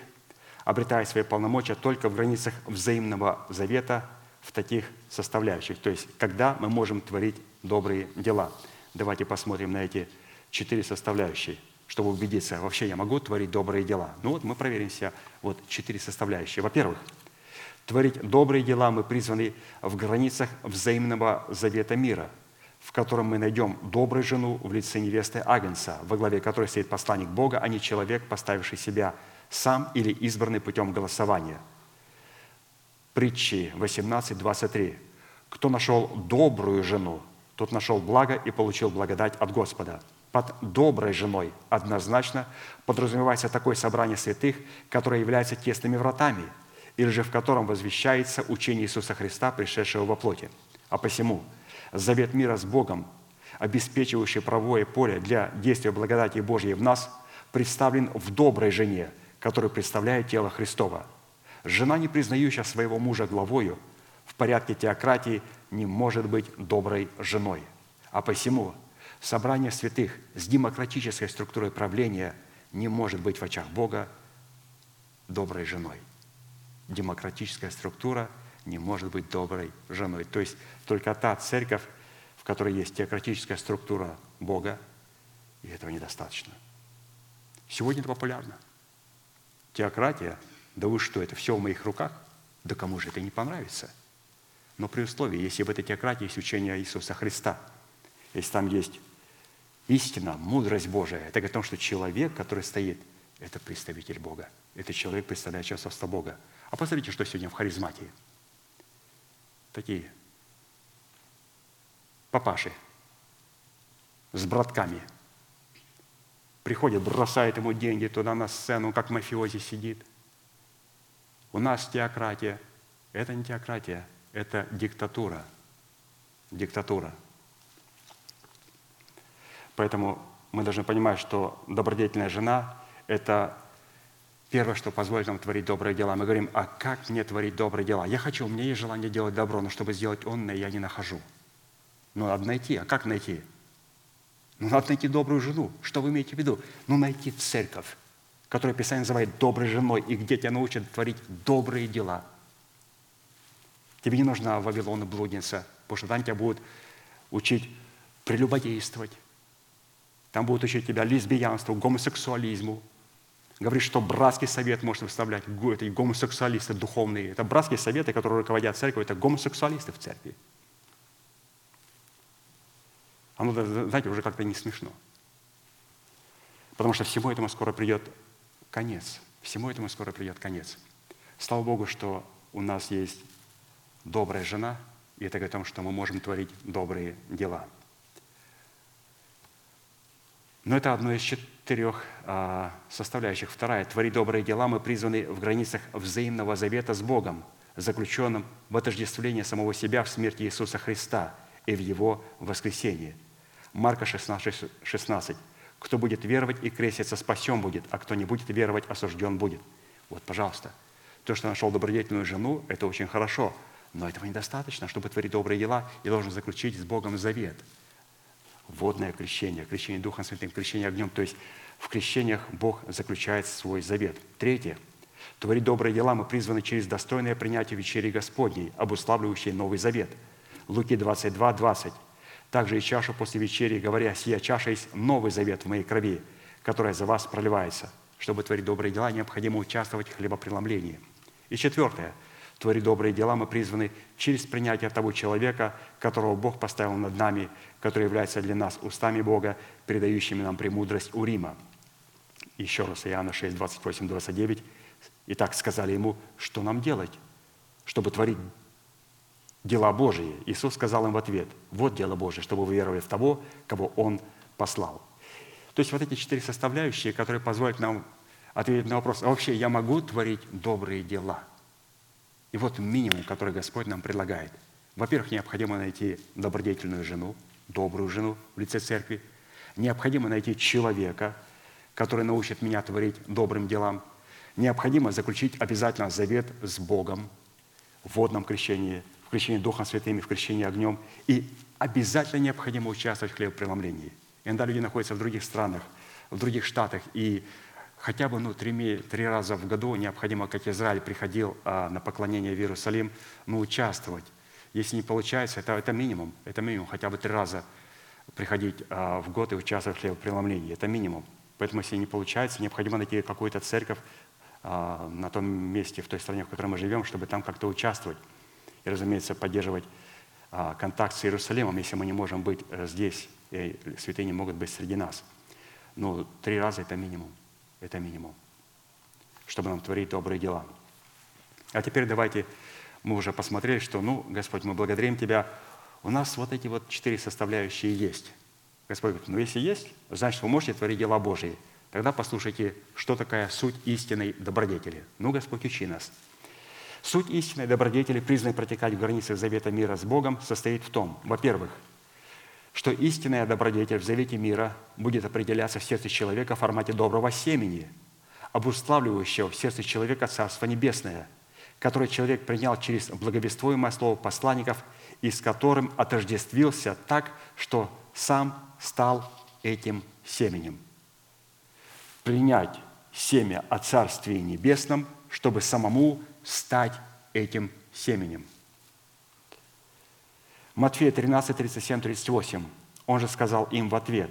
обретая 0.63 1.03
свои 1.03 1.23
полномочия 1.23 1.75
только 1.75 2.07
в 2.07 2.15
границах 2.15 2.53
взаимного 2.65 3.45
завета– 3.49 4.09
в 4.41 4.51
таких 4.51 4.85
составляющих. 5.09 5.77
То 5.79 5.89
есть, 5.89 6.07
когда 6.17 6.55
мы 6.59 6.69
можем 6.69 7.01
творить 7.01 7.35
добрые 7.63 8.07
дела. 8.15 8.51
Давайте 8.93 9.25
посмотрим 9.25 9.71
на 9.71 9.83
эти 9.83 10.07
четыре 10.49 10.83
составляющие, 10.83 11.57
чтобы 11.87 12.09
убедиться, 12.09 12.59
вообще 12.59 12.87
я 12.87 12.95
могу 12.95 13.19
творить 13.19 13.51
добрые 13.51 13.83
дела. 13.83 14.11
Ну 14.23 14.31
вот 14.31 14.43
мы 14.43 14.55
проверим 14.55 14.89
себя. 14.89 15.13
Вот 15.41 15.57
четыре 15.67 15.99
составляющие. 15.99 16.63
Во-первых, 16.63 16.97
творить 17.85 18.21
добрые 18.21 18.63
дела 18.63 18.91
мы 18.91 19.03
призваны 19.03 19.53
в 19.81 19.95
границах 19.95 20.49
взаимного 20.63 21.45
завета 21.49 21.95
мира, 21.95 22.29
в 22.79 22.91
котором 22.91 23.27
мы 23.27 23.37
найдем 23.37 23.77
добрую 23.81 24.23
жену 24.23 24.59
в 24.63 24.73
лице 24.73 24.99
невесты 24.99 25.41
Агнца, 25.45 25.99
во 26.03 26.17
главе 26.17 26.39
которой 26.39 26.67
стоит 26.67 26.89
посланник 26.89 27.27
Бога, 27.27 27.59
а 27.59 27.67
не 27.67 27.79
человек, 27.79 28.27
поставивший 28.27 28.77
себя 28.77 29.13
сам 29.49 29.89
или 29.93 30.11
избранный 30.11 30.61
путем 30.61 30.93
голосования– 30.93 31.59
притчи 33.13 33.71
18.23. 33.75 34.95
«Кто 35.49 35.69
нашел 35.69 36.07
добрую 36.07 36.83
жену, 36.83 37.21
тот 37.55 37.71
нашел 37.71 37.99
благо 37.99 38.35
и 38.35 38.51
получил 38.51 38.89
благодать 38.89 39.35
от 39.37 39.51
Господа». 39.51 40.01
Под 40.31 40.53
доброй 40.61 41.11
женой 41.11 41.51
однозначно 41.69 42.45
подразумевается 42.85 43.49
такое 43.49 43.73
собрание 43.73 44.15
святых, 44.15 44.57
которое 44.89 45.21
является 45.21 45.55
тесными 45.55 45.97
вратами, 45.97 46.43
или 46.97 47.09
же 47.09 47.23
в 47.23 47.31
котором 47.31 47.65
возвещается 47.65 48.43
учение 48.47 48.83
Иисуса 48.83 49.15
Христа, 49.15 49.51
пришедшего 49.51 50.05
во 50.05 50.15
плоти. 50.15 50.49
А 50.91 50.99
посему 50.99 51.43
завет 51.91 52.35
мира 52.35 52.57
с 52.57 52.63
Богом, 52.63 53.07
обеспечивающий 53.57 54.41
правовое 54.41 54.85
поле 54.85 55.19
для 55.19 55.49
действия 55.55 55.91
благодати 55.91 56.39
Божьей 56.39 56.75
в 56.75 56.81
нас, 56.83 57.09
представлен 57.51 58.11
в 58.13 58.29
доброй 58.29 58.69
жене, 58.69 59.09
которую 59.39 59.71
представляет 59.71 60.27
тело 60.27 60.51
Христова– 60.51 61.07
Жена, 61.63 61.97
не 61.97 62.07
признающая 62.07 62.63
своего 62.63 62.99
мужа 62.99 63.27
главою, 63.27 63.77
в 64.25 64.35
порядке 64.35 64.75
теократии 64.75 65.41
не 65.71 65.85
может 65.85 66.29
быть 66.29 66.45
доброй 66.57 67.09
женой. 67.17 67.63
А 68.11 68.21
посему 68.21 68.73
собрание 69.19 69.71
святых 69.71 70.15
с 70.35 70.47
демократической 70.47 71.27
структурой 71.27 71.71
правления 71.71 72.35
не 72.71 72.87
может 72.87 73.19
быть 73.19 73.39
в 73.39 73.43
очах 73.43 73.67
Бога 73.69 74.07
доброй 75.27 75.65
женой. 75.65 75.97
Демократическая 76.87 77.71
структура 77.71 78.29
не 78.65 78.77
может 78.77 79.11
быть 79.11 79.29
доброй 79.29 79.71
женой. 79.89 80.23
То 80.23 80.39
есть 80.39 80.57
только 80.85 81.13
та 81.15 81.35
церковь, 81.35 81.83
в 82.37 82.43
которой 82.43 82.73
есть 82.73 82.95
теократическая 82.95 83.57
структура 83.57 84.17
Бога, 84.39 84.79
и 85.63 85.67
этого 85.67 85.89
недостаточно. 85.89 86.53
Сегодня 87.67 88.01
это 88.01 88.09
популярно. 88.09 88.57
Теократия 89.73 90.37
да 90.79 90.87
вы 90.87 90.97
что, 90.97 91.21
это 91.21 91.35
все 91.35 91.55
в 91.55 91.61
моих 91.61 91.83
руках? 91.83 92.13
Да 92.63 92.73
кому 92.73 92.99
же 92.99 93.09
это 93.09 93.19
не 93.19 93.29
понравится? 93.29 93.91
Но 94.77 94.87
при 94.87 95.01
условии, 95.01 95.39
если 95.39 95.63
в 95.63 95.69
этой 95.69 95.83
теократии 95.83 96.23
есть 96.23 96.37
учение 96.37 96.79
Иисуса 96.79 97.13
Христа, 97.13 97.59
если 98.33 98.51
там 98.51 98.67
есть 98.67 98.99
истина, 99.89 100.37
мудрость 100.37 100.87
Божия, 100.87 101.19
это 101.19 101.39
о 101.39 101.49
том, 101.49 101.63
что 101.63 101.77
человек, 101.77 102.33
который 102.33 102.63
стоит, 102.63 102.97
это 103.39 103.59
представитель 103.59 104.19
Бога. 104.19 104.47
Это 104.75 104.93
человек, 104.93 105.25
представляющий 105.25 105.75
отцовство 105.75 106.07
Бога. 106.07 106.37
А 106.71 106.77
посмотрите, 106.77 107.11
что 107.11 107.25
сегодня 107.25 107.49
в 107.49 107.53
харизматии. 107.53 108.09
Такие 109.73 110.09
папаши 112.31 112.71
с 114.31 114.45
братками. 114.45 115.01
Приходят, 116.63 117.01
бросают 117.01 117.57
ему 117.57 117.73
деньги 117.73 118.07
туда 118.07 118.33
на 118.33 118.47
сцену, 118.47 118.93
как 118.93 119.09
мафиози 119.09 119.57
сидит– 119.57 120.05
у 121.51 121.59
нас 121.59 121.87
теократия. 121.87 122.59
Это 123.13 123.33
не 123.33 123.43
теократия, 123.43 124.07
это 124.33 124.67
диктатура. 124.71 125.43
Диктатура. 126.51 127.13
Поэтому 129.75 130.19
мы 130.51 130.63
должны 130.63 130.83
понимать, 130.83 131.19
что 131.19 131.63
добродетельная 131.67 132.29
жена– 132.29 132.75
это 133.07 133.57
первое, 134.49 134.75
что 134.75 134.91
позволит 134.91 135.27
нам 135.27 135.39
творить 135.39 135.65
добрые 135.65 135.95
дела. 135.95 136.15
Мы 136.15 136.25
говорим, 136.25 136.49
а 136.53 136.65
как 136.65 137.09
мне 137.09 137.23
творить 137.23 137.55
добрые 137.55 137.85
дела? 137.85 138.05
Я 138.05 138.17
хочу, 138.17 138.45
у 138.45 138.49
меня 138.49 138.63
есть 138.63 138.79
желание 138.79 139.09
делать 139.09 139.35
добро, 139.35 139.61
но 139.61 139.69
чтобы 139.69 139.93
сделать 139.93 140.25
онное, 140.25 140.55
я 140.55 140.69
не 140.69 140.79
нахожу. 140.79 141.21
Ну, 142.13 142.27
надо 142.27 142.45
найти. 142.45 142.75
А 142.75 142.85
как 142.85 143.05
найти? 143.05 143.41
Ну, 144.57 144.69
надо 144.69 144.89
найти 144.89 145.07
добрую 145.07 145.39
жену. 145.39 145.71
Что 145.81 146.01
вы 146.01 146.09
имеете 146.09 146.35
в 146.35 146.39
виду? 146.39 146.59
Ну, 146.87 146.97
найти 146.97 147.31
церковь 147.31 147.95
которую 148.49 148.75
Писание 148.75 149.01
называет 149.01 149.37
доброй 149.37 149.67
женой, 149.67 150.03
и 150.07 150.15
где 150.15 150.35
тебя 150.35 150.51
научат 150.51 150.89
творить 150.91 151.17
добрые 151.45 151.87
дела. 151.87 152.25
Тебе 154.01 154.17
не 154.17 154.23
нужна 154.23 154.59
Вавилон 154.59 155.03
и 155.03 155.05
блудница, 155.05 155.65
потому 155.83 155.97
что 155.97 156.07
там 156.07 156.23
тебя 156.23 156.35
будут 156.35 156.59
учить 157.29 157.69
прелюбодействовать. 158.25 159.11
Там 160.31 160.45
будут 160.45 160.63
учить 160.63 160.87
тебя 160.87 161.03
лесбиянству, 161.03 161.75
гомосексуализму. 161.75 162.81
Говорит, 163.59 163.83
что 163.83 163.99
братский 163.99 164.47
совет 164.47 164.83
может 164.83 165.03
выставлять 165.03 165.43
это 165.47 165.89
гомосексуалисты 165.89 166.73
духовные. 166.73 167.31
Это 167.31 167.43
братские 167.43 167.77
советы, 167.77 168.13
которые 168.13 168.39
руководят 168.39 168.77
церковью, 168.77 169.03
это 169.03 169.15
гомосексуалисты 169.15 169.91
в 169.91 169.99
церкви. 169.99 170.33
Оно, 173.35 173.51
знаете, 173.51 174.09
уже 174.09 174.21
как-то 174.21 174.43
не 174.43 174.53
смешно. 174.53 174.91
Потому 176.77 176.93
что 176.93 177.03
всему 177.03 177.29
этому 177.29 177.49
скоро 177.49 177.73
придет 177.73 178.01
конец. 178.71 179.21
Всему 179.41 179.69
этому 179.69 179.89
скоро 179.89 180.11
придет 180.11 180.39
конец. 180.39 180.77
Слава 181.37 181.63
Богу, 181.63 181.85
что 181.85 182.23
у 182.53 182.61
нас 182.61 182.91
есть 182.91 183.19
добрая 184.03 184.43
жена, 184.43 184.77
и 185.17 185.25
это 185.25 185.39
говорит 185.39 185.53
о 185.53 185.57
том, 185.57 185.65
что 185.65 185.81
мы 185.81 185.91
можем 185.91 186.19
творить 186.19 186.49
добрые 186.63 187.15
дела. 187.29 187.67
Но 190.65 190.77
это 190.77 190.93
одно 190.93 191.13
из 191.13 191.21
четырех 191.21 192.03
а, 192.25 192.71
составляющих. 192.89 193.49
Вторая. 193.49 193.85
Творить 193.85 194.13
добрые 194.13 194.43
дела 194.43 194.67
мы 194.67 194.79
призваны 194.79 195.25
в 195.25 195.39
границах 195.39 195.81
взаимного 195.93 196.55
завета 196.55 196.93
с 196.93 197.01
Богом, 197.01 197.43
заключенным 197.75 198.45
в 198.69 198.77
отождествлении 198.77 199.41
самого 199.41 199.73
себя 199.73 200.03
в 200.03 200.09
смерти 200.09 200.43
Иисуса 200.43 200.77
Христа 200.77 201.33
и 201.65 201.75
в 201.75 201.79
Его 201.79 202.23
воскресении. 202.39 203.15
Марка 203.73 204.05
16, 204.05 204.69
16. 204.83 205.37
Кто 205.79 205.97
будет 205.97 206.25
веровать 206.25 206.57
и 206.61 206.69
креститься, 206.69 207.15
спасен 207.15 207.61
будет, 207.61 207.83
а 207.89 207.97
кто 207.97 208.15
не 208.15 208.25
будет 208.25 208.49
веровать, 208.49 208.83
осужден 208.89 209.37
будет. 209.37 209.61
Вот, 210.09 210.21
пожалуйста. 210.23 210.71
То, 211.23 211.35
что 211.35 211.47
нашел 211.47 211.71
добродетельную 211.71 212.25
жену, 212.25 212.63
это 212.67 212.85
очень 212.87 213.07
хорошо. 213.07 213.53
Но 213.93 214.07
этого 214.07 214.25
недостаточно, 214.25 214.87
чтобы 214.87 215.09
творить 215.09 215.31
добрые 215.31 215.59
дела, 215.59 215.89
и 216.03 216.09
должен 216.09 216.31
заключить 216.31 216.77
с 216.77 216.83
Богом 216.83 217.17
завет. 217.17 217.55
Водное 218.67 219.11
крещение, 219.11 219.65
крещение 219.65 220.01
Духом 220.01 220.23
Святым, 220.23 220.51
крещение 220.51 220.87
огнем. 220.87 221.09
То 221.09 221.21
есть 221.21 221.35
в 221.79 221.87
крещениях 221.87 222.41
Бог 222.51 222.81
заключает 222.87 223.47
свой 223.47 223.81
завет. 223.81 224.17
Третье. 224.37 224.77
Творить 225.39 225.63
добрые 225.63 225.93
дела 225.93 226.13
мы 226.13 226.25
призваны 226.25 226.61
через 226.61 226.85
достойное 226.87 227.35
принятие 227.35 227.77
вечери 227.77 228.11
Господней, 228.11 228.71
обуславливающей 228.77 229.51
Новый 229.51 229.77
Завет. 229.77 230.09
Луки 230.67 230.95
22, 230.95 231.53
20. 231.53 231.93
Также 232.51 232.77
и 232.77 232.81
чашу 232.81 233.13
после 233.13 233.39
вечери, 233.39 233.79
говоря, 233.79 234.15
«Сия 234.15 234.39
чаша 234.39 234.71
есть 234.71 234.93
новый 234.93 235.31
завет 235.31 235.63
в 235.63 235.67
моей 235.67 235.83
крови, 235.83 236.21
которая 236.63 236.93
за 236.93 237.05
вас 237.05 237.27
проливается». 237.27 237.91
Чтобы 238.17 238.43
творить 238.43 238.65
добрые 238.65 238.91
дела, 238.91 239.11
необходимо 239.11 239.59
участвовать 239.59 240.09
в 240.09 240.17
хлебопреломлении. 240.17 240.99
И 241.49 241.55
четвертое. 241.55 242.13
Творить 242.57 242.83
добрые 242.83 243.13
дела 243.13 243.37
мы 243.37 243.47
призваны 243.47 243.91
через 244.17 244.45
принятие 244.45 244.89
того 244.89 245.13
человека, 245.13 245.73
которого 245.99 246.35
Бог 246.35 246.59
поставил 246.59 246.93
над 246.93 247.15
нами, 247.15 247.49
который 247.79 248.03
является 248.03 248.41
для 248.41 248.55
нас 248.55 248.77
устами 248.81 249.21
Бога, 249.21 249.55
передающими 249.85 250.43
нам 250.43 250.57
премудрость 250.57 251.13
у 251.13 251.23
Рима. 251.23 251.55
Еще 252.57 252.83
раз, 252.83 253.07
Иоанна 253.07 253.31
6, 253.31 253.55
28, 253.55 254.07
29. 254.09 254.63
Итак, 255.27 255.53
сказали 255.53 255.93
ему, 255.93 256.17
что 256.35 256.61
нам 256.61 256.81
делать, 256.81 257.17
чтобы 257.85 258.11
творить 258.11 258.37
дела 259.63 259.91
Божии. 259.91 260.35
Иисус 260.45 260.75
сказал 260.75 261.05
им 261.05 261.13
в 261.13 261.17
ответ, 261.17 261.47
вот 261.71 261.95
дело 261.95 262.15
Божие, 262.15 262.43
чтобы 262.43 262.65
вы 262.65 262.75
веровали 262.75 262.99
в 262.99 263.07
того, 263.07 263.41
кого 263.67 263.91
Он 263.95 264.19
послал. 264.57 265.01
То 265.73 265.81
есть 265.81 265.91
вот 265.91 266.01
эти 266.01 266.15
четыре 266.15 266.41
составляющие, 266.41 267.13
которые 267.13 267.41
позволят 267.41 267.79
нам 267.79 268.05
ответить 268.53 268.89
на 268.89 268.95
вопрос, 268.95 269.23
а 269.23 269.27
вообще 269.27 269.53
я 269.53 269.69
могу 269.69 270.01
творить 270.01 270.41
добрые 270.51 271.03
дела? 271.03 271.43
И 272.51 272.57
вот 272.57 272.79
минимум, 272.79 273.23
который 273.23 273.53
Господь 273.53 273.87
нам 273.87 274.01
предлагает. 274.01 274.51
Во-первых, 274.95 275.31
необходимо 275.31 275.77
найти 275.77 276.19
добродетельную 276.35 277.03
жену, 277.03 277.35
добрую 277.67 278.09
жену 278.09 278.35
в 278.55 278.59
лице 278.59 278.79
церкви. 278.79 279.21
Необходимо 279.75 280.29
найти 280.29 280.55
человека, 280.57 281.35
который 281.93 282.25
научит 282.25 282.61
меня 282.61 282.81
творить 282.81 283.15
добрым 283.27 283.67
делам. 283.67 284.03
Необходимо 284.55 285.11
заключить 285.11 285.61
обязательно 285.61 286.09
завет 286.09 286.47
с 286.63 286.79
Богом 286.79 287.29
в 288.03 288.15
водном 288.15 288.43
крещении– 288.43 289.03
в 289.29 289.31
крещении 289.31 289.61
Духом 289.61 289.85
Святым 289.85 290.17
и 290.17 290.21
в 290.21 290.27
крещении 290.27 290.65
огнем. 290.65 290.97
И 291.27 291.47
обязательно 291.77 292.39
необходимо 292.39 292.89
участвовать 292.89 293.31
в 293.31 293.35
хлебопреломлении. 293.35 294.11
Иногда 294.43 294.65
люди 294.65 294.79
находятся 294.79 295.13
в 295.13 295.19
других 295.19 295.43
странах, 295.43 295.83
в 296.31 296.39
других 296.39 296.65
штатах, 296.65 297.03
и 297.13 297.43
хотя 297.97 298.27
бы 298.27 298.39
ну, 298.39 298.55
три, 298.55 298.97
три 298.97 299.27
раза 299.27 299.55
в 299.55 299.67
году 299.67 299.93
необходимо, 299.93 300.47
как 300.47 300.67
Израиль 300.67 300.99
приходил 300.99 301.55
а, 301.63 301.89
на 301.91 301.99
поклонение 301.99 302.55
в 302.55 302.59
Иерусалим, 302.59 303.11
ну, 303.45 303.59
участвовать. 303.59 304.25
Если 304.73 304.95
не 304.95 305.03
получается, 305.03 305.59
это, 305.59 305.73
это 305.73 305.91
минимум, 305.91 306.33
это 306.45 306.63
минимум, 306.63 306.87
хотя 306.87 307.11
бы 307.11 307.19
три 307.19 307.31
раза 307.31 307.63
приходить 308.33 308.83
а, 308.89 309.21
в 309.21 309.31
год 309.31 309.53
и 309.53 309.55
участвовать 309.55 309.99
в 309.99 310.01
хлебопреломлении, 310.01 310.73
это 310.73 310.87
минимум. 310.87 311.23
Поэтому, 311.59 311.81
если 311.81 311.97
не 311.97 312.07
получается, 312.07 312.63
необходимо 312.63 312.97
найти 312.97 313.21
какую-то 313.21 313.59
церковь 313.59 313.99
а, 314.63 315.07
на 315.13 315.29
том 315.29 315.45
месте, 315.45 316.01
в 316.01 316.07
той 316.07 316.19
стране, 316.19 316.45
в 316.45 316.49
которой 316.49 316.67
мы 316.67 316.79
живем, 316.79 317.03
чтобы 317.03 317.27
там 317.27 317.43
как-то 317.43 317.67
участвовать 317.67 318.17
и, 318.83 318.89
разумеется, 318.89 319.35
поддерживать 319.35 319.83
а, 320.51 320.73
контакт 320.75 321.15
с 321.15 321.25
Иерусалимом, 321.25 321.77
если 321.77 321.95
мы 321.95 322.05
не 322.05 322.13
можем 322.13 322.41
быть 322.41 322.59
э, 322.71 322.87
здесь, 322.87 323.29
и 323.51 323.77
не 324.17 324.33
могут 324.33 324.55
быть 324.55 324.69
среди 324.69 324.95
нас. 324.95 325.23
Ну, 325.95 326.25
три 326.41 326.59
раза– 326.59 326.81
это 326.83 326.95
минимум. 326.95 327.31
Это 327.79 327.99
минимум. 327.99 328.33
Чтобы 329.45 329.69
нам 329.69 329.79
творить 329.79 330.09
добрые 330.09 330.39
дела. 330.39 330.65
А 331.73 331.81
теперь 331.81 332.05
давайте, 332.05 332.45
мы 333.03 333.15
уже 333.15 333.33
посмотрели, 333.33 333.79
что, 333.79 334.01
ну, 334.01 334.25
Господь, 334.29 334.63
мы 334.63 334.73
благодарим 334.73 335.17
Тебя. 335.17 335.47
У 336.03 336.09
нас 336.09 336.37
вот 336.37 336.53
эти 336.53 336.67
вот 336.67 336.87
четыре 336.89 337.17
составляющие 337.17 337.93
есть. 337.93 338.31
Господь 338.87 339.11
говорит, 339.11 339.27
ну, 339.27 339.37
если 339.37 339.59
есть, 339.59 339.87
значит, 340.09 340.41
вы 340.41 340.49
можете 340.49 340.73
творить 340.73 340.97
дела 340.97 341.19
Божьи. 341.19 341.55
Тогда 341.91 342.11
послушайте, 342.11 342.75
что 342.95 343.15
такая 343.15 343.49
суть 343.49 343.75
истинной 343.85 344.33
добродетели. 344.33 345.03
Ну, 345.17 345.31
Господь, 345.31 345.65
учи 345.65 345.85
нас– 345.85 346.11
Суть 347.01 347.29
истинной 347.29 347.67
добродетели, 347.67 348.19
признанной 348.19 348.53
протекать 348.53 348.93
в 348.93 348.99
границах 348.99 349.37
завета 349.37 349.71
мира 349.71 349.95
с 349.95 350.03
Богом, 350.03 350.39
состоит 350.41 350.83
в 350.83 350.89
том, 350.89 351.19
во-первых, 351.23 351.69
что 352.73 352.91
истинная 352.91 353.45
добродетель 353.45 353.97
в 353.97 354.03
завете 354.03 354.37
мира 354.37 354.75
будет 354.97 355.25
определяться 355.25 355.79
в 355.79 355.83
сердце 355.83 356.09
человека 356.09 356.55
в 356.55 356.59
формате 356.59 356.93
доброго 356.93 357.31
семени, 357.31 357.87
обуславливающего 358.51 359.49
в 359.49 359.55
сердце 359.55 359.83
человека 359.83 360.27
Царство 360.27 360.65
Небесное, 360.65 361.27
которое 361.79 362.07
человек 362.07 362.45
принял 362.45 362.75
через 362.77 363.09
благовествуемое 363.09 363.91
слово 363.91 364.15
посланников 364.15 364.83
и 365.21 365.31
с 365.31 365.41
которым 365.41 365.91
отождествился 365.97 366.95
так, 367.07 367.31
что 367.55 367.89
сам 368.13 368.57
стал 368.79 369.31
этим 369.63 370.03
семенем. 370.25 370.77
Принять 372.23 372.79
семя 373.11 373.63
о 373.69 373.79
Царстве 373.79 374.41
Небесном, 374.41 375.07
чтобы 375.29 375.61
самому 375.61 376.21
стать 376.43 376.93
этим 377.33 377.71
семенем. 377.93 378.45
Матфея 380.75 381.11
13, 381.11 381.55
37, 381.55 382.01
38. 382.01 382.63
Он 383.05 383.19
же 383.19 383.27
сказал 383.27 383.65
им 383.65 383.89
в 383.89 383.95
ответ, 383.95 384.29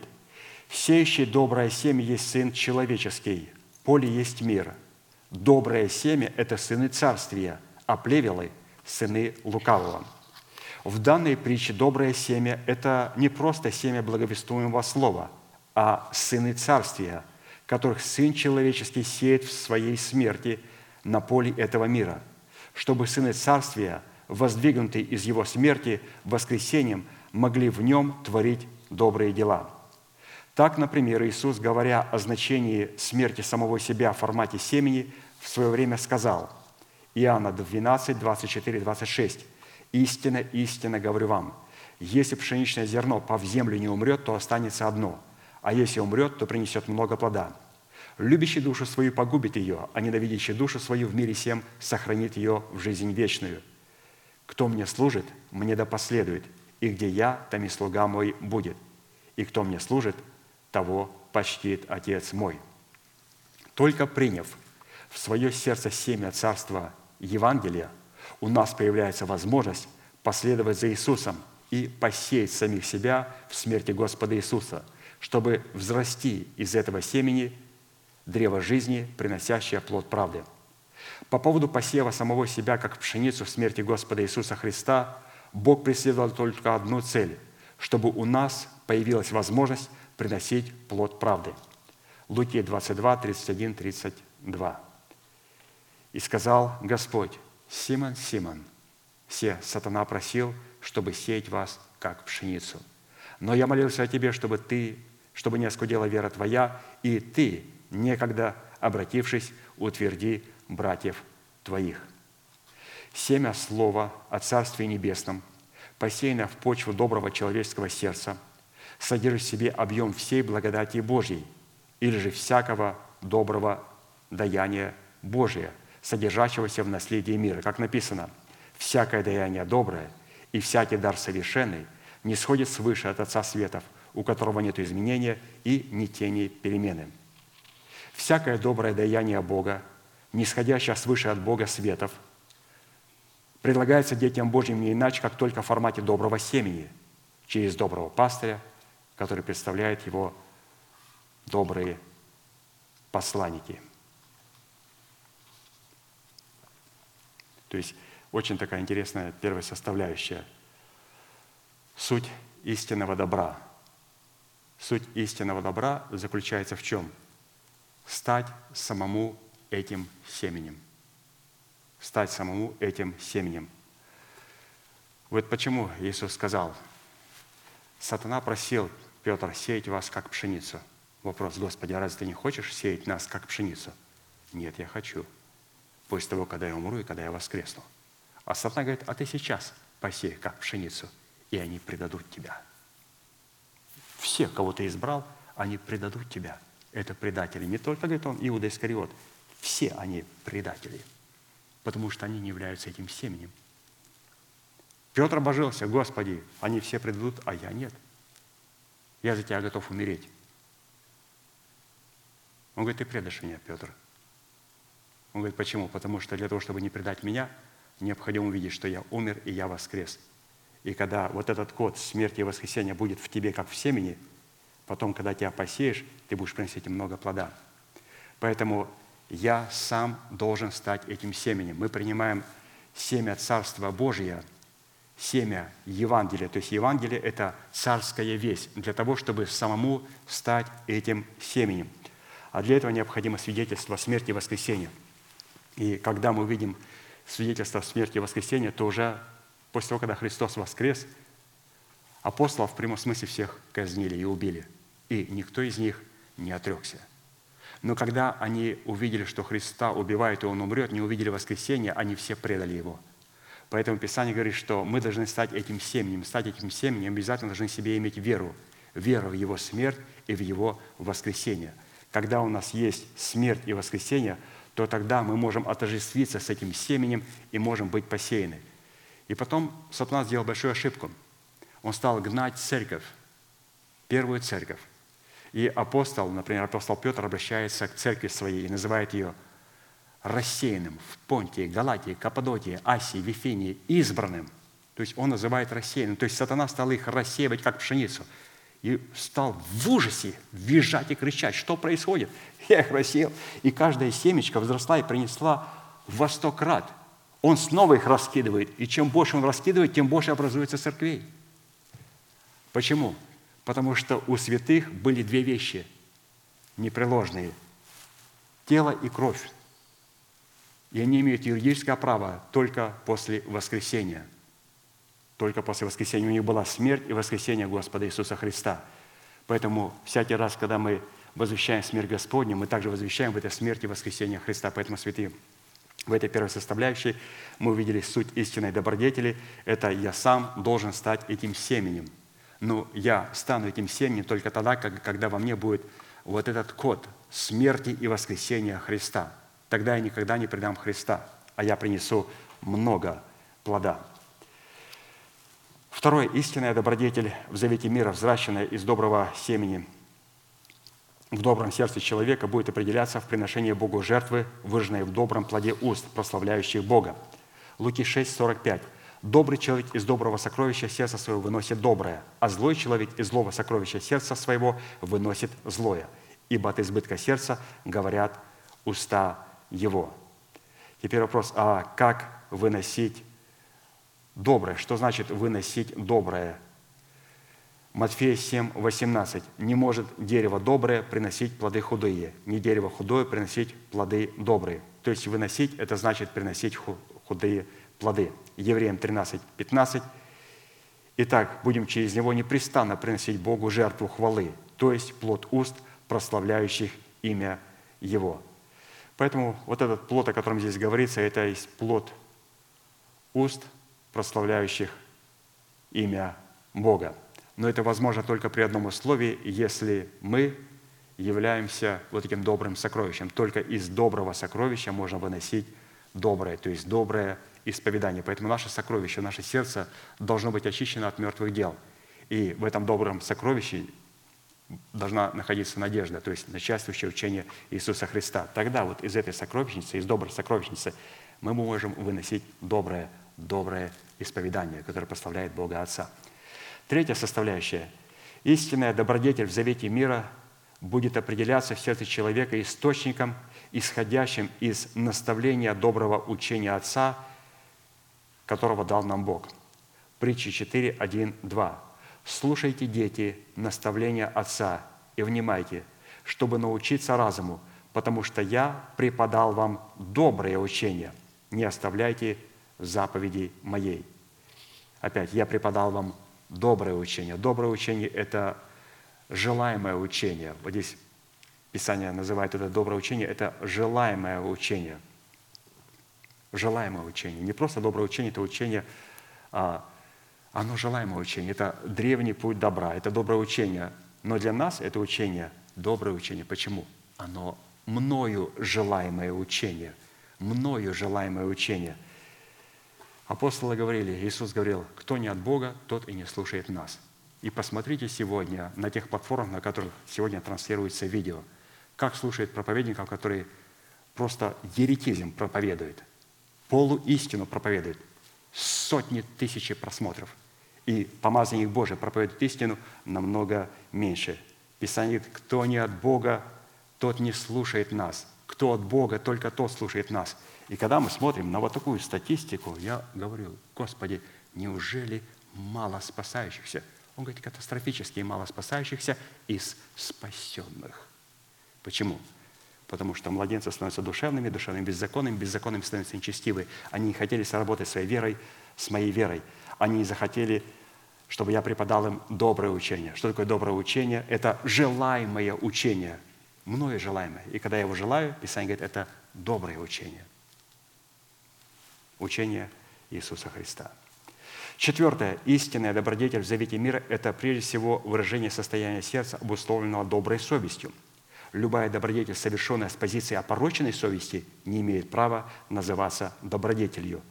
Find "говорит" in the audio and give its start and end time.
188.85-189.05, 198.07-198.27, 212.85-212.99, 215.41-215.57, 264.35-264.55, 525.19-525.37, 537.25-537.43, 558.75-558.91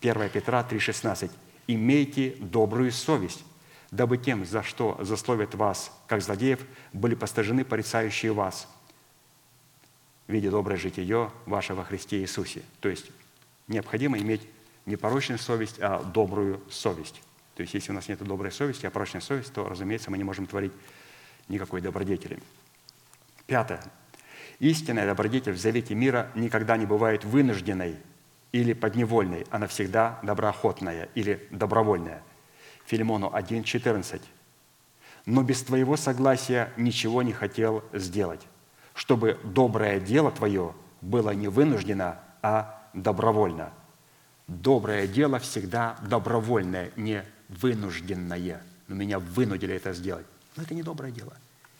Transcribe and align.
1 0.00 0.30
Петра 0.30 0.66
3,16. 0.68 1.30
«Имейте 1.66 2.36
добрую 2.40 2.90
совесть, 2.90 3.44
дабы 3.92 4.18
тем, 4.18 4.44
за 4.44 4.62
что 4.62 4.98
засловят 5.02 5.54
вас, 5.54 5.92
как 6.08 6.20
злодеев, 6.20 6.60
были 6.92 7.14
постажены 7.14 7.64
порицающие 7.64 8.32
вас, 8.32 8.66
в 10.26 10.32
виде 10.32 10.50
доброе 10.50 10.76
житие 10.76 11.30
ваше 11.46 11.74
во 11.74 11.84
Христе 11.84 12.20
Иисусе». 12.20 12.62
То 12.80 12.88
есть 12.88 13.10
необходимо 13.68 14.18
иметь 14.18 14.42
не 14.84 14.96
порочную 14.96 15.38
совесть, 15.38 15.76
а 15.78 16.02
добрую 16.02 16.60
совесть. 16.70 17.22
То 17.54 17.62
есть, 17.62 17.74
если 17.74 17.92
у 17.92 17.94
нас 17.94 18.08
нет 18.08 18.18
доброй 18.24 18.50
совести, 18.50 18.86
а 18.86 18.90
порочная 18.90 19.20
совесть, 19.20 19.52
то, 19.52 19.68
разумеется, 19.68 20.10
мы 20.10 20.18
не 20.18 20.24
можем 20.24 20.46
творить 20.46 20.72
никакой 21.46 21.80
добродетели. 21.80 22.40
Пятое. 23.50 23.82
Истинная 24.60 25.06
добродетель 25.06 25.54
в 25.54 25.58
завете 25.58 25.96
мира 25.96 26.30
никогда 26.36 26.76
не 26.76 26.86
бывает 26.86 27.24
вынужденной 27.24 27.96
или 28.52 28.74
подневольной, 28.74 29.44
она 29.50 29.66
всегда 29.66 30.20
доброохотная 30.22 31.08
или 31.16 31.48
добровольная. 31.50 32.22
Филимону 32.86 33.28
1.14. 33.34 34.22
«Но 35.26 35.42
без 35.42 35.64
твоего 35.64 35.96
согласия 35.96 36.72
ничего 36.76 37.22
не 37.24 37.32
хотел 37.32 37.82
сделать, 37.92 38.46
чтобы 38.94 39.36
доброе 39.42 39.98
дело 39.98 40.30
твое 40.30 40.72
было 41.00 41.30
не 41.30 41.48
вынуждено, 41.48 42.20
а 42.42 42.88
добровольно» 42.94 43.72
доброе 44.46 45.08
дело 45.08 45.40
всегда 45.40 45.96
добровольное, 46.08 46.92
не 46.94 47.24
вынужденное. 47.48 48.62
Но 48.86 48.94
меня 48.94 49.18
вынудили 49.18 49.74
это 49.74 49.92
сделать. 49.92 50.26
Но 50.56 50.62
это 50.62 50.74
не 50.74 50.82
доброе 50.84 51.10
дело. 51.10 51.32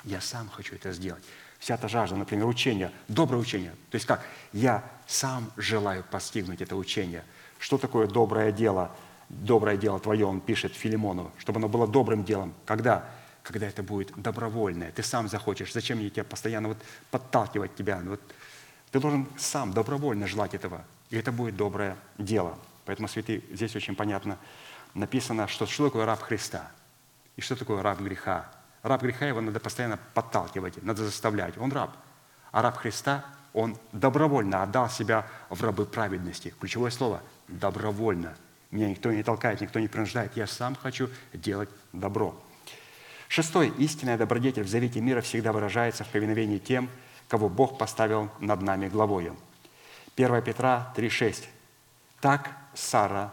Я 0.05 0.21
сам 0.21 0.49
хочу 0.49 0.75
это 0.75 0.93
сделать. 0.93 1.23
Вся 1.61 1.74
эта 1.74 1.89
жажда, 1.89 2.16
например, 2.16 2.47
учения, 2.47 2.91
доброе 3.07 3.37
учение. 3.37 3.73
То 3.91 3.97
есть 3.97 4.07
как? 4.07 4.24
Я 4.53 4.82
сам 5.07 5.53
желаю 5.59 6.03
постигнуть 6.03 6.62
это 6.62 6.74
учение. 6.74 7.23
Что 7.59 7.77
такое 7.77 8.07
доброе 8.07 8.51
дело? 8.51 8.91
Доброе 9.28 9.77
дело 9.77 10.01
твое, 10.01 10.27
он 10.27 10.41
пишет 10.41 10.73
Филимону, 10.74 11.31
чтобы 11.37 11.59
оно 11.59 11.69
было 11.69 11.87
добрым 11.87 12.24
делом. 12.24 12.55
Когда? 12.65 13.05
Когда 13.43 13.66
это 13.66 13.82
будет 13.82 14.11
добровольное. 14.16 14.91
Ты 14.91 15.03
сам 15.03 15.28
захочешь. 15.28 15.73
Зачем 15.74 15.99
мне 15.99 16.09
тебя 16.09 16.24
постоянно 16.24 16.69
вот 16.69 16.78
подталкивать 17.11 17.74
тебя? 17.74 18.01
Вот 18.05 18.20
ты 18.91 18.99
должен 18.99 19.28
сам 19.37 19.74
добровольно 19.74 20.27
желать 20.27 20.55
этого. 20.55 20.82
И 21.11 21.16
это 21.16 21.31
будет 21.31 21.57
доброе 21.57 21.97
дело. 22.16 22.59
Поэтому, 22.87 23.07
святые, 23.07 23.43
здесь 23.53 23.77
очень 23.77 23.95
понятно 23.95 24.39
написано, 24.95 25.47
что, 25.47 25.66
что 25.66 25.87
такое 25.87 26.07
раб 26.07 26.23
Христа 26.23 26.70
и 27.37 27.43
что 27.43 27.55
такое 27.55 27.82
раб 27.82 28.01
греха. 28.01 28.51
Раб 28.82 29.02
греха 29.02 29.27
его 29.27 29.40
надо 29.40 29.61
постоянно 29.61 29.98
подталкивать, 30.15 30.82
надо 30.82 31.05
заставлять. 31.05 31.59
Он 31.59 31.70
раб. 31.73 31.97
А 32.52 32.62
раб 32.62 32.77
Христа, 32.77 33.24
он 33.52 33.77
добровольно 33.93 34.62
отдал 34.62 34.89
себя 34.89 35.27
в 35.48 35.62
рабы 35.62 35.86
праведности. 35.86 36.55
Ключевое 36.59 36.90
слово– 36.90 37.23
добровольно. 37.48 38.35
Меня 38.70 38.89
никто 38.89 39.12
не 39.12 39.23
толкает, 39.23 39.61
никто 39.61 39.81
не 39.81 39.89
принуждает. 39.89 40.36
Я 40.36 40.47
сам 40.47 40.77
хочу 40.77 41.09
делать 41.32 41.69
добро. 41.93 42.40
Шестой. 43.28 43.73
Истинная 43.78 44.16
добродетель 44.16 44.65
в 44.65 44.69
завете 44.69 45.01
мира 45.01 45.20
всегда 45.20 45.52
выражается 45.52 46.05
в 46.05 46.09
повиновении 46.09 46.59
тем, 46.59 46.89
кого 47.28 47.48
Бог 47.48 47.78
поставил 47.78 48.31
над 48.40 48.62
нами 48.62 48.89
главою– 48.89 49.36
1 50.16 50.43
Петра 50.43 50.93
3,6. 50.97 51.47
Так 52.20 52.51
Сара 52.74 53.32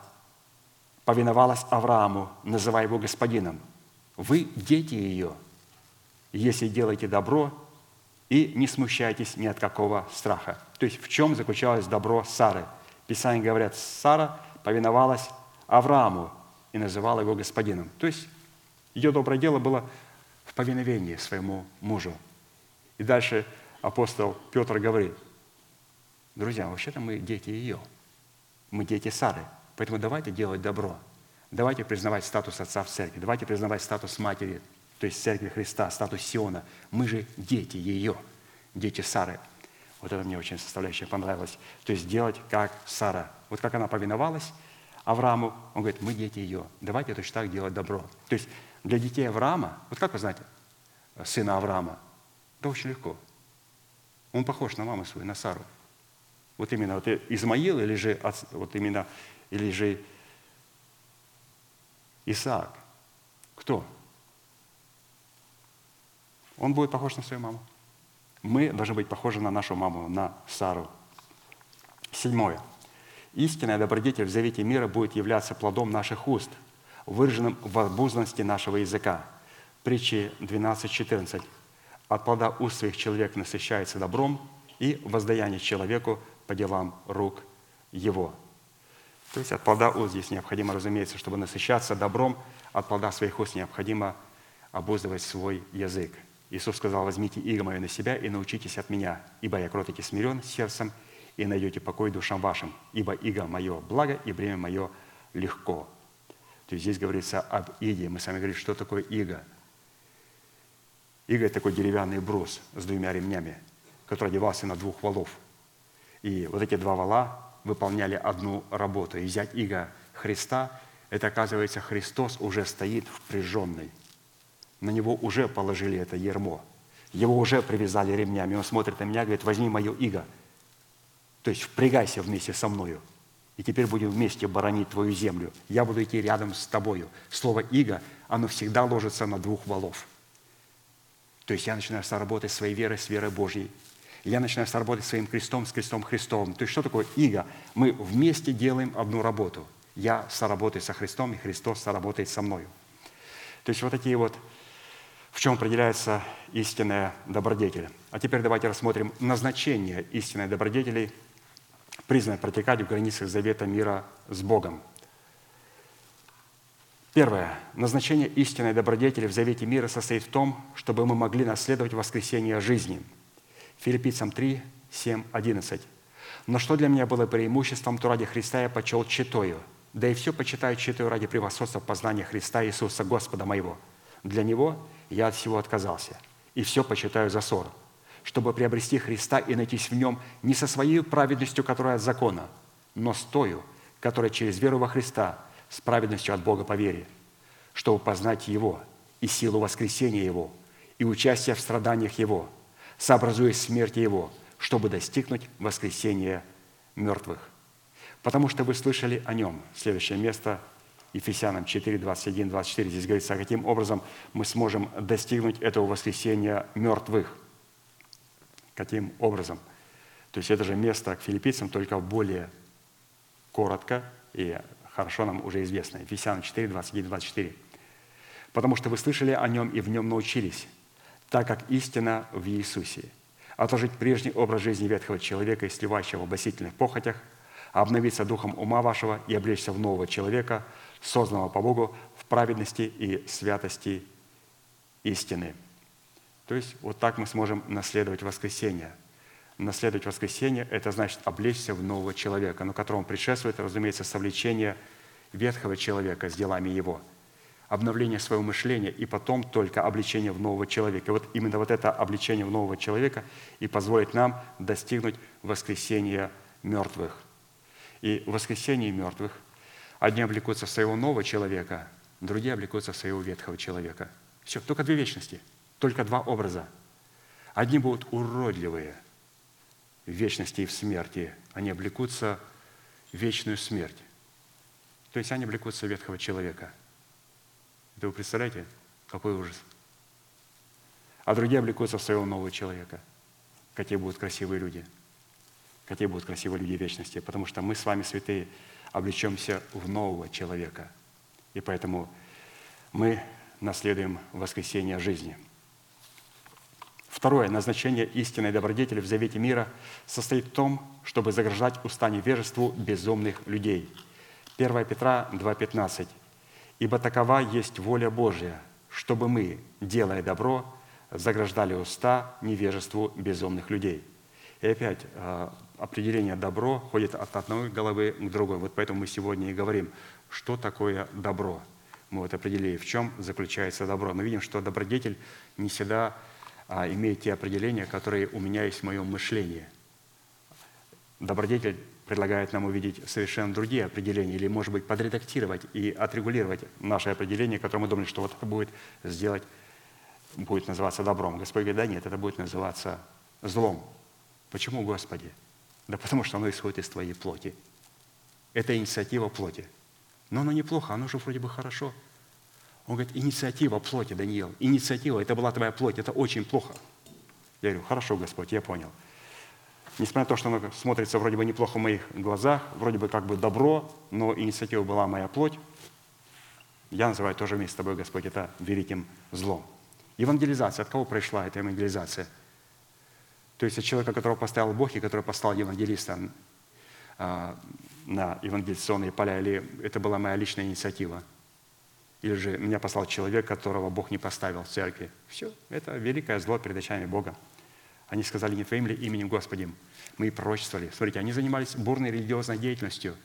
повиновалась 1.05 1.65
Аврааму, 1.69 2.29
называя 2.43 2.83
его 2.83 2.97
господином. 2.97 3.59
Вы 4.17 4.49
дети 4.55 4.95
ее, 4.95 5.33
если 6.33 6.67
делаете 6.67 7.07
добро 7.07 7.53
и 8.29 8.51
не 8.55 8.67
смущайтесь 8.67 9.37
ни 9.37 9.47
от 9.47 9.59
какого 9.59 10.07
страха. 10.11 10.57
То 10.79 10.85
есть 10.85 11.01
в 11.01 11.07
чем 11.07 11.35
заключалось 11.35 11.87
добро 11.87 12.23
Сары? 12.25 12.65
Писание 13.07 13.43
говорят, 13.43 13.75
Сара 13.75 14.39
повиновалась 14.63 15.29
Аврааму 15.67 16.31
и 16.73 16.77
называла 16.77 17.21
его 17.21 17.35
господином. 17.35 17.89
То 17.99 18.07
есть 18.07 18.27
ее 18.93 19.11
доброе 19.11 19.37
дело 19.37 19.59
было 19.59 19.87
в 20.43 20.53
повиновении 20.53 21.15
своему 21.15 21.65
мужу. 21.79 22.13
И 22.97 23.03
дальше 23.03 23.45
апостол 23.81 24.37
Петр 24.51 24.79
говорит– 24.79 25.13
Друзья, 26.37 26.67
вообще-то 26.67 26.99
мы 26.99 27.17
дети 27.17 27.49
ее. 27.49 27.79
Мы 28.69 28.85
дети 28.85 29.09
Сары. 29.09 29.43
Поэтому 29.75 29.97
давайте 29.97 30.29
делать 30.29 30.61
добро. 30.61 30.95
Давайте 31.51 31.85
признавать 31.85 32.25
статус 32.25 32.59
отца 32.59 32.83
в 32.83 32.89
церкви. 32.89 33.19
Давайте 33.19 33.45
признавать 33.45 33.81
статус 33.81 34.19
матери, 34.19 34.61
то 34.99 35.05
есть 35.05 35.21
церкви 35.21 35.49
Христа, 35.49 35.89
статус 35.89 36.21
Сиона. 36.21 36.63
Мы 36.91 37.07
же 37.07 37.25
дети 37.37 37.77
ее, 37.77 38.15
дети 38.73 39.01
Сары. 39.01 39.39
Вот 40.01 40.11
это 40.11 40.23
мне 40.23 40.37
очень 40.37 40.57
составляющая 40.57 41.07
понравилось. 41.07 41.57
То 41.85 41.93
есть 41.93 42.07
делать 42.07 42.35
как 42.49 42.71
Сара. 42.85 43.31
Вот 43.49 43.61
как 43.61 43.73
она 43.75 43.87
повиновалась 43.87 44.51
Аврааму, 45.05 45.53
он 45.73 45.83
говорит, 45.83 46.01
мы 46.01 46.13
дети 46.13 46.39
ее. 46.39 46.65
Давайте 46.81 47.15
точно 47.15 47.41
так 47.41 47.51
делать 47.51 47.73
добро. 47.73 47.99
То 48.27 48.33
есть 48.33 48.49
для 48.83 48.99
детей 48.99 49.27
Авраама, 49.27 49.77
вот 49.89 49.99
как 49.99 50.13
вы 50.13 50.19
знаете, 50.19 50.41
сына 51.23 51.57
Авраама, 51.57 51.97
да 52.61 52.69
очень 52.69 52.89
легко. 52.89 53.15
Он 54.33 54.43
похож 54.43 54.75
на 54.77 54.83
маму 54.83 55.05
свою, 55.05 55.25
на 55.25 55.33
Сару. 55.33 55.61
Вот 56.57 56.73
именно 56.73 56.95
вот 56.95 57.07
Измаил 57.29 57.79
или 57.79 57.95
же, 57.95 58.19
вот 58.51 58.75
именно, 58.75 59.07
или 59.49 59.71
же 59.71 60.01
Исаак. 62.27 62.77
Кто? 63.55 63.83
Он 66.57 66.73
будет 66.73 66.91
похож 66.91 67.15
на 67.15 67.23
свою 67.23 67.41
маму. 67.41 67.59
Мы 68.43 68.71
должны 68.71 68.95
быть 68.95 69.07
похожи 69.07 69.39
на 69.39 69.49
нашу 69.49 69.75
маму, 69.75 70.09
на 70.09 70.35
Сару. 70.45 70.89
Седьмое. 72.11 72.59
Истинная 73.33 73.77
добродетель 73.77 74.25
в 74.25 74.29
завете 74.29 74.63
мира 74.63 74.87
будет 74.87 75.15
являться 75.15 75.55
плодом 75.55 75.89
наших 75.89 76.27
уст, 76.27 76.49
выраженным 77.05 77.57
в 77.61 77.79
обузности 77.79 78.41
нашего 78.41 78.77
языка. 78.77 79.25
Притчи 79.83 80.31
12.14. 80.39 81.41
От 82.09 82.25
плода 82.25 82.49
уст 82.59 82.79
своих 82.79 82.97
человек 82.97 83.35
насыщается 83.37 83.99
добром, 83.99 84.41
и 84.79 85.01
воздаяние 85.05 85.59
человеку 85.59 86.19
по 86.45 86.55
делам 86.55 86.93
рук 87.07 87.41
его. 87.91 88.33
То 89.33 89.39
есть 89.39 89.51
от 89.51 89.61
плода 89.63 89.89
уст 89.89 90.11
здесь 90.11 90.31
необходимо, 90.31 90.73
разумеется, 90.73 91.17
чтобы 91.17 91.37
насыщаться 91.37 91.95
добром, 91.95 92.37
от 92.73 92.87
плода 92.87 93.11
своих 93.11 93.39
уст 93.39 93.55
необходимо 93.55 94.15
обуздывать 94.71 95.21
свой 95.21 95.63
язык. 95.73 96.13
Иисус 96.49 96.77
сказал, 96.77 97.03
возьмите 97.03 97.39
иго 97.41 97.63
мое 97.63 97.79
на 97.79 97.89
себя 97.89 98.15
и 98.15 98.29
научитесь 98.29 98.77
от 98.77 98.89
меня, 98.89 99.21
ибо 99.41 99.59
я 99.59 99.67
кроток 99.69 99.99
и 99.99 100.01
смирен 100.01 100.41
сердцем, 100.43 100.91
и 101.35 101.45
найдете 101.45 101.79
покой 101.79 102.09
душам 102.09 102.41
вашим, 102.41 102.73
ибо 102.93 103.13
иго 103.13 103.45
мое 103.45 103.79
благо, 103.81 104.19
и 104.25 104.31
бремя 104.31 104.57
мое 104.57 104.89
легко. 105.33 105.87
То 106.67 106.75
есть 106.75 106.83
здесь 106.83 106.99
говорится 106.99 107.41
об 107.41 107.69
иге. 107.79 108.09
Мы 108.09 108.19
с 108.19 108.27
вами 108.27 108.37
говорим, 108.37 108.55
что 108.55 108.73
такое 108.73 109.01
иго. 109.03 109.43
Иго– 111.27 111.45
это 111.45 111.55
такой 111.55 111.73
деревянный 111.73 112.19
брус 112.19 112.61
с 112.73 112.85
двумя 112.85 113.13
ремнями, 113.13 113.57
который 114.05 114.29
одевался 114.29 114.65
на 114.65 114.75
двух 114.75 115.03
валов. 115.03 115.29
И 116.21 116.47
вот 116.47 116.61
эти 116.61 116.75
два 116.75 116.95
вала 116.95 117.46
выполняли 117.67 118.15
одну 118.15 118.63
работу. 118.71 119.19
И 119.19 119.25
взять 119.25 119.53
иго 119.53 119.89
Христа– 120.13 120.71
это, 121.09 121.27
оказывается, 121.27 121.79
Христос 121.79 122.37
уже 122.39 122.65
стоит 122.65 123.07
впряженный. 123.07 123.91
На 124.81 124.89
него 124.89 125.15
уже 125.15 125.47
положили 125.47 125.97
это 125.97 126.15
ермо. 126.15 126.63
Его 127.13 127.37
уже 127.37 127.61
привязали 127.61 128.11
ремнями. 128.11 128.55
Он 128.55 128.63
смотрит 128.63 128.99
на 128.99 129.05
меня 129.05 129.21
и 129.21 129.25
говорит, 129.25 129.43
возьми 129.43 129.69
мое 129.69 129.93
иго. 129.95 130.25
То 131.43 131.51
есть 131.51 131.63
впрягайся 131.63 132.21
вместе 132.21 132.53
со 132.53 132.67
мною. 132.67 133.01
И 133.55 133.63
теперь 133.63 133.87
будем 133.87 134.09
вместе 134.09 134.47
боронить 134.47 134.89
твою 134.89 135.11
землю. 135.11 135.51
Я 135.69 135.85
буду 135.85 136.03
идти 136.03 136.21
рядом 136.21 136.53
с 136.53 136.67
тобою. 136.67 137.09
Слово 137.29 137.61
«иго», 137.61 138.01
оно 138.27 138.47
всегда 138.47 138.83
ложится 138.83 139.25
на 139.25 139.39
двух 139.39 139.65
валов. 139.65 140.05
То 141.45 141.53
есть 141.53 141.65
я 141.65 141.75
начинаю 141.75 142.03
соработать 142.03 142.51
своей 142.51 142.75
верой 142.75 142.97
с 142.97 143.09
верой 143.09 143.31
Божьей. 143.31 143.71
Я 144.27 144.41
начинаю 144.41 144.67
соработать 144.67 145.05
своим 145.05 145.25
крестом 145.25 145.65
с 145.65 145.71
крестом 145.71 146.03
Христовым. 146.03 146.53
То 146.53 146.63
есть 146.63 146.73
что 146.73 146.83
такое 146.83 147.05
иго? 147.15 147.45
Мы 147.75 147.93
вместе 147.93 148.51
делаем 148.51 148.93
одну 148.97 149.21
работу. 149.21 149.65
Я 149.95 150.27
соработаю 150.29 150.81
со 150.81 150.91
Христом, 150.91 151.33
и 151.33 151.37
Христос 151.37 151.81
соработает 151.81 152.27
со 152.27 152.41
мною. 152.41 152.67
То 153.63 153.69
есть 153.69 153.81
вот 153.81 153.91
такие 153.91 154.17
вот 154.17 154.35
в 155.31 155.39
чем 155.39 155.53
определяется 155.53 156.21
истинная 156.51 157.13
добродетель. 157.25 157.89
А 158.11 158.19
теперь 158.19 158.41
давайте 158.41 158.67
рассмотрим 158.67 159.13
назначение 159.21 160.05
истинной 160.11 160.47
добродетели, 160.47 161.09
признанной 162.07 162.37
протекать 162.37 162.81
в 162.81 162.87
границах 162.87 163.29
завета 163.29 163.65
мира 163.65 164.03
с 164.27 164.41
Богом. 164.41 164.81
Первое. 167.13 167.57
Назначение 167.75 168.27
истинной 168.27 168.73
добродетели 168.73 169.25
в 169.25 169.31
завете 169.31 169.65
мира 169.65 169.87
состоит 169.87 170.23
в 170.23 170.27
том, 170.27 170.61
чтобы 170.75 171.05
мы 171.05 171.15
могли 171.15 171.45
наследовать 171.45 171.93
воскресение 171.93 172.59
жизни. 172.59 173.01
Филиппийцам 173.77 174.31
3, 174.31 174.61
7, 174.91 175.23
11. 175.31 175.81
«Но 176.47 176.59
что 176.59 176.75
для 176.75 176.87
меня 176.87 177.05
было 177.05 177.25
преимуществом, 177.25 177.97
то 177.97 178.09
ради 178.09 178.25
Христа 178.25 178.61
я 178.61 178.69
почел 178.69 179.05
читою, 179.05 179.59
да 179.93 180.07
и 180.07 180.13
все 180.13 180.33
почитаю 180.33 180.75
читаю 180.75 181.09
ради 181.09 181.27
превосходства 181.27 181.79
познания 181.79 182.23
Христа 182.23 182.65
Иисуса 182.65 183.03
Господа 183.03 183.45
моего. 183.45 183.77
Для 184.23 184.43
Него 184.43 184.77
я 185.09 185.27
от 185.27 185.35
всего 185.35 185.57
отказался, 185.57 186.17
и 186.55 186.63
все 186.63 186.83
почитаю 186.83 187.29
за 187.29 187.41
ссор, 187.41 187.67
чтобы 188.23 188.53
приобрести 188.53 188.97
Христа 188.97 189.39
и 189.39 189.55
найтись 189.55 189.89
в 189.89 189.95
нем 189.95 190.19
не 190.41 190.53
со 190.53 190.67
своей 190.67 191.01
праведностью, 191.01 191.63
которая 191.63 191.95
от 191.95 192.01
закона, 192.01 192.47
но 192.95 193.13
с 193.13 193.23
тою, 193.23 193.63
которая 193.99 194.29
через 194.29 194.59
веру 194.59 194.79
во 194.79 194.87
Христа, 194.87 195.39
с 195.69 195.81
праведностью 195.81 196.33
от 196.33 196.41
Бога 196.41 196.63
по 196.63 196.73
вере, 196.73 197.05
чтобы 197.73 197.99
познать 197.99 198.47
Его 198.47 198.81
и 199.21 199.27
силу 199.27 199.59
воскресения 199.59 200.23
Его, 200.23 200.51
и 200.97 201.05
участие 201.05 201.55
в 201.55 201.59
страданиях 201.59 202.19
Его, 202.19 202.49
сообразуясь 202.97 203.61
смерти 203.61 203.99
Его, 203.99 204.31
чтобы 204.57 204.89
достигнуть 204.89 205.49
воскресения 205.59 206.43
мертвых. 206.95 207.49
Потому 208.23 208.49
что 208.49 208.63
вы 208.63 208.73
слышали 208.73 209.21
о 209.25 209.33
Нем. 209.33 209.61
Следующее 209.75 210.17
место– 210.17 210.59
Ефесянам 211.13 211.65
4, 211.65 211.97
21, 211.97 212.49
24. 212.49 212.89
Здесь 212.89 213.05
говорится, 213.05 213.35
каким 213.35 213.65
образом 213.65 214.03
мы 214.33 214.45
сможем 214.45 214.89
достигнуть 214.99 215.59
этого 215.59 215.85
воскресения 215.87 216.67
мертвых. 216.75 217.33
Каким 218.75 219.13
образом? 219.19 219.59
То 220.31 220.39
есть 220.39 220.51
это 220.51 220.63
же 220.63 220.75
место 220.75 221.15
к 221.15 221.21
филиппийцам, 221.21 221.69
только 221.69 221.99
более 221.99 222.49
коротко 223.51 224.03
и 224.33 224.57
хорошо 224.91 225.25
нам 225.25 225.43
уже 225.43 225.63
известно. 225.63 225.97
Ефесянам 225.97 226.41
4, 226.41 226.67
21, 226.67 227.07
24. 227.07 227.53
«Потому 228.53 228.75
что 228.75 228.89
вы 228.89 228.97
слышали 228.97 229.31
о 229.31 229.47
нем 229.47 229.69
и 229.69 229.81
в 229.81 229.89
нем 229.89 230.09
научились, 230.09 230.67
так 231.29 231.47
как 231.47 231.69
истина 231.69 232.27
в 232.31 232.47
Иисусе. 232.47 233.09
Отложить 233.55 233.91
прежний 233.91 234.31
образ 234.31 234.61
жизни 234.61 234.87
ветхого 234.87 235.19
человека 235.19 235.65
и 235.65 235.69
сливающего 235.69 236.21
в 236.21 236.23
обосительных 236.23 236.73
похотях, 236.73 237.17
обновиться 237.73 238.25
духом 238.25 238.57
ума 238.57 238.81
вашего 238.81 239.19
и 239.27 239.35
облечься 239.35 239.71
в 239.71 239.79
нового 239.79 240.07
человека– 240.07 240.65
созданного 241.01 241.49
по 241.49 241.61
Богу 241.61 241.95
в 242.15 242.25
праведности 242.25 242.81
и 242.81 243.25
святости 243.27 244.03
истины. 245.03 245.53
То 246.47 246.55
есть 246.55 246.75
вот 246.81 246.97
так 246.97 247.17
мы 247.17 247.27
сможем 247.27 247.63
наследовать 247.67 248.23
воскресение. 248.23 248.91
Наследовать 249.57 250.05
воскресение– 250.05 250.67
это 250.71 250.91
значит 250.91 251.19
облечься 251.25 251.73
в 251.73 251.83
нового 251.83 252.13
человека, 252.13 252.63
но 252.63 252.73
которому 252.73 253.03
предшествует, 253.03 253.59
разумеется, 253.59 254.03
совлечение 254.03 254.77
ветхого 255.33 255.75
человека 255.75 256.29
с 256.29 256.35
делами 256.35 256.69
его, 256.69 257.01
обновление 257.67 258.19
своего 258.19 258.43
мышления 258.43 258.89
и 258.89 259.05
потом 259.05 259.43
только 259.43 259.83
обличение 259.83 260.31
в 260.31 260.39
нового 260.39 260.67
человека. 260.67 261.07
И 261.07 261.11
вот 261.11 261.29
именно 261.33 261.57
вот 261.57 261.71
это 261.71 261.91
обличение 261.91 262.45
в 262.45 262.51
нового 262.51 262.77
человека 262.77 263.23
и 263.59 263.67
позволит 263.67 264.13
нам 264.13 264.41
достигнуть 264.59 265.15
воскресения 265.41 266.31
мертвых. 266.63 267.17
И 268.01 268.23
воскресение 268.25 268.91
мертвых 268.91 269.31
Одни 269.99 270.21
облекутся 270.21 270.65
в 270.65 270.69
своего 270.69 270.95
нового 270.95 271.23
человека, 271.23 271.87
другие 272.21 272.53
облекутся 272.53 272.93
в 272.93 272.97
своего 272.97 273.19
ветхого 273.21 273.57
человека. 273.57 274.09
Все, 274.43 274.59
только 274.59 274.83
две 274.83 274.95
вечности, 274.95 275.41
только 275.79 276.03
два 276.03 276.21
образа. 276.21 276.67
Одни 277.53 277.79
будут 277.79 278.07
уродливые 278.11 278.95
в 280.05 280.11
вечности 280.11 280.61
и 280.61 280.65
в 280.65 280.71
смерти, 280.71 281.33
они 281.53 281.71
облекутся 281.71 282.39
в 283.11 283.17
вечную 283.17 283.57
смерть. 283.57 283.97
То 285.11 285.19
есть 285.19 285.31
они 285.31 285.45
облекутся 285.45 285.87
в 285.87 285.89
ветхого 285.89 286.17
человека. 286.19 286.71
Это 287.97 288.07
вы 288.07 288.13
представляете, 288.13 288.65
какой 289.07 289.33
ужас? 289.33 289.59
А 291.25 291.33
другие 291.35 291.59
облекутся 291.59 291.97
в 291.97 292.03
своего 292.03 292.25
нового 292.25 292.51
человека. 292.51 293.01
Какие 293.73 293.97
будут 293.97 294.17
красивые 294.17 294.59
люди. 294.59 294.85
Какие 295.85 296.07
будут 296.07 296.25
красивые 296.25 296.59
люди 296.59 296.73
вечности. 296.73 297.19
Потому 297.19 297.45
что 297.45 297.61
мы 297.61 297.75
с 297.75 297.85
вами, 297.85 298.03
святые, 298.03 298.47
облечемся 298.91 299.63
в 299.73 299.89
нового 299.89 300.29
человека. 300.29 300.91
И 301.53 301.61
поэтому 301.61 302.07
мы 302.91 303.21
наследуем 303.59 304.19
воскресение 304.31 304.99
жизни. 304.99 305.37
Второе 307.09 307.49
назначение 307.49 308.05
истинной 308.05 308.51
добродетели 308.51 308.99
в 308.99 309.07
завете 309.07 309.39
мира 309.39 309.67
состоит 310.05 310.45
в 310.45 310.51
том, 310.51 310.99
чтобы 311.03 311.31
заграждать 311.31 311.83
уста 311.83 312.11
невежеству 312.11 312.71
безумных 312.73 313.45
людей. 313.47 313.89
1 314.57 314.85
Петра 314.85 315.27
2,15. 315.33 316.07
«Ибо 316.79 316.99
такова 316.99 317.39
есть 317.39 317.79
воля 317.79 318.09
Божья, 318.09 318.61
чтобы 318.89 319.27
мы, 319.27 319.59
делая 319.81 320.21
добро, 320.21 320.65
заграждали 321.11 321.73
уста 321.73 322.35
невежеству 322.41 323.11
безумных 323.15 323.69
людей». 323.69 324.03
И 324.61 324.67
опять 324.67 325.05
а, 325.15 325.53
определение 325.77 326.35
«добро» 326.35 326.79
ходит 326.79 327.15
от 327.15 327.35
одной 327.35 327.69
головы 327.69 328.15
к 328.19 328.31
другой. 328.31 328.57
Вот 328.57 328.73
поэтому 328.75 329.01
мы 329.01 329.07
сегодня 329.07 329.51
и 329.51 329.53
говорим 329.53 329.91
что 330.29 330.57
такое 330.57 331.07
добро. 331.13 331.61
Мы 332.09 332.21
вот 332.21 332.33
определили, 332.33 332.77
в 332.77 332.85
чем 332.85 333.13
заключается 333.17 333.85
добро. 333.85 334.13
Мы 334.13 334.23
видим, 334.23 334.41
что 334.41 334.61
добродетель 334.61 335.17
не 335.57 335.69
всегда 335.69 336.15
а, 336.67 336.87
имеет 336.87 337.21
те 337.21 337.33
определения, 337.33 337.85
которые 337.85 338.27
у 338.27 338.39
меня 338.39 338.63
есть 338.63 338.79
в 338.79 338.83
моем 338.83 339.05
мышлении. 339.05 339.65
Добродетель 341.19 341.77
предлагает 342.07 342.53
нам 342.53 342.65
увидеть 342.65 343.07
совершенно 343.07 343.53
другие 343.53 343.85
определения, 343.85 344.35
или, 344.35 344.47
может 344.47 344.71
быть, 344.71 344.87
подредактировать 344.87 345.63
и 345.73 345.91
отрегулировать 345.91 346.61
наше 346.79 347.09
определение, 347.09 347.59
которое 347.59 347.81
мы 347.81 347.87
думали, 347.87 348.05
что 348.05 348.21
вот 348.21 348.33
это 348.35 348.45
будет 348.45 348.69
сделать, 349.03 349.43
будет 350.35 350.67
называться 350.67 351.03
добром. 351.03 351.37
Господь 351.37 351.63
говорит, 351.63 351.75
да 351.75 351.85
нет, 351.85 352.05
это 352.05 352.17
будет 352.17 352.37
называться 352.37 352.99
злом. 353.41 353.83
Почему, 354.49 354.83
Господи? 354.83 355.31
Да 355.87 355.97
потому 355.97 356.23
что 356.23 356.37
оно 356.37 356.49
исходит 356.49 356.79
из 356.79 356.89
Твоей 356.89 357.13
плоти. 357.13 357.53
Это 358.53 358.75
инициатива 358.75 359.29
плоти. 359.29 359.67
Но 360.29 360.41
оно 360.41 360.51
неплохо, 360.51 360.93
оно 360.93 361.07
же 361.07 361.17
вроде 361.17 361.39
бы 361.39 361.49
хорошо. 361.49 361.93
Он 362.87 362.95
говорит, 362.95 363.15
инициатива 363.15 363.79
плоти, 363.79 364.13
Даниил. 364.13 364.55
Инициатива, 364.59 365.19
это 365.19 365.35
была 365.35 365.51
твоя 365.51 365.71
плоть, 365.71 365.99
это 365.99 366.11
очень 366.11 366.45
плохо. 366.45 366.73
Я 367.61 367.71
говорю, 367.71 367.85
хорошо, 367.85 368.15
Господь, 368.15 368.51
я 368.51 368.61
понял. 368.61 368.91
Несмотря 369.99 370.21
на 370.21 370.25
то, 370.25 370.35
что 370.35 370.49
оно 370.49 370.71
смотрится 370.71 371.17
вроде 371.17 371.37
бы 371.37 371.45
неплохо 371.45 371.77
в 371.77 371.81
моих 371.81 372.01
глазах, 372.13 372.61
вроде 372.75 372.99
бы 372.99 373.07
как 373.07 373.25
бы 373.25 373.35
добро, 373.35 373.91
но 374.11 374.37
инициатива 374.37 374.83
была 374.83 375.07
моя 375.07 375.27
плоть, 375.27 375.57
я 376.91 377.09
называю 377.09 377.35
тоже 377.35 377.55
вместе 377.55 377.73
с 377.73 377.75
тобой, 377.75 377.95
Господь, 377.95 378.25
это 378.25 378.49
великим 378.59 379.07
злом. 379.31 379.65
Евангелизация. 380.17 380.83
От 380.83 380.89
кого 380.89 381.03
пришла 381.03 381.45
эта 381.47 381.59
евангелизация? 381.59 382.27
То 383.57 383.65
есть 383.65 383.77
от 383.77 383.83
человека, 383.83 384.13
которого 384.13 384.35
поставил 384.35 384.73
Бог 384.73 384.95
и 384.95 384.99
который 384.99 385.21
послал 385.21 385.53
евангелиста 385.53 386.29
а, 387.17 387.59
на 388.05 388.39
евангелизационные 388.41 389.11
поля, 389.11 389.39
или 389.39 389.67
это 389.83 389.99
была 389.99 390.17
моя 390.19 390.35
личная 390.35 390.65
инициатива? 390.65 391.23
Или 392.21 392.33
же 392.33 392.57
меня 392.57 392.79
послал 392.79 393.05
человек, 393.05 393.47
которого 393.47 393.89
Бог 393.89 394.11
не 394.11 394.17
поставил 394.17 394.63
в 394.63 394.67
церкви? 394.67 395.11
Все, 395.27 395.51
это 395.69 395.97
великое 395.97 396.39
зло 396.39 396.57
перед 396.57 396.77
очами 396.77 397.05
Бога. 397.05 397.35
Они 398.09 398.23
сказали, 398.23 398.55
не 398.55 398.63
твоим 398.63 398.87
ли 398.87 398.95
именем 398.95 399.27
Господем? 399.27 399.75
Мы 400.17 400.27
и 400.27 400.31
пророчествовали. 400.31 400.89
Смотрите, 400.93 401.19
они 401.19 401.33
занимались 401.33 401.75
бурной 401.75 402.11
религиозной 402.11 402.57
деятельностью, 402.57 403.15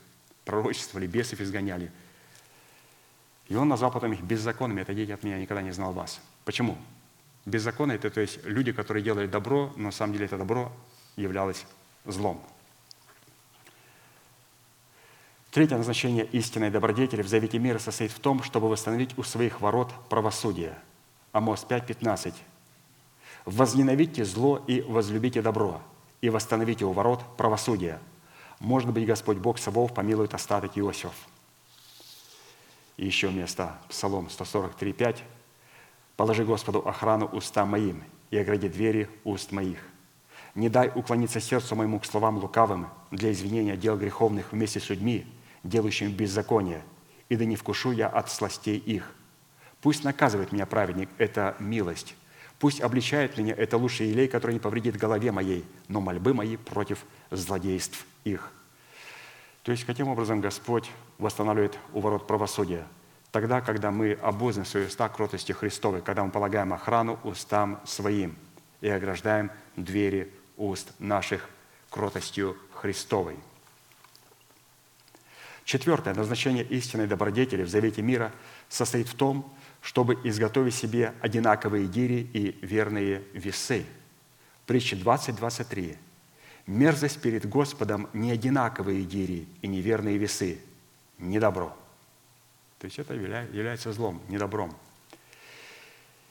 пророчествовали, 0.43 1.07
бесов 1.07 1.39
изгоняли. 1.39 1.91
И 3.47 3.55
он 3.55 3.69
назвал 3.69 3.91
потом 3.91 4.13
их 4.13 4.21
беззаконными. 4.21 4.81
Это 4.81 4.93
дети 4.93 5.11
от 5.11 5.23
меня, 5.23 5.39
никогда 5.39 5.61
не 5.61 5.71
знал 5.71 5.93
вас. 5.93 6.19
Почему? 6.43 6.77
Беззаконие– 7.45 7.95
это 7.97 8.09
то 8.09 8.21
есть 8.21 8.43
люди, 8.45 8.71
которые 8.71 9.03
делали 9.03 9.27
добро, 9.27 9.73
но 9.75 9.83
на 9.83 9.91
самом 9.91 10.13
деле 10.13 10.25
это 10.25 10.37
добро 10.37 10.71
являлось 11.15 11.65
злом. 12.05 12.41
Третье 15.51 15.77
назначение 15.77 16.25
истинной 16.25 16.71
добродетели 16.71 17.21
в 17.21 17.27
Завете 17.27 17.59
мира 17.59 17.79
состоит 17.79 18.11
в 18.11 18.19
том, 18.19 18.41
чтобы 18.43 18.69
восстановить 18.69 19.17
у 19.17 19.23
своих 19.23 19.61
ворот 19.61 19.93
правосудие. 20.09 20.77
Амос 21.31 21.65
5.15. 21.69 22.33
«Возненавидьте 23.45 24.25
зло 24.25 24.63
и 24.67 24.81
возлюбите 24.81 25.41
добро, 25.41 25.81
и 26.21 26.29
восстановите 26.29 26.85
у 26.85 26.91
ворот 26.91 27.23
правосудие. 27.37 27.99
Может 28.59 28.91
быть, 28.91 29.05
Господь 29.05 29.37
Бог 29.37 29.59
Савов 29.59 29.93
помилует 29.93 30.33
остаток 30.33 30.77
Иосиф». 30.77 31.13
И 32.97 33.05
еще 33.05 33.31
место, 33.31 33.77
Псалом 33.89 34.27
143.5. 34.27 35.17
Положи 36.15 36.45
Господу 36.45 36.79
охрану 36.79 37.25
уста 37.25 37.65
моим 37.65 38.03
и 38.29 38.37
огради 38.37 38.69
двери 38.69 39.09
уст 39.23 39.51
моих. 39.51 39.79
Не 40.55 40.69
дай 40.69 40.91
уклониться 40.93 41.39
сердцу 41.39 41.75
моему 41.75 41.99
к 41.99 42.05
словам 42.05 42.37
лукавым 42.37 42.87
для 43.09 43.31
извинения 43.31 43.75
дел 43.75 43.97
греховных 43.97 44.51
вместе 44.51 44.79
с 44.79 44.89
людьми, 44.89 45.25
делающими 45.63 46.09
беззаконие, 46.09 46.83
и 47.29 47.35
да 47.35 47.45
не 47.45 47.55
вкушу 47.55 47.91
я 47.91 48.07
от 48.07 48.29
сластей 48.29 48.77
их. 48.77 49.11
Пусть 49.81 50.03
наказывает 50.03 50.51
меня 50.51 50.67
праведник, 50.67 51.09
это 51.17 51.55
милость. 51.59 52.15
Пусть 52.63 52.79
обличает 52.79 53.37
меня, 53.37 53.53
это 53.53 53.77
лучший 53.77 54.07
елей, 54.07 54.29
который 54.29 54.53
не 54.53 54.59
повредит 54.59 54.95
голове 54.95 55.33
моей, 55.33 55.65
но 55.89 55.99
мольбы 55.99 56.33
мои 56.33 56.55
против 56.55 57.03
злодейств 57.29 58.05
их. 58.23 58.53
То 59.63 59.73
есть, 59.73 59.83
каким 59.83 60.07
образом 60.07 60.39
Господь 60.39 60.89
восстанавливает 61.17 61.77
у 61.91 61.99
ворот 61.99 62.25
правосудия– 62.25 62.87
тогда, 63.31 63.59
когда 63.59 63.91
мы 63.91 64.13
обузны 64.13 64.63
свои 64.63 64.85
уста 64.85 65.09
кротостью 65.09 65.57
Христовой, 65.57 66.01
когда 66.01 66.23
мы 66.23 66.31
полагаем 66.31 66.71
охрану 66.71 67.19
устам 67.25 67.81
своим 67.83 68.33
и 68.79 68.87
ограждаем 68.87 69.51
двери 69.75 70.31
уст 70.55 70.93
наших 70.99 71.49
кротостью 71.89 72.55
Христовой. 72.75 73.35
Четвертое 75.65 76.13
назначение 76.13 76.63
истинной 76.63 77.07
добродетели 77.07 77.63
в 77.63 77.69
завете 77.69 78.01
мира 78.01 78.31
состоит 78.69 79.09
в 79.09 79.15
том, 79.15 79.53
чтобы 79.83 80.17
изготовить 80.23 80.73
себе 80.73 81.13
одинаковые 81.19 81.87
гири 81.87 82.27
и 82.33 82.57
верные 82.65 83.21
весы. 83.33 83.85
Притча 84.65 84.95
20.23. 84.95 85.97
«Мерзость 86.67 87.21
перед 87.21 87.47
Господом 87.47 88.07
не 88.13 88.31
одинаковые 88.31 89.03
гири 89.03 89.45
и 89.61 89.67
неверные 89.67 90.17
весы, 90.17 90.59
не 91.17 91.37
добро». 91.37 91.75
То 92.79 92.85
есть 92.85 92.97
это 92.97 93.13
является 93.13 93.91
злом, 93.91 94.21
недобром. 94.29 94.73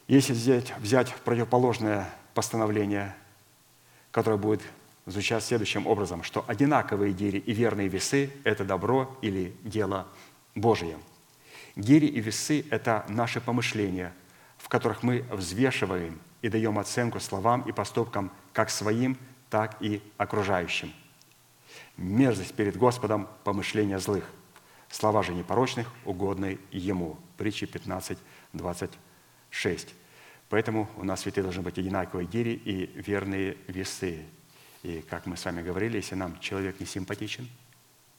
Если 0.08 0.32
взять, 0.32 0.74
взять 0.78 1.14
противоположное 1.16 2.08
постановление, 2.32 3.14
которое 4.12 4.38
будет 4.38 4.62
звучать 5.04 5.44
следующим 5.44 5.86
образом, 5.86 6.22
что 6.22 6.42
одинаковые 6.48 7.12
гири 7.12 7.38
и 7.38 7.52
верные 7.52 7.88
весы– 7.88 8.30
это 8.44 8.64
добро 8.64 9.14
или 9.20 9.54
дело 9.62 10.06
Божие. 10.54 10.96
Гири 11.76 12.06
и 12.06 12.20
весы– 12.20 12.66
это 12.70 13.04
наши 13.08 13.40
помышления, 13.40 14.12
в 14.58 14.68
которых 14.68 15.02
мы 15.02 15.24
взвешиваем 15.30 16.20
и 16.42 16.48
даем 16.48 16.78
оценку 16.78 17.20
словам 17.20 17.62
и 17.62 17.72
поступкам 17.72 18.30
как 18.52 18.70
своим, 18.70 19.16
так 19.48 19.76
и 19.80 20.02
окружающим. 20.18 20.92
Мерзость 21.96 22.54
перед 22.54 22.76
Господом– 22.76 23.28
помышления 23.44 23.98
злых– 23.98 24.24
Слова 24.92 25.22
же 25.22 25.32
непорочных 25.32 25.88
угодны 26.04 26.58
Ему. 26.70 27.18
Притчи 27.38 27.64
15, 27.64 28.18
26. 28.52 29.94
Поэтому 30.50 30.86
у 30.98 31.04
нас 31.04 31.22
святые 31.22 31.42
должны 31.42 31.62
быть 31.62 31.78
одинаковые 31.78 32.28
гири 32.28 32.50
и 32.52 32.92
верные 33.00 33.56
весы. 33.68 34.26
И 34.82 35.00
как 35.08 35.24
мы 35.24 35.38
с 35.38 35.46
вами 35.46 35.62
говорили, 35.62 35.96
если 35.96 36.14
нам 36.14 36.38
человек 36.40 36.78
не 36.78 36.84
симпатичен, 36.84 37.48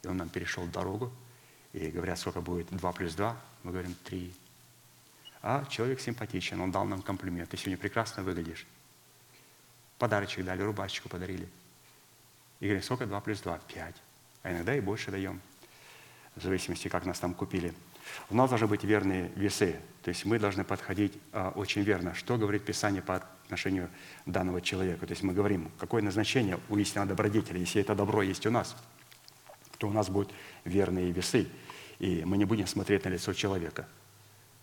и 0.02 0.08
он 0.08 0.16
нам 0.16 0.28
перешел 0.28 0.66
дорогу, 0.66 1.12
и 1.74 1.88
говорят, 1.88 2.18
сколько 2.18 2.40
будет 2.40 2.68
2 2.70 2.92
плюс 2.92 3.14
2, 3.14 3.36
мы 3.64 3.72
говорим 3.72 3.94
3. 4.04 4.32
А 5.42 5.64
человек 5.66 6.00
симпатичен, 6.00 6.60
он 6.60 6.70
дал 6.70 6.84
нам 6.84 7.02
комплимент, 7.02 7.50
ты 7.50 7.56
сегодня 7.56 7.76
прекрасно 7.76 8.22
выглядишь. 8.22 8.64
Подарочек 9.98 10.44
дали, 10.44 10.62
рубашечку 10.62 11.08
подарили. 11.08 11.48
И 12.60 12.66
говорим, 12.66 12.82
сколько 12.82 13.06
2 13.06 13.20
плюс 13.20 13.40
2? 13.40 13.58
5. 13.58 13.94
А 14.44 14.52
иногда 14.52 14.74
и 14.76 14.80
больше 14.80 15.10
даем 15.10 15.40
в 16.36 16.42
зависимости, 16.42 16.88
как 16.88 17.04
нас 17.04 17.18
там 17.18 17.34
купили. 17.34 17.74
У 18.30 18.36
нас 18.36 18.50
должны 18.50 18.68
быть 18.68 18.84
верные 18.84 19.30
весы, 19.34 19.80
то 20.02 20.10
есть 20.10 20.24
мы 20.24 20.38
должны 20.38 20.62
подходить 20.62 21.18
а, 21.32 21.52
очень 21.56 21.82
верно, 21.82 22.14
что 22.14 22.36
говорит 22.36 22.64
Писание 22.64 23.02
по 23.02 23.16
отношению 23.16 23.90
данного 24.26 24.60
человека. 24.60 25.06
То 25.06 25.12
есть 25.12 25.22
мы 25.22 25.32
говорим, 25.32 25.70
какое 25.78 26.02
назначение 26.02 26.60
у 26.68 26.76
истинного 26.76 27.08
добродетеля, 27.08 27.58
если 27.58 27.80
это 27.80 27.94
добро 27.94 28.22
есть 28.22 28.46
у 28.46 28.50
нас, 28.50 28.76
то 29.78 29.88
у 29.88 29.92
нас 29.92 30.08
будут 30.08 30.32
верные 30.64 31.12
весы, 31.12 31.48
и 31.98 32.24
мы 32.24 32.36
не 32.36 32.44
будем 32.44 32.66
смотреть 32.66 33.04
на 33.04 33.10
лицо 33.10 33.32
человека. 33.32 33.88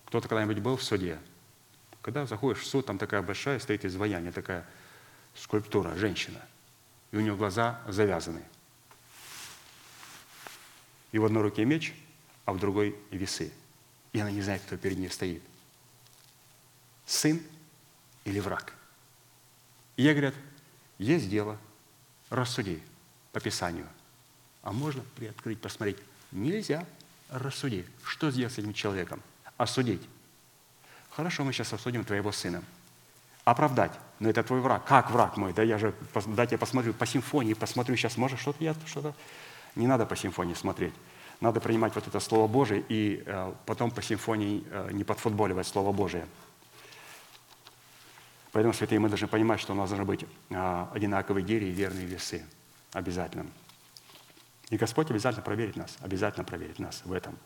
Кто-то 0.05 0.27
когда-нибудь 0.27 0.59
был 0.59 0.77
в 0.77 0.83
суде? 0.83 1.19
Когда 2.01 2.25
заходишь 2.25 2.63
в 2.63 2.67
суд, 2.67 2.85
там 2.85 2.97
такая 2.97 3.21
большая 3.21 3.59
стоит 3.59 3.85
изваяние, 3.85 4.31
такая 4.31 4.65
скульптура, 5.35 5.95
женщина, 5.95 6.41
и 7.11 7.17
у 7.17 7.21
нее 7.21 7.35
глаза 7.35 7.81
завязаны– 7.87 8.43
и 11.11 11.19
в 11.19 11.25
одной 11.25 11.43
руке 11.43 11.65
меч, 11.65 11.93
а 12.45 12.53
в 12.53 12.59
другой 12.59 12.95
весы. 13.11 13.51
И 14.13 14.19
она 14.19 14.31
не 14.31 14.41
знает, 14.41 14.61
кто 14.61 14.77
перед 14.77 14.97
ней 14.97 15.09
стоит. 15.09 15.41
Сын 17.05 17.41
или 18.23 18.39
враг. 18.39 18.73
И 19.97 20.03
я 20.03 20.11
говорят, 20.11 20.35
есть 20.97 21.29
дело, 21.29 21.57
рассуди 22.29 22.81
по 23.33 23.39
Писанию. 23.39 23.87
А 24.63 24.71
можно 24.71 25.03
приоткрыть, 25.15 25.59
посмотреть? 25.59 25.97
Нельзя, 26.31 26.85
рассуди. 27.29 27.85
Что 28.05 28.31
сделать 28.31 28.53
с 28.53 28.57
этим 28.57 28.73
человеком? 28.73 29.21
Осудить. 29.57 30.01
Хорошо, 31.11 31.43
мы 31.43 31.53
сейчас 31.53 31.73
осудим 31.73 32.05
твоего 32.05 32.31
сына. 32.31 32.63
Оправдать. 33.43 33.91
Но 34.19 34.29
это 34.29 34.43
твой 34.43 34.61
враг. 34.61 34.85
Как 34.85 35.09
враг 35.11 35.35
мой? 35.37 35.51
Да 35.53 35.63
я 35.63 35.77
же, 35.77 35.93
дайте 36.27 36.55
я 36.55 36.59
посмотрю 36.59 36.93
по 36.93 37.05
симфонии, 37.05 37.53
посмотрю 37.53 37.95
сейчас, 37.95 38.17
может 38.17 38.39
что-то 38.39 38.63
я 38.63 38.75
что-то 38.85 39.15
не 39.75 39.87
надо 39.87 40.05
по 40.05 40.15
симфонии 40.15 40.53
смотреть. 40.53 40.93
Надо 41.39 41.59
принимать 41.59 41.95
вот 41.95 42.07
это 42.07 42.19
Слово 42.19 42.47
Божие 42.47 42.83
и 42.87 43.23
э, 43.25 43.53
потом 43.65 43.89
по 43.89 44.01
симфонии 44.01 44.63
э, 44.69 44.89
не 44.91 45.03
подфутболивать 45.03 45.65
Слово 45.65 45.91
Божие. 45.91 46.27
Поэтому, 48.51 48.73
святые, 48.73 48.99
мы 48.99 49.09
должны 49.09 49.27
понимать, 49.27 49.59
что 49.59 49.73
у 49.73 49.75
нас 49.75 49.89
должны 49.89 50.05
быть 50.05 50.25
э, 50.49 50.85
одинаковые 50.93 51.43
гири 51.43 51.65
и 51.65 51.71
верные 51.71 52.05
весы. 52.05 52.45
Обязательно. 52.91 53.47
И 54.71 54.77
Господь 54.77 55.11
обязательно 55.11 55.43
проверит 55.43 55.75
нас, 55.75 55.97
обязательно 55.99 56.45
проверит 56.45 56.79
нас 56.79 57.01
в 57.03 57.11
этом. 57.11 57.37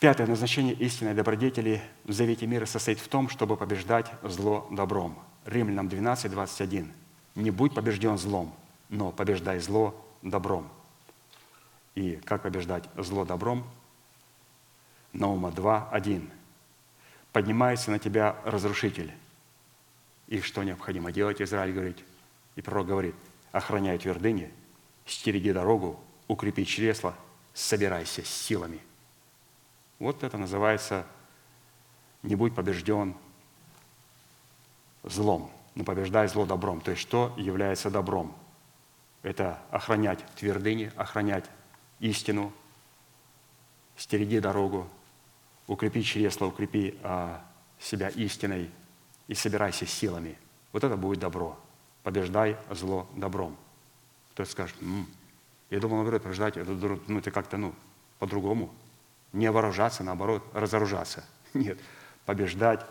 Пятое 0.00 0.26
назначение 0.26 0.74
истинной 0.74 1.12
добродетели 1.14 1.82
в 2.04 2.12
завете 2.12 2.46
мира 2.46 2.64
состоит 2.64 2.98
в 2.98 3.06
том, 3.08 3.28
чтобы 3.28 3.58
побеждать 3.58 4.10
зло 4.22 4.66
добром. 4.70 5.22
Римлянам 5.44 5.88
12, 5.88 6.30
21. 6.30 6.92
«Не 7.34 7.50
будь 7.50 7.74
побежден 7.74 8.16
злом, 8.16 8.54
но 8.88 9.12
побеждай 9.12 9.58
зло 9.58 9.94
добром». 10.22 10.68
И 11.94 12.16
как 12.24 12.42
побеждать 12.42 12.84
зло 12.96 13.26
добром? 13.26 13.66
Наума 15.12 15.52
2, 15.52 15.90
1. 15.90 16.30
«Поднимается 17.32 17.90
на 17.90 17.98
тебя 17.98 18.36
разрушитель». 18.44 19.12
И 20.28 20.40
что 20.40 20.62
необходимо 20.62 21.12
делать, 21.12 21.42
Израиль 21.42 21.74
говорит? 21.74 22.02
И 22.56 22.62
пророк 22.62 22.86
говорит, 22.86 23.14
охраняй 23.54 23.96
твердыни, 23.98 24.52
стереги 25.06 25.52
дорогу, 25.52 26.00
укрепи 26.26 26.64
чресла, 26.66 27.14
собирайся 27.52 28.24
с 28.24 28.28
силами. 28.28 28.80
Вот 30.00 30.24
это 30.24 30.36
называется 30.36 31.06
«не 32.24 32.34
будь 32.34 32.52
побежден 32.52 33.14
злом, 35.04 35.52
но 35.76 35.84
побеждай 35.84 36.26
зло 36.26 36.46
добром». 36.46 36.80
То 36.80 36.90
есть 36.90 37.02
что 37.02 37.32
является 37.36 37.90
добром? 37.90 38.34
Это 39.22 39.62
охранять 39.70 40.24
твердыни, 40.34 40.90
охранять 40.96 41.44
истину, 42.00 42.52
стереги 43.96 44.40
дорогу, 44.40 44.90
укрепи 45.68 46.02
чресла, 46.02 46.48
укрепи 46.48 46.98
а, 47.04 47.40
себя 47.78 48.08
истиной 48.08 48.68
и 49.28 49.34
собирайся 49.34 49.86
силами. 49.86 50.36
Вот 50.72 50.82
это 50.82 50.96
будет 50.96 51.20
добро. 51.20 51.56
Побеждай 52.04 52.56
зло 52.70 53.08
добром. 53.16 53.56
Кто-то 54.32 54.48
скажет, 54.48 54.76
М, 54.80 55.08
я 55.70 55.80
думал, 55.80 55.96
наоборот, 55.96 56.22
побеждать, 56.22 56.54
ну, 56.56 57.18
это 57.18 57.32
как-то 57.32 57.56
ну, 57.56 57.74
по-другому. 58.20 58.72
Не 59.32 59.50
вооружаться, 59.50 60.04
наоборот, 60.04 60.44
разоружаться. 60.52 61.24
Нет, 61.54 61.80
побеждать 62.26 62.86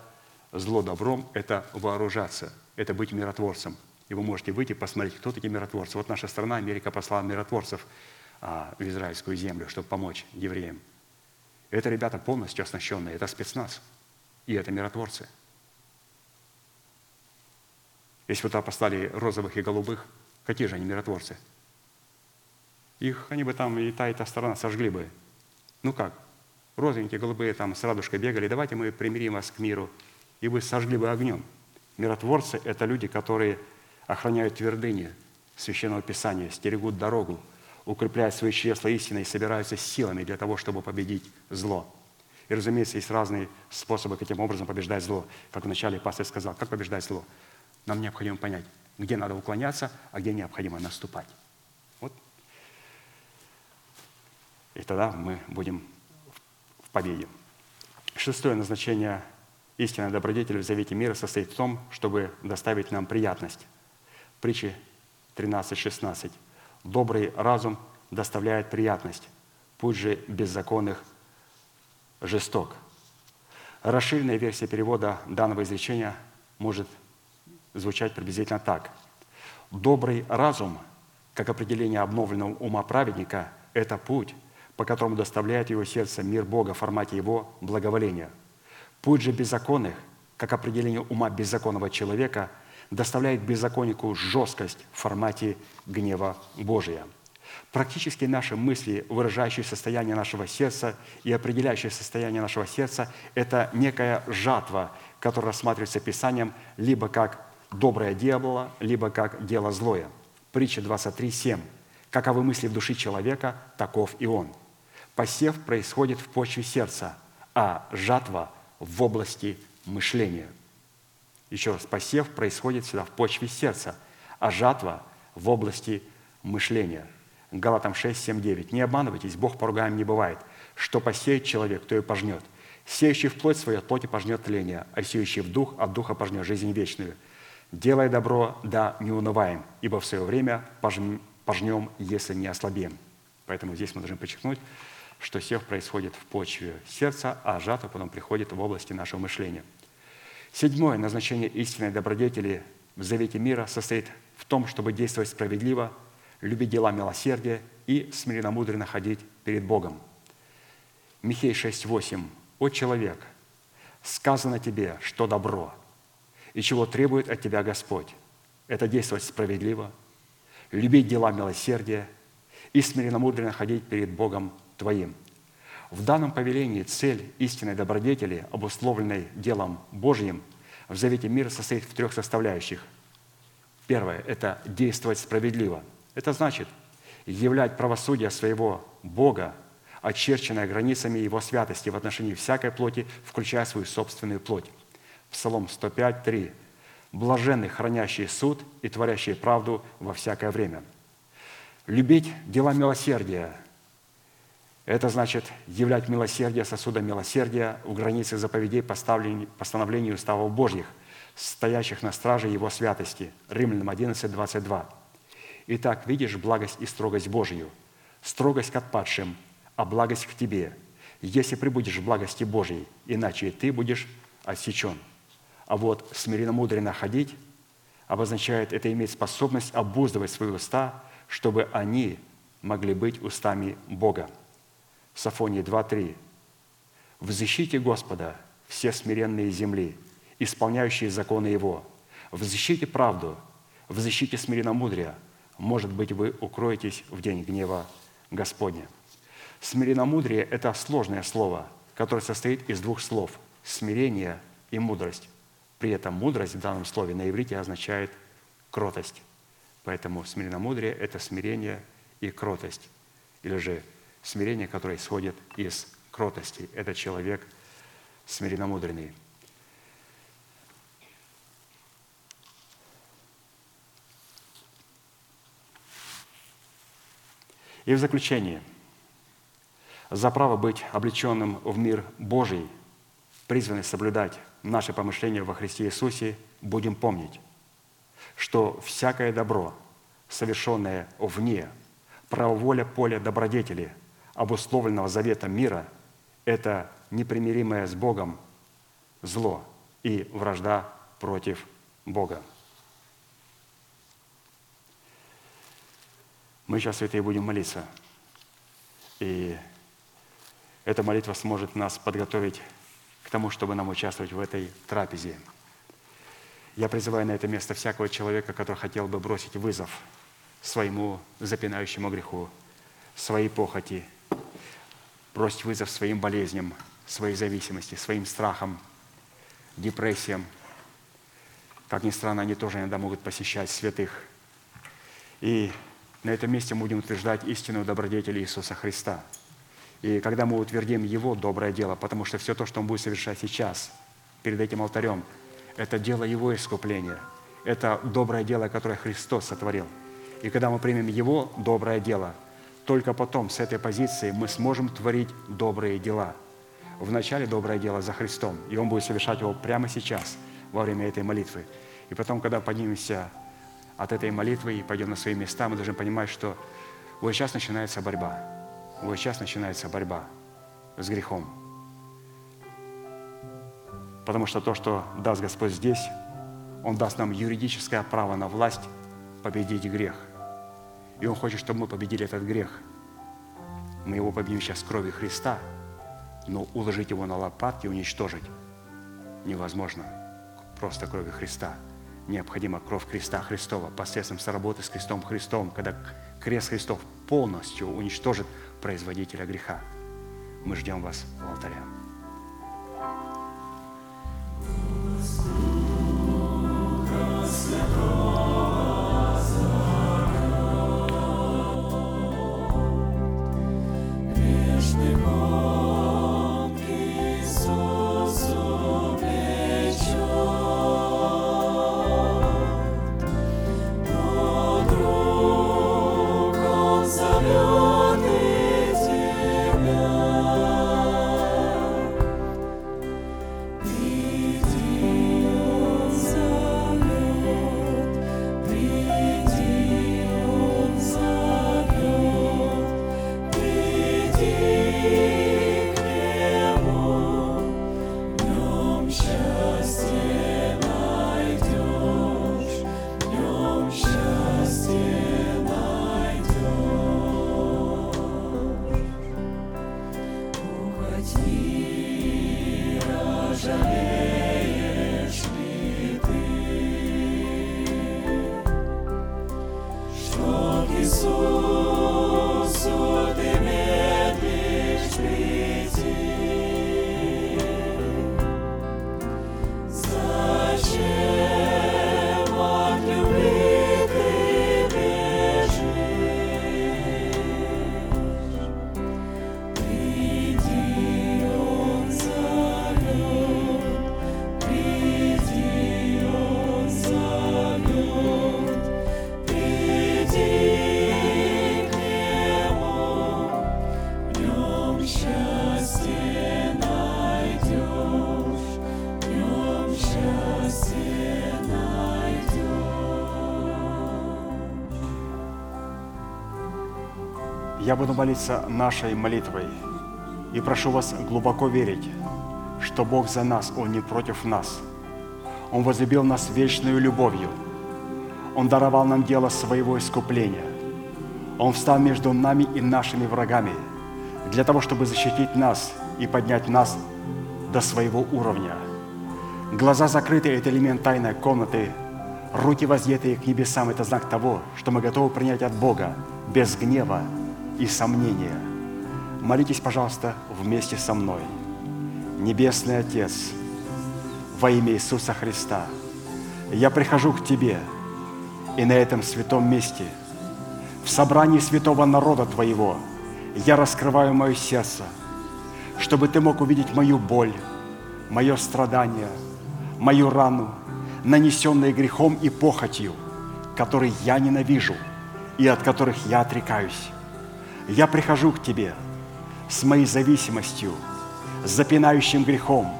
зло 0.52 0.82
добром– 0.82 1.26
это 1.32 1.66
вооружаться, 1.72 2.52
это 2.76 2.92
быть 2.92 3.12
миротворцем. 3.12 3.78
И 4.10 4.14
вы 4.14 4.22
можете 4.22 4.52
выйти, 4.52 4.74
посмотреть, 4.74 5.16
кто 5.16 5.32
такие 5.32 5.48
миротворцы. 5.48 5.96
Вот 5.96 6.10
наша 6.10 6.28
страна, 6.28 6.56
Америка, 6.56 6.90
послала 6.90 7.22
миротворцев– 7.22 7.86
а, 8.46 8.74
в 8.78 8.82
израильскую 8.82 9.38
землю, 9.38 9.70
чтобы 9.70 9.88
помочь 9.88 10.26
евреям. 10.34 10.78
Это 11.70 11.88
ребята 11.88 12.18
полностью 12.18 12.62
оснащенные, 12.62 13.14
это 13.14 13.26
спецназ, 13.26 13.80
и 14.44 14.52
это 14.52 14.70
миротворцы. 14.70 15.26
Если 18.28 18.42
бы 18.42 18.48
туда 18.48 18.62
послали 18.62 19.10
розовых 19.12 19.56
и 19.56 19.62
голубых, 19.62 20.04
какие 20.44 20.66
же 20.66 20.76
они 20.76 20.84
миротворцы? 20.84 21.36
Их 23.00 23.26
они 23.30 23.44
бы 23.44 23.52
там 23.52 23.78
и 23.78 23.90
та, 23.92 24.08
и 24.08 24.14
та 24.14 24.24
сторона 24.24 24.56
сожгли 24.56 24.88
бы. 24.88 25.08
Ну 25.82 25.92
как? 25.92 26.14
Розовенькие, 26.76 27.20
голубые 27.20 27.54
там 27.54 27.74
с 27.74 27.84
радужкой 27.84 28.18
бегали, 28.18 28.48
давайте 28.48 28.74
мы 28.74 28.90
примирим 28.90 29.34
вас 29.34 29.50
к 29.50 29.58
миру, 29.58 29.90
и 30.40 30.48
вы 30.48 30.60
сожгли 30.60 30.96
бы 30.96 31.10
огнем. 31.10 31.44
Миротворцы– 31.98 32.60
это 32.64 32.86
люди, 32.86 33.06
которые 33.06 33.58
охраняют 34.06 34.56
твердыни 34.56 35.12
Священного 35.56 36.02
Писания, 36.02 36.50
стерегут 36.50 36.98
дорогу, 36.98 37.38
укрепляют 37.84 38.34
свои 38.34 38.50
чресла 38.50 38.90
истиной 38.90 39.22
и 39.22 39.24
собираются 39.24 39.76
силами 39.76 40.24
для 40.24 40.36
того, 40.36 40.56
чтобы 40.56 40.82
победить 40.82 41.24
зло. 41.50 41.92
И, 42.48 42.54
разумеется, 42.54 42.96
есть 42.96 43.10
разные 43.10 43.48
способы, 43.70 44.16
каким 44.16 44.40
образом 44.40 44.66
побеждать 44.66 45.04
зло. 45.04 45.26
Как 45.52 45.64
вначале 45.64 46.00
пастор 46.00 46.26
сказал, 46.26 46.54
как 46.54 46.68
побеждать 46.68 47.04
зло? 47.04 47.24
Нам 47.86 48.00
необходимо 48.00 48.36
понять, 48.36 48.64
где 48.98 49.16
надо 49.16 49.34
уклоняться, 49.34 49.90
а 50.12 50.20
где 50.20 50.32
необходимо 50.32 50.78
наступать. 50.80 51.26
Вот. 52.00 52.12
И 54.74 54.82
тогда 54.82 55.12
мы 55.12 55.38
будем 55.48 55.86
в 56.82 56.90
победе. 56.90 57.28
Шестое 58.16 58.54
назначение 58.54 59.22
истинной 59.76 60.10
добродетели 60.10 60.58
в 60.58 60.62
завете 60.62 60.94
мира 60.94 61.14
состоит 61.14 61.50
в 61.50 61.56
том, 61.56 61.80
чтобы 61.90 62.34
доставить 62.42 62.90
нам 62.90 63.06
приятность. 63.06 63.66
Притчи 64.40 64.74
13.16. 65.36 66.30
Добрый 66.84 67.32
разум 67.36 67.78
доставляет 68.10 68.70
приятность, 68.70 69.28
путь 69.78 69.96
же 69.96 70.16
беззаконных 70.28 71.02
жесток. 72.20 72.76
Расширенная 73.82 74.36
версия 74.36 74.66
перевода 74.66 75.18
данного 75.26 75.62
изречения 75.62 76.14
может 76.58 76.88
звучать 77.74 78.14
приблизительно 78.14 78.58
так. 78.58 78.90
Добрый 79.70 80.24
разум, 80.28 80.78
как 81.34 81.48
определение 81.48 82.00
обновленного 82.00 82.54
ума 82.54 82.82
праведника, 82.82 83.52
это 83.72 83.98
путь, 83.98 84.34
по 84.76 84.84
которому 84.84 85.16
доставляет 85.16 85.70
его 85.70 85.84
сердце 85.84 86.22
мир 86.22 86.44
Бога 86.44 86.74
в 86.74 86.78
формате 86.78 87.16
его 87.16 87.52
благоволения. 87.60 88.30
Путь 89.02 89.22
же 89.22 89.32
беззаконных, 89.32 89.94
как 90.36 90.52
определение 90.52 91.00
ума 91.00 91.28
беззаконного 91.30 91.90
человека– 91.90 92.50
доставляет 92.90 93.42
беззаконнику 93.42 94.14
жесткость 94.14 94.78
в 94.92 95.00
формате 95.00 95.56
гнева 95.86 96.36
Божия. 96.56 97.04
Практически 97.72 98.24
наши 98.24 98.56
мысли, 98.56 99.06
выражающие 99.08 99.64
состояние 99.64 100.16
нашего 100.16 100.46
сердца 100.46 100.96
и 101.24 101.32
определяющие 101.32 101.90
состояние 101.90 102.40
нашего 102.42 102.66
сердца, 102.66 103.12
это 103.34 103.70
некая 103.72 104.24
жатва, 104.26 104.92
которая 105.20 105.52
рассматривается 105.52 106.00
Писанием 106.00 106.52
либо 106.76 107.08
как 107.08 107.46
доброе 107.78 108.14
дело, 108.14 108.70
либо 108.80 109.10
как 109.10 109.44
дело 109.46 109.72
злое. 109.72 110.08
Притча 110.52 110.80
23.7. 110.80 111.60
«Каковы 112.10 112.42
мысли 112.42 112.68
в 112.68 112.72
душе 112.72 112.94
человека, 112.94 113.56
таков 113.76 114.14
и 114.18 114.26
он». 114.26 114.48
Посев 115.14 115.58
происходит 115.60 116.18
в 116.18 116.28
почве 116.28 116.62
сердца, 116.62 117.16
а 117.54 117.88
жатва 117.92 118.50
в 118.78 119.02
области 119.02 119.58
мышления– 119.84 120.48
еще 121.54 121.70
раз, 121.70 121.86
посев 121.86 122.28
происходит 122.30 122.84
всегда 122.84 123.04
в 123.04 123.10
почве 123.10 123.46
сердца, 123.46 123.94
а 124.40 124.50
жатва 124.50 125.04
в 125.36 125.48
области 125.48 126.02
мышления. 126.42 127.06
Галатам 127.52 127.94
6, 127.94 128.20
7, 128.20 128.40
9. 128.40 128.72
«Не 128.72 128.80
обманывайтесь, 128.80 129.36
Бог 129.36 129.56
поругаем 129.56 129.96
не 129.96 130.02
бывает. 130.02 130.38
Что 130.74 130.98
посеет 130.98 131.44
человек, 131.44 131.86
то 131.86 131.96
и 131.96 132.00
пожнет. 132.00 132.42
Сеющий 132.84 133.28
в 133.28 133.34
плоть 133.34 133.56
свою 133.56 133.78
от 133.78 133.86
плоти 133.86 134.06
пожнет 134.06 134.42
тление, 134.42 134.88
а 134.94 135.04
сеющий 135.04 135.42
в 135.42 135.52
дух 135.52 135.74
от 135.78 135.92
духа 135.92 136.14
пожнет 136.14 136.44
жизнь 136.44 136.72
вечную. 136.72 137.14
Делай 137.74 138.08
добро, 138.08 138.58
да 138.62 138.96
не 139.00 139.10
унываем, 139.10 139.64
ибо 139.80 140.00
в 140.00 140.06
свое 140.06 140.24
время 140.24 140.64
пожнем, 140.80 141.90
если 141.98 142.34
не 142.34 142.46
ослабеем». 142.46 142.96
Поэтому 143.46 143.74
здесь 143.74 143.94
мы 143.94 144.00
должны 144.00 144.16
подчеркнуть, 144.16 144.58
что 145.18 145.40
сев 145.40 145.62
происходит 145.64 146.14
в 146.14 146.24
почве 146.26 146.74
сердца, 146.86 147.38
а 147.44 147.60
жатва 147.60 147.88
потом 147.88 148.08
приходит 148.08 148.52
в 148.52 148.60
области 148.60 148.92
нашего 148.92 149.20
мышления– 149.20 149.62
Седьмое 150.54 150.96
назначение 150.98 151.48
истинной 151.48 151.90
добродетели 151.90 152.62
в 152.94 153.02
завете 153.02 153.40
мира 153.40 153.66
состоит 153.66 154.06
в 154.36 154.44
том, 154.44 154.68
чтобы 154.68 154.92
действовать 154.92 155.28
справедливо, 155.28 155.92
любить 156.40 156.70
дела 156.70 156.92
милосердия 156.92 157.60
и 157.88 158.08
смиренно-мудренно 158.12 158.86
ходить 158.86 159.18
перед 159.42 159.64
Богом. 159.64 160.00
Михей 161.22 161.50
6.8. 161.50 162.22
«О 162.60 162.68
человек, 162.68 163.18
сказано 164.04 164.60
тебе, 164.60 164.96
что 165.02 165.26
добро, 165.26 165.74
и 166.54 166.62
чего 166.62 166.86
требует 166.86 167.28
от 167.28 167.42
тебя 167.42 167.62
Господь. 167.62 168.14
Это 168.66 168.88
действовать 168.88 169.24
справедливо, 169.24 169.92
любить 170.70 171.06
дела 171.06 171.30
милосердия 171.30 172.08
и 172.72 172.80
смиренно-мудренно 172.80 173.52
ходить 173.52 173.84
перед 173.84 174.10
Богом 174.10 174.52
твоим». 174.78 175.14
В 175.90 176.04
данном 176.04 176.32
повелении 176.32 176.82
цель 176.82 177.32
истинной 177.38 177.76
добродетели, 177.76 178.46
обусловленной 178.50 179.28
делом 179.36 179.78
Божьим, 179.92 180.42
в 180.88 180.96
Завете 180.96 181.28
мира 181.28 181.50
состоит 181.50 181.84
в 181.84 181.94
трех 181.94 182.12
составляющих. 182.12 182.84
Первое– 183.86 184.24
это 184.26 184.60
действовать 184.64 185.18
справедливо. 185.18 185.84
Это 186.16 186.32
значит 186.32 186.68
являть 187.26 187.76
правосудие 187.76 188.30
своего 188.30 188.84
Бога, 189.04 189.54
очерченное 190.02 190.66
границами 190.66 191.20
Его 191.20 191.40
святости 191.40 191.90
в 191.90 191.96
отношении 191.96 192.34
всякой 192.34 192.72
плоти, 192.72 193.06
включая 193.24 193.64
свою 193.64 193.86
собственную 193.86 194.40
плоть. 194.40 194.70
Псалом 195.34 195.68
105, 195.68 196.22
3. 196.22 196.52
«Блаженны, 197.10 197.68
хранящие 197.68 198.28
суд 198.28 198.62
и 198.82 198.88
творящие 198.88 199.34
правду 199.34 199.84
во 199.98 200.14
всякое 200.14 200.52
время». 200.52 200.84
Любить 201.88 202.32
дела 202.46 202.72
милосердия, 202.72 203.52
это 204.86 205.08
значит 205.08 205.44
являть 205.66 206.08
милосердие 206.08 206.64
сосудом 206.64 207.04
милосердия 207.04 207.80
в 207.84 207.94
границе 207.94 208.36
заповедей 208.36 208.82
постановлений 208.82 210.12
уставов 210.12 210.52
Божьих, 210.52 210.86
стоящих 211.34 212.02
на 212.02 212.12
страже 212.12 212.46
Его 212.46 212.70
святости. 212.70 213.32
Римлянам 213.48 213.90
11, 213.90 214.30
22. 214.30 214.88
Итак, 215.66 216.06
видишь 216.06 216.36
благость 216.36 216.76
и 216.78 216.86
строгость 216.86 217.26
Божью, 217.26 217.70
строгость 218.22 218.70
к 218.70 218.76
отпадшим, 218.76 219.36
а 219.74 219.84
благость 219.84 220.26
к 220.26 220.34
тебе, 220.34 220.76
если 221.20 221.56
прибудешь 221.56 221.96
в 221.96 222.04
благости 222.04 222.44
Божьей, 222.44 222.86
иначе 223.06 223.50
ты 223.50 223.72
будешь 223.72 224.06
отсечен. 224.44 224.96
А 225.66 225.76
вот 225.76 226.10
смиренно-мудренно 226.14 226.92
ходить 226.92 227.34
обозначает 228.06 228.72
это 228.72 228.92
иметь 228.92 229.10
способность 229.10 229.74
обуздывать 229.74 230.30
свои 230.30 230.50
уста, 230.50 231.02
чтобы 231.26 231.68
они 231.72 232.18
могли 232.62 232.94
быть 232.94 233.22
устами 233.22 233.76
Бога. 233.88 234.28
Сафонии 235.14 235.62
2.3. 235.62 236.14
В 237.20 237.30
защите 237.30 237.78
Господа 237.78 238.36
все 238.66 238.92
смиренные 238.92 239.50
земли, 239.50 239.96
исполняющие 240.38 241.10
законы 241.10 241.46
Его. 241.46 241.84
В 242.30 242.42
защите 242.42 242.86
правду, 242.86 243.36
в 243.88 243.98
защите 243.98 244.36
смиренномудрия. 244.36 245.14
Может 245.56 245.92
быть, 245.92 246.12
вы 246.12 246.34
укроетесь 246.40 247.04
в 247.10 247.20
день 247.20 247.42
гнева 247.44 247.86
Господня. 248.30 248.88
Смиренномудрие– 249.60 250.42
это 250.50 250.74
сложное 250.74 251.22
слово, 251.22 251.66
которое 251.94 252.20
состоит 252.20 252.68
из 252.68 252.80
двух 252.80 253.00
слов– 253.00 253.38
смирение 253.64 254.40
и 254.70 254.78
мудрость. 254.78 255.28
При 255.84 255.90
этом 255.90 256.14
мудрость 256.14 256.54
в 256.54 256.60
данном 256.60 256.86
слове 256.86 257.14
на 257.14 257.28
иврите 257.28 257.58
означает 257.58 258.10
кротость. 258.70 259.20
Поэтому 259.82 260.24
смиренномудрие– 260.24 260.90
это 260.98 261.18
смирение 261.18 261.84
и 262.20 262.30
кротость. 262.30 262.88
Или 263.42 263.58
же 263.58 263.82
смирение, 264.22 264.66
которое 264.66 264.96
исходит 264.96 265.36
из 265.58 265.86
кротости. 266.10 266.70
Это 266.74 266.94
человек 266.94 267.46
смиренномудренный. 268.24 269.12
И 277.84 277.92
в 277.92 277.98
заключение, 277.98 278.62
за 280.08 280.30
право 280.30 280.56
быть 280.56 280.82
облеченным 280.92 281.56
в 281.58 281.76
мир 281.76 282.06
Божий, 282.16 282.66
призваны 283.46 283.82
соблюдать 283.82 284.40
наши 284.64 284.92
помышления 284.92 285.44
во 285.44 285.54
Христе 285.54 285.84
Иисусе, 285.84 286.36
будем 286.60 286.96
помнить, 286.96 287.40
что 288.34 288.80
всякое 288.80 289.32
добро, 289.32 289.74
совершенное 290.28 291.08
вне 291.18 291.68
правоволя 292.28 292.84
поля 292.84 293.20
добродетели, 293.20 293.94
обусловленного 294.34 295.06
заветом 295.06 295.52
мира, 295.52 295.86
это 296.44 296.90
непримиримое 297.10 297.86
с 297.86 297.94
Богом 297.94 298.40
зло 299.22 299.64
и 300.02 300.28
вражда 300.32 300.92
против 301.20 301.64
Бога. 302.04 302.42
Мы 306.66 306.80
сейчас, 306.80 306.96
святые, 306.96 307.22
будем 307.22 307.44
молиться. 307.44 307.84
И 309.20 309.56
эта 310.84 311.02
молитва 311.02 311.34
сможет 311.34 311.76
нас 311.76 311.98
подготовить 311.98 312.60
к 313.24 313.30
тому, 313.30 313.50
чтобы 313.50 313.74
нам 313.74 313.88
участвовать 313.88 314.32
в 314.32 314.38
этой 314.38 314.70
трапезе. 314.86 315.36
Я 316.76 316.88
призываю 316.88 317.26
на 317.26 317.32
это 317.32 317.48
место 317.48 317.74
всякого 317.74 318.08
человека, 318.08 318.52
который 318.52 318.76
хотел 318.76 319.08
бы 319.08 319.18
бросить 319.18 319.56
вызов 319.56 319.90
своему 320.62 321.20
запинающему 321.40 322.10
греху, 322.10 322.48
своей 323.14 323.48
похоти, 323.48 324.04
бросить 325.34 325.64
вызов 325.64 325.90
своим 325.90 326.20
болезням, 326.20 326.74
своей 327.06 327.36
зависимости, 327.36 327.94
своим 327.94 328.26
страхам, 328.26 328.80
депрессиям. 329.76 330.44
Как 331.88 332.02
ни 332.02 332.10
странно, 332.10 332.42
они 332.42 332.54
тоже 332.54 332.78
иногда 332.78 332.98
могут 332.98 333.20
посещать 333.20 333.70
святых. 333.70 334.10
И 335.40 335.70
на 336.22 336.30
этом 336.30 336.50
месте 336.50 336.74
мы 336.74 336.82
будем 336.82 336.98
утверждать 336.98 337.44
истинную 337.44 337.84
добродетель 337.84 338.38
Иисуса 338.38 338.74
Христа. 338.74 339.22
И 340.04 340.20
когда 340.20 340.44
мы 340.44 340.58
утвердим 340.58 341.02
Его 341.02 341.34
доброе 341.34 341.72
дело, 341.72 341.94
потому 341.94 342.26
что 342.26 342.36
все 342.36 342.54
то, 342.54 342.66
что 342.66 342.80
Он 342.80 342.86
будет 342.86 343.00
совершать 343.00 343.38
сейчас, 343.38 343.90
перед 344.42 344.60
этим 344.60 344.82
алтарем, 344.82 345.24
это 345.78 345.98
дело 345.98 346.24
Его 346.24 346.54
искупления. 346.54 347.18
Это 347.64 347.98
доброе 348.04 348.44
дело, 348.44 348.68
которое 348.68 348.96
Христос 348.96 349.46
сотворил. 349.46 349.86
И 350.42 350.50
когда 350.50 350.68
мы 350.68 350.78
примем 350.78 351.06
Его 351.06 351.50
доброе 351.56 352.00
дело, 352.00 352.34
только 352.84 353.14
потом 353.14 353.48
с 353.48 353.60
этой 353.60 353.78
позиции 353.78 354.30
мы 354.30 354.46
сможем 354.46 354.90
творить 354.90 355.30
добрые 355.48 355.98
дела. 355.98 356.36
Вначале 357.00 357.46
доброе 357.46 357.78
дело 357.78 358.02
за 358.02 358.12
Христом, 358.12 358.58
и 358.68 358.76
Он 358.76 358.90
будет 358.90 359.04
совершать 359.04 359.40
его 359.40 359.54
прямо 359.54 359.88
сейчас, 359.88 360.36
во 360.70 360.82
время 360.82 361.08
этой 361.08 361.22
молитвы. 361.22 361.64
И 362.10 362.14
потом, 362.14 362.42
когда 362.42 362.60
поднимемся 362.60 363.30
от 363.96 364.12
этой 364.12 364.30
молитвы 364.30 364.74
и 364.74 364.82
пойдем 364.82 365.08
на 365.08 365.16
свои 365.16 365.32
места, 365.32 365.66
мы 365.70 365.76
должны 365.76 365.94
понимать, 365.94 366.28
что 366.28 366.58
вот 367.22 367.32
сейчас 367.32 367.54
начинается 367.54 368.02
борьба. 368.02 368.53
Вот 369.02 369.16
сейчас 369.16 369.40
начинается 369.40 369.88
борьба 369.88 370.24
с 370.96 371.08
грехом. 371.08 371.46
Потому 374.26 374.46
что 374.46 374.60
то, 374.60 374.74
что 374.74 375.04
даст 375.18 375.40
Господь 375.40 375.72
здесь, 375.72 376.08
Он 376.84 376.96
даст 376.96 377.18
нам 377.18 377.30
юридическое 377.30 378.02
право 378.02 378.36
на 378.36 378.48
власть 378.48 378.80
победить 379.42 379.84
грех. 379.84 380.16
И 381.20 381.26
Он 381.26 381.34
хочет, 381.34 381.60
чтобы 381.60 381.80
мы 381.80 381.86
победили 381.86 382.24
этот 382.24 382.42
грех. 382.42 382.80
Мы 384.06 384.16
его 384.16 384.32
победим 384.32 384.60
сейчас 384.60 384.82
кровью 384.82 385.12
Христа, 385.12 385.58
но 386.46 386.66
уложить 386.74 387.10
его 387.10 387.26
на 387.26 387.36
лопатки 387.36 387.86
уничтожить 387.86 388.44
невозможно 389.44 390.04
просто 390.78 391.06
кровью 391.06 391.32
Христа– 391.32 391.74
необходима 392.28 392.80
кровь 392.80 393.06
креста 393.06 393.40
Христова 393.40 393.90
посредством 393.90 394.38
соработы 394.38 394.82
с 394.82 394.88
крестом 394.88 395.22
Христом, 395.22 395.70
когда 395.70 395.94
крест 396.40 396.70
Христов 396.70 397.00
полностью 397.28 397.88
уничтожит 397.88 398.46
производителя 398.84 399.46
греха. 399.46 399.80
Мы 400.66 400.76
ждем 400.76 401.00
вас 401.00 401.24
в 401.40 401.48
алтаре. 401.48 401.74
Я 517.84 517.96
буду 517.96 518.14
молиться 518.14 518.64
нашей 518.66 519.14
молитвой 519.14 519.66
и 520.54 520.60
прошу 520.62 520.90
вас 520.90 521.14
глубоко 521.28 521.68
верить, 521.68 522.08
что 522.80 523.04
Бог 523.04 523.28
за 523.28 523.44
нас, 523.44 523.74
Он 523.76 523.92
не 523.92 524.00
против 524.00 524.46
нас. 524.46 524.80
Он 525.70 525.82
возлюбил 525.82 526.24
нас 526.24 526.48
вечной 526.48 526.98
любовью. 526.98 527.50
Он 528.56 528.68
даровал 528.68 529.04
нам 529.04 529.22
дело 529.22 529.50
своего 529.50 529.98
искупления. 529.98 530.64
Он 531.58 531.74
встал 531.74 531.98
между 531.98 532.32
нами 532.32 532.66
и 532.74 532.80
нашими 532.80 533.26
врагами 533.26 533.72
для 534.50 534.64
того, 534.64 534.80
чтобы 534.80 535.04
защитить 535.04 535.54
нас 535.54 535.92
и 536.18 536.26
поднять 536.26 536.68
нас 536.68 536.96
до 537.70 537.82
своего 537.82 538.24
уровня. 538.32 538.76
Глаза 539.72 540.08
закрыты– 540.08 540.48
это 540.56 540.70
элемент 540.70 541.02
тайной 541.02 541.34
комнаты. 541.34 541.90
Руки 542.54 542.86
воздетые 542.86 543.36
к 543.36 543.46
небесам– 543.46 543.88
это 543.90 544.04
знак 544.04 544.26
того, 544.30 544.62
что 544.74 544.90
мы 544.90 545.02
готовы 545.02 545.28
принять 545.28 545.60
от 545.60 545.74
Бога 545.74 546.14
без 546.48 546.76
гнева 546.76 547.20
и 547.78 547.86
сомнения. 547.86 548.58
Молитесь, 549.40 549.80
пожалуйста, 549.80 550.34
вместе 550.60 550.96
со 550.96 551.14
мной. 551.14 551.40
Небесный 552.38 552.98
Отец, 552.98 553.50
во 554.60 554.70
имя 554.70 554.92
Иисуса 554.92 555.34
Христа, 555.34 555.86
я 556.72 556.90
прихожу 556.90 557.32
к 557.32 557.44
Тебе 557.44 557.78
и 558.76 558.84
на 558.84 558.92
этом 558.92 559.22
святом 559.22 559.70
месте, 559.70 560.04
в 561.04 561.10
собрании 561.10 561.58
святого 561.58 562.06
народа 562.06 562.46
Твоего, 562.46 562.96
я 563.66 563.76
раскрываю 563.76 564.34
мое 564.34 564.54
сердце, 564.54 565.04
чтобы 565.98 566.28
Ты 566.28 566.40
мог 566.40 566.60
увидеть 566.60 566.94
мою 566.94 567.18
боль, 567.18 567.52
мое 568.30 568.56
страдание, 568.56 569.28
мою 569.98 570.30
рану, 570.30 570.70
нанесенные 571.22 571.92
грехом 571.92 572.38
и 572.40 572.48
похотью, 572.48 573.12
которые 573.76 574.12
я 574.24 574.38
ненавижу 574.38 574.94
и 575.58 575.66
от 575.66 575.82
которых 575.82 576.16
я 576.26 576.40
отрекаюсь. 576.40 577.10
Я 577.88 578.06
прихожу 578.06 578.52
к 578.52 578.62
Тебе 578.62 578.94
с 579.68 579.82
моей 579.82 580.06
зависимостью, 580.06 580.92
с 581.64 581.70
запинающим 581.70 582.44
грехом, 582.44 582.98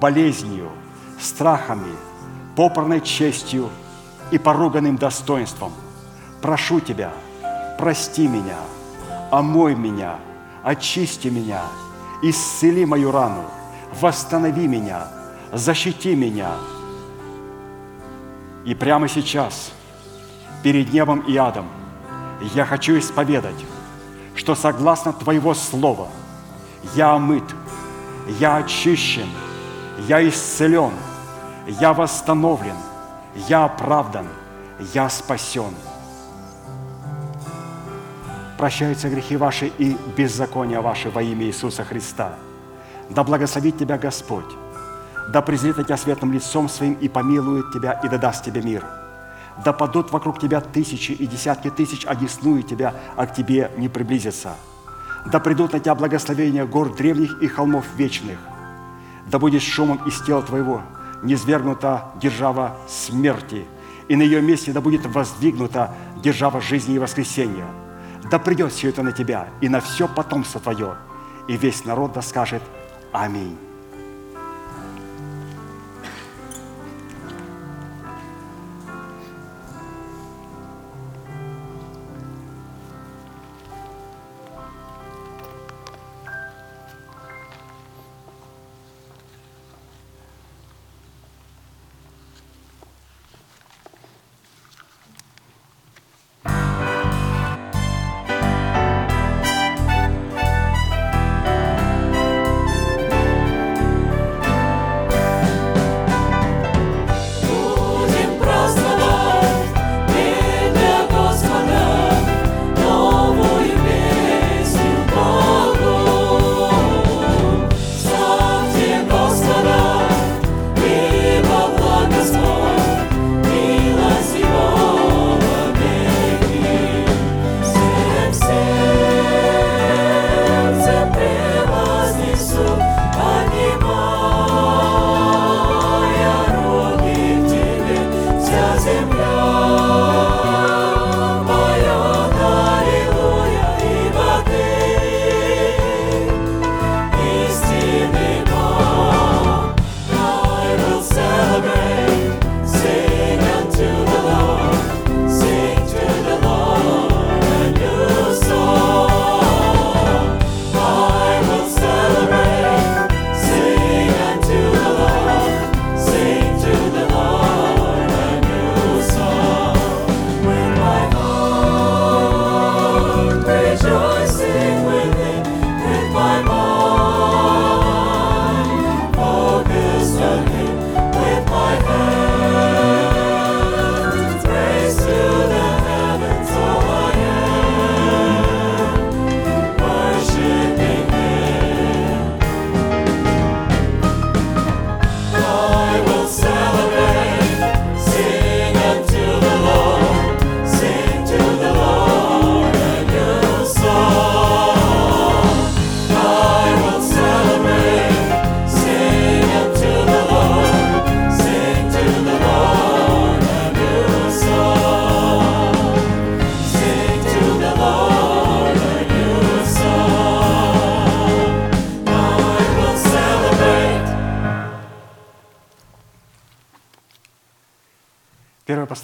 болезнью, 0.00 0.70
страхами, 1.20 1.94
попорной 2.54 3.00
честью 3.00 3.70
и 4.30 4.38
поруганным 4.38 4.96
достоинством. 4.96 5.72
Прошу 6.40 6.80
Тебя, 6.80 7.12
прости 7.78 8.26
меня, 8.26 8.58
омой 9.30 9.74
меня, 9.74 10.16
очисти 10.62 11.28
меня, 11.28 11.62
исцели 12.22 12.86
мою 12.86 13.10
рану, 13.10 13.44
восстанови 14.00 14.66
меня, 14.66 15.08
защити 15.52 16.14
меня. 16.14 16.52
И 18.64 18.74
прямо 18.74 19.08
сейчас, 19.08 19.72
перед 20.62 20.92
небом 20.92 21.20
и 21.20 21.36
адом, 21.36 21.66
я 22.54 22.64
хочу 22.64 22.98
исповедать, 22.98 23.64
что 24.36 24.54
согласно 24.54 25.12
Твоего 25.12 25.54
Слова 25.54 26.08
я 26.94 27.14
омыт, 27.14 27.44
я 28.38 28.56
очищен, 28.56 29.28
я 30.06 30.26
исцелен, 30.28 30.92
я 31.66 31.92
восстановлен, 31.92 32.76
я 33.48 33.64
оправдан, 33.64 34.26
я 34.94 35.08
спасен. 35.08 35.74
Прощаются 38.58 39.08
грехи 39.08 39.36
ваши 39.36 39.66
и 39.66 39.96
беззакония 40.16 40.80
ваши 40.80 41.10
во 41.10 41.22
имя 41.22 41.46
Иисуса 41.46 41.84
Христа. 41.84 42.34
Да 43.10 43.24
благословит 43.24 43.78
тебя 43.78 43.98
Господь, 43.98 44.56
да 45.28 45.42
презрит 45.42 45.76
тебя 45.76 45.96
светлым 45.96 46.32
лицом 46.32 46.68
своим 46.68 46.94
и 46.94 47.08
помилует 47.08 47.72
тебя 47.72 48.00
и 48.04 48.08
да 48.08 48.18
даст 48.18 48.44
тебе 48.44 48.62
мир. 48.62 48.84
Да 49.64 49.72
падут 49.72 50.12
вокруг 50.12 50.38
тебя 50.38 50.60
тысячи 50.60 51.12
и 51.12 51.26
десятки 51.26 51.70
тысяч, 51.70 52.04
а 52.06 52.10
одесную 52.10 52.62
тебя, 52.62 52.94
а 53.16 53.26
к 53.26 53.34
тебе 53.34 53.70
не 53.76 53.88
приблизятся. 53.88 54.54
Да 55.30 55.40
придут 55.40 55.72
на 55.72 55.80
тебя 55.80 55.94
благословения 55.94 56.66
гор 56.66 56.94
древних 56.94 57.42
и 57.42 57.48
холмов 57.48 57.84
вечных. 57.96 58.38
Да 59.26 59.38
будет 59.38 59.62
шумом 59.62 59.98
из 60.06 60.20
тела 60.20 60.42
твоего 60.42 60.82
низвергнута 61.22 62.12
держава 62.20 62.76
смерти, 62.88 63.64
и 64.08 64.16
на 64.16 64.22
ее 64.22 64.40
месте 64.40 64.72
да 64.72 64.80
будет 64.80 65.06
воздвигнута 65.06 65.94
держава 66.22 66.60
жизни 66.60 66.94
и 66.94 66.98
воскресения. 66.98 67.66
Да 68.30 68.38
придет 68.38 68.72
все 68.72 68.88
это 68.88 69.02
на 69.02 69.12
тебя 69.12 69.48
и 69.60 69.68
на 69.68 69.80
все 69.80 70.08
потомство 70.08 70.60
твое, 70.60 70.94
и 71.48 71.56
весь 71.56 71.84
народ 71.84 72.12
да 72.12 72.22
скажет 72.22 72.62
Аминь. 73.12 73.65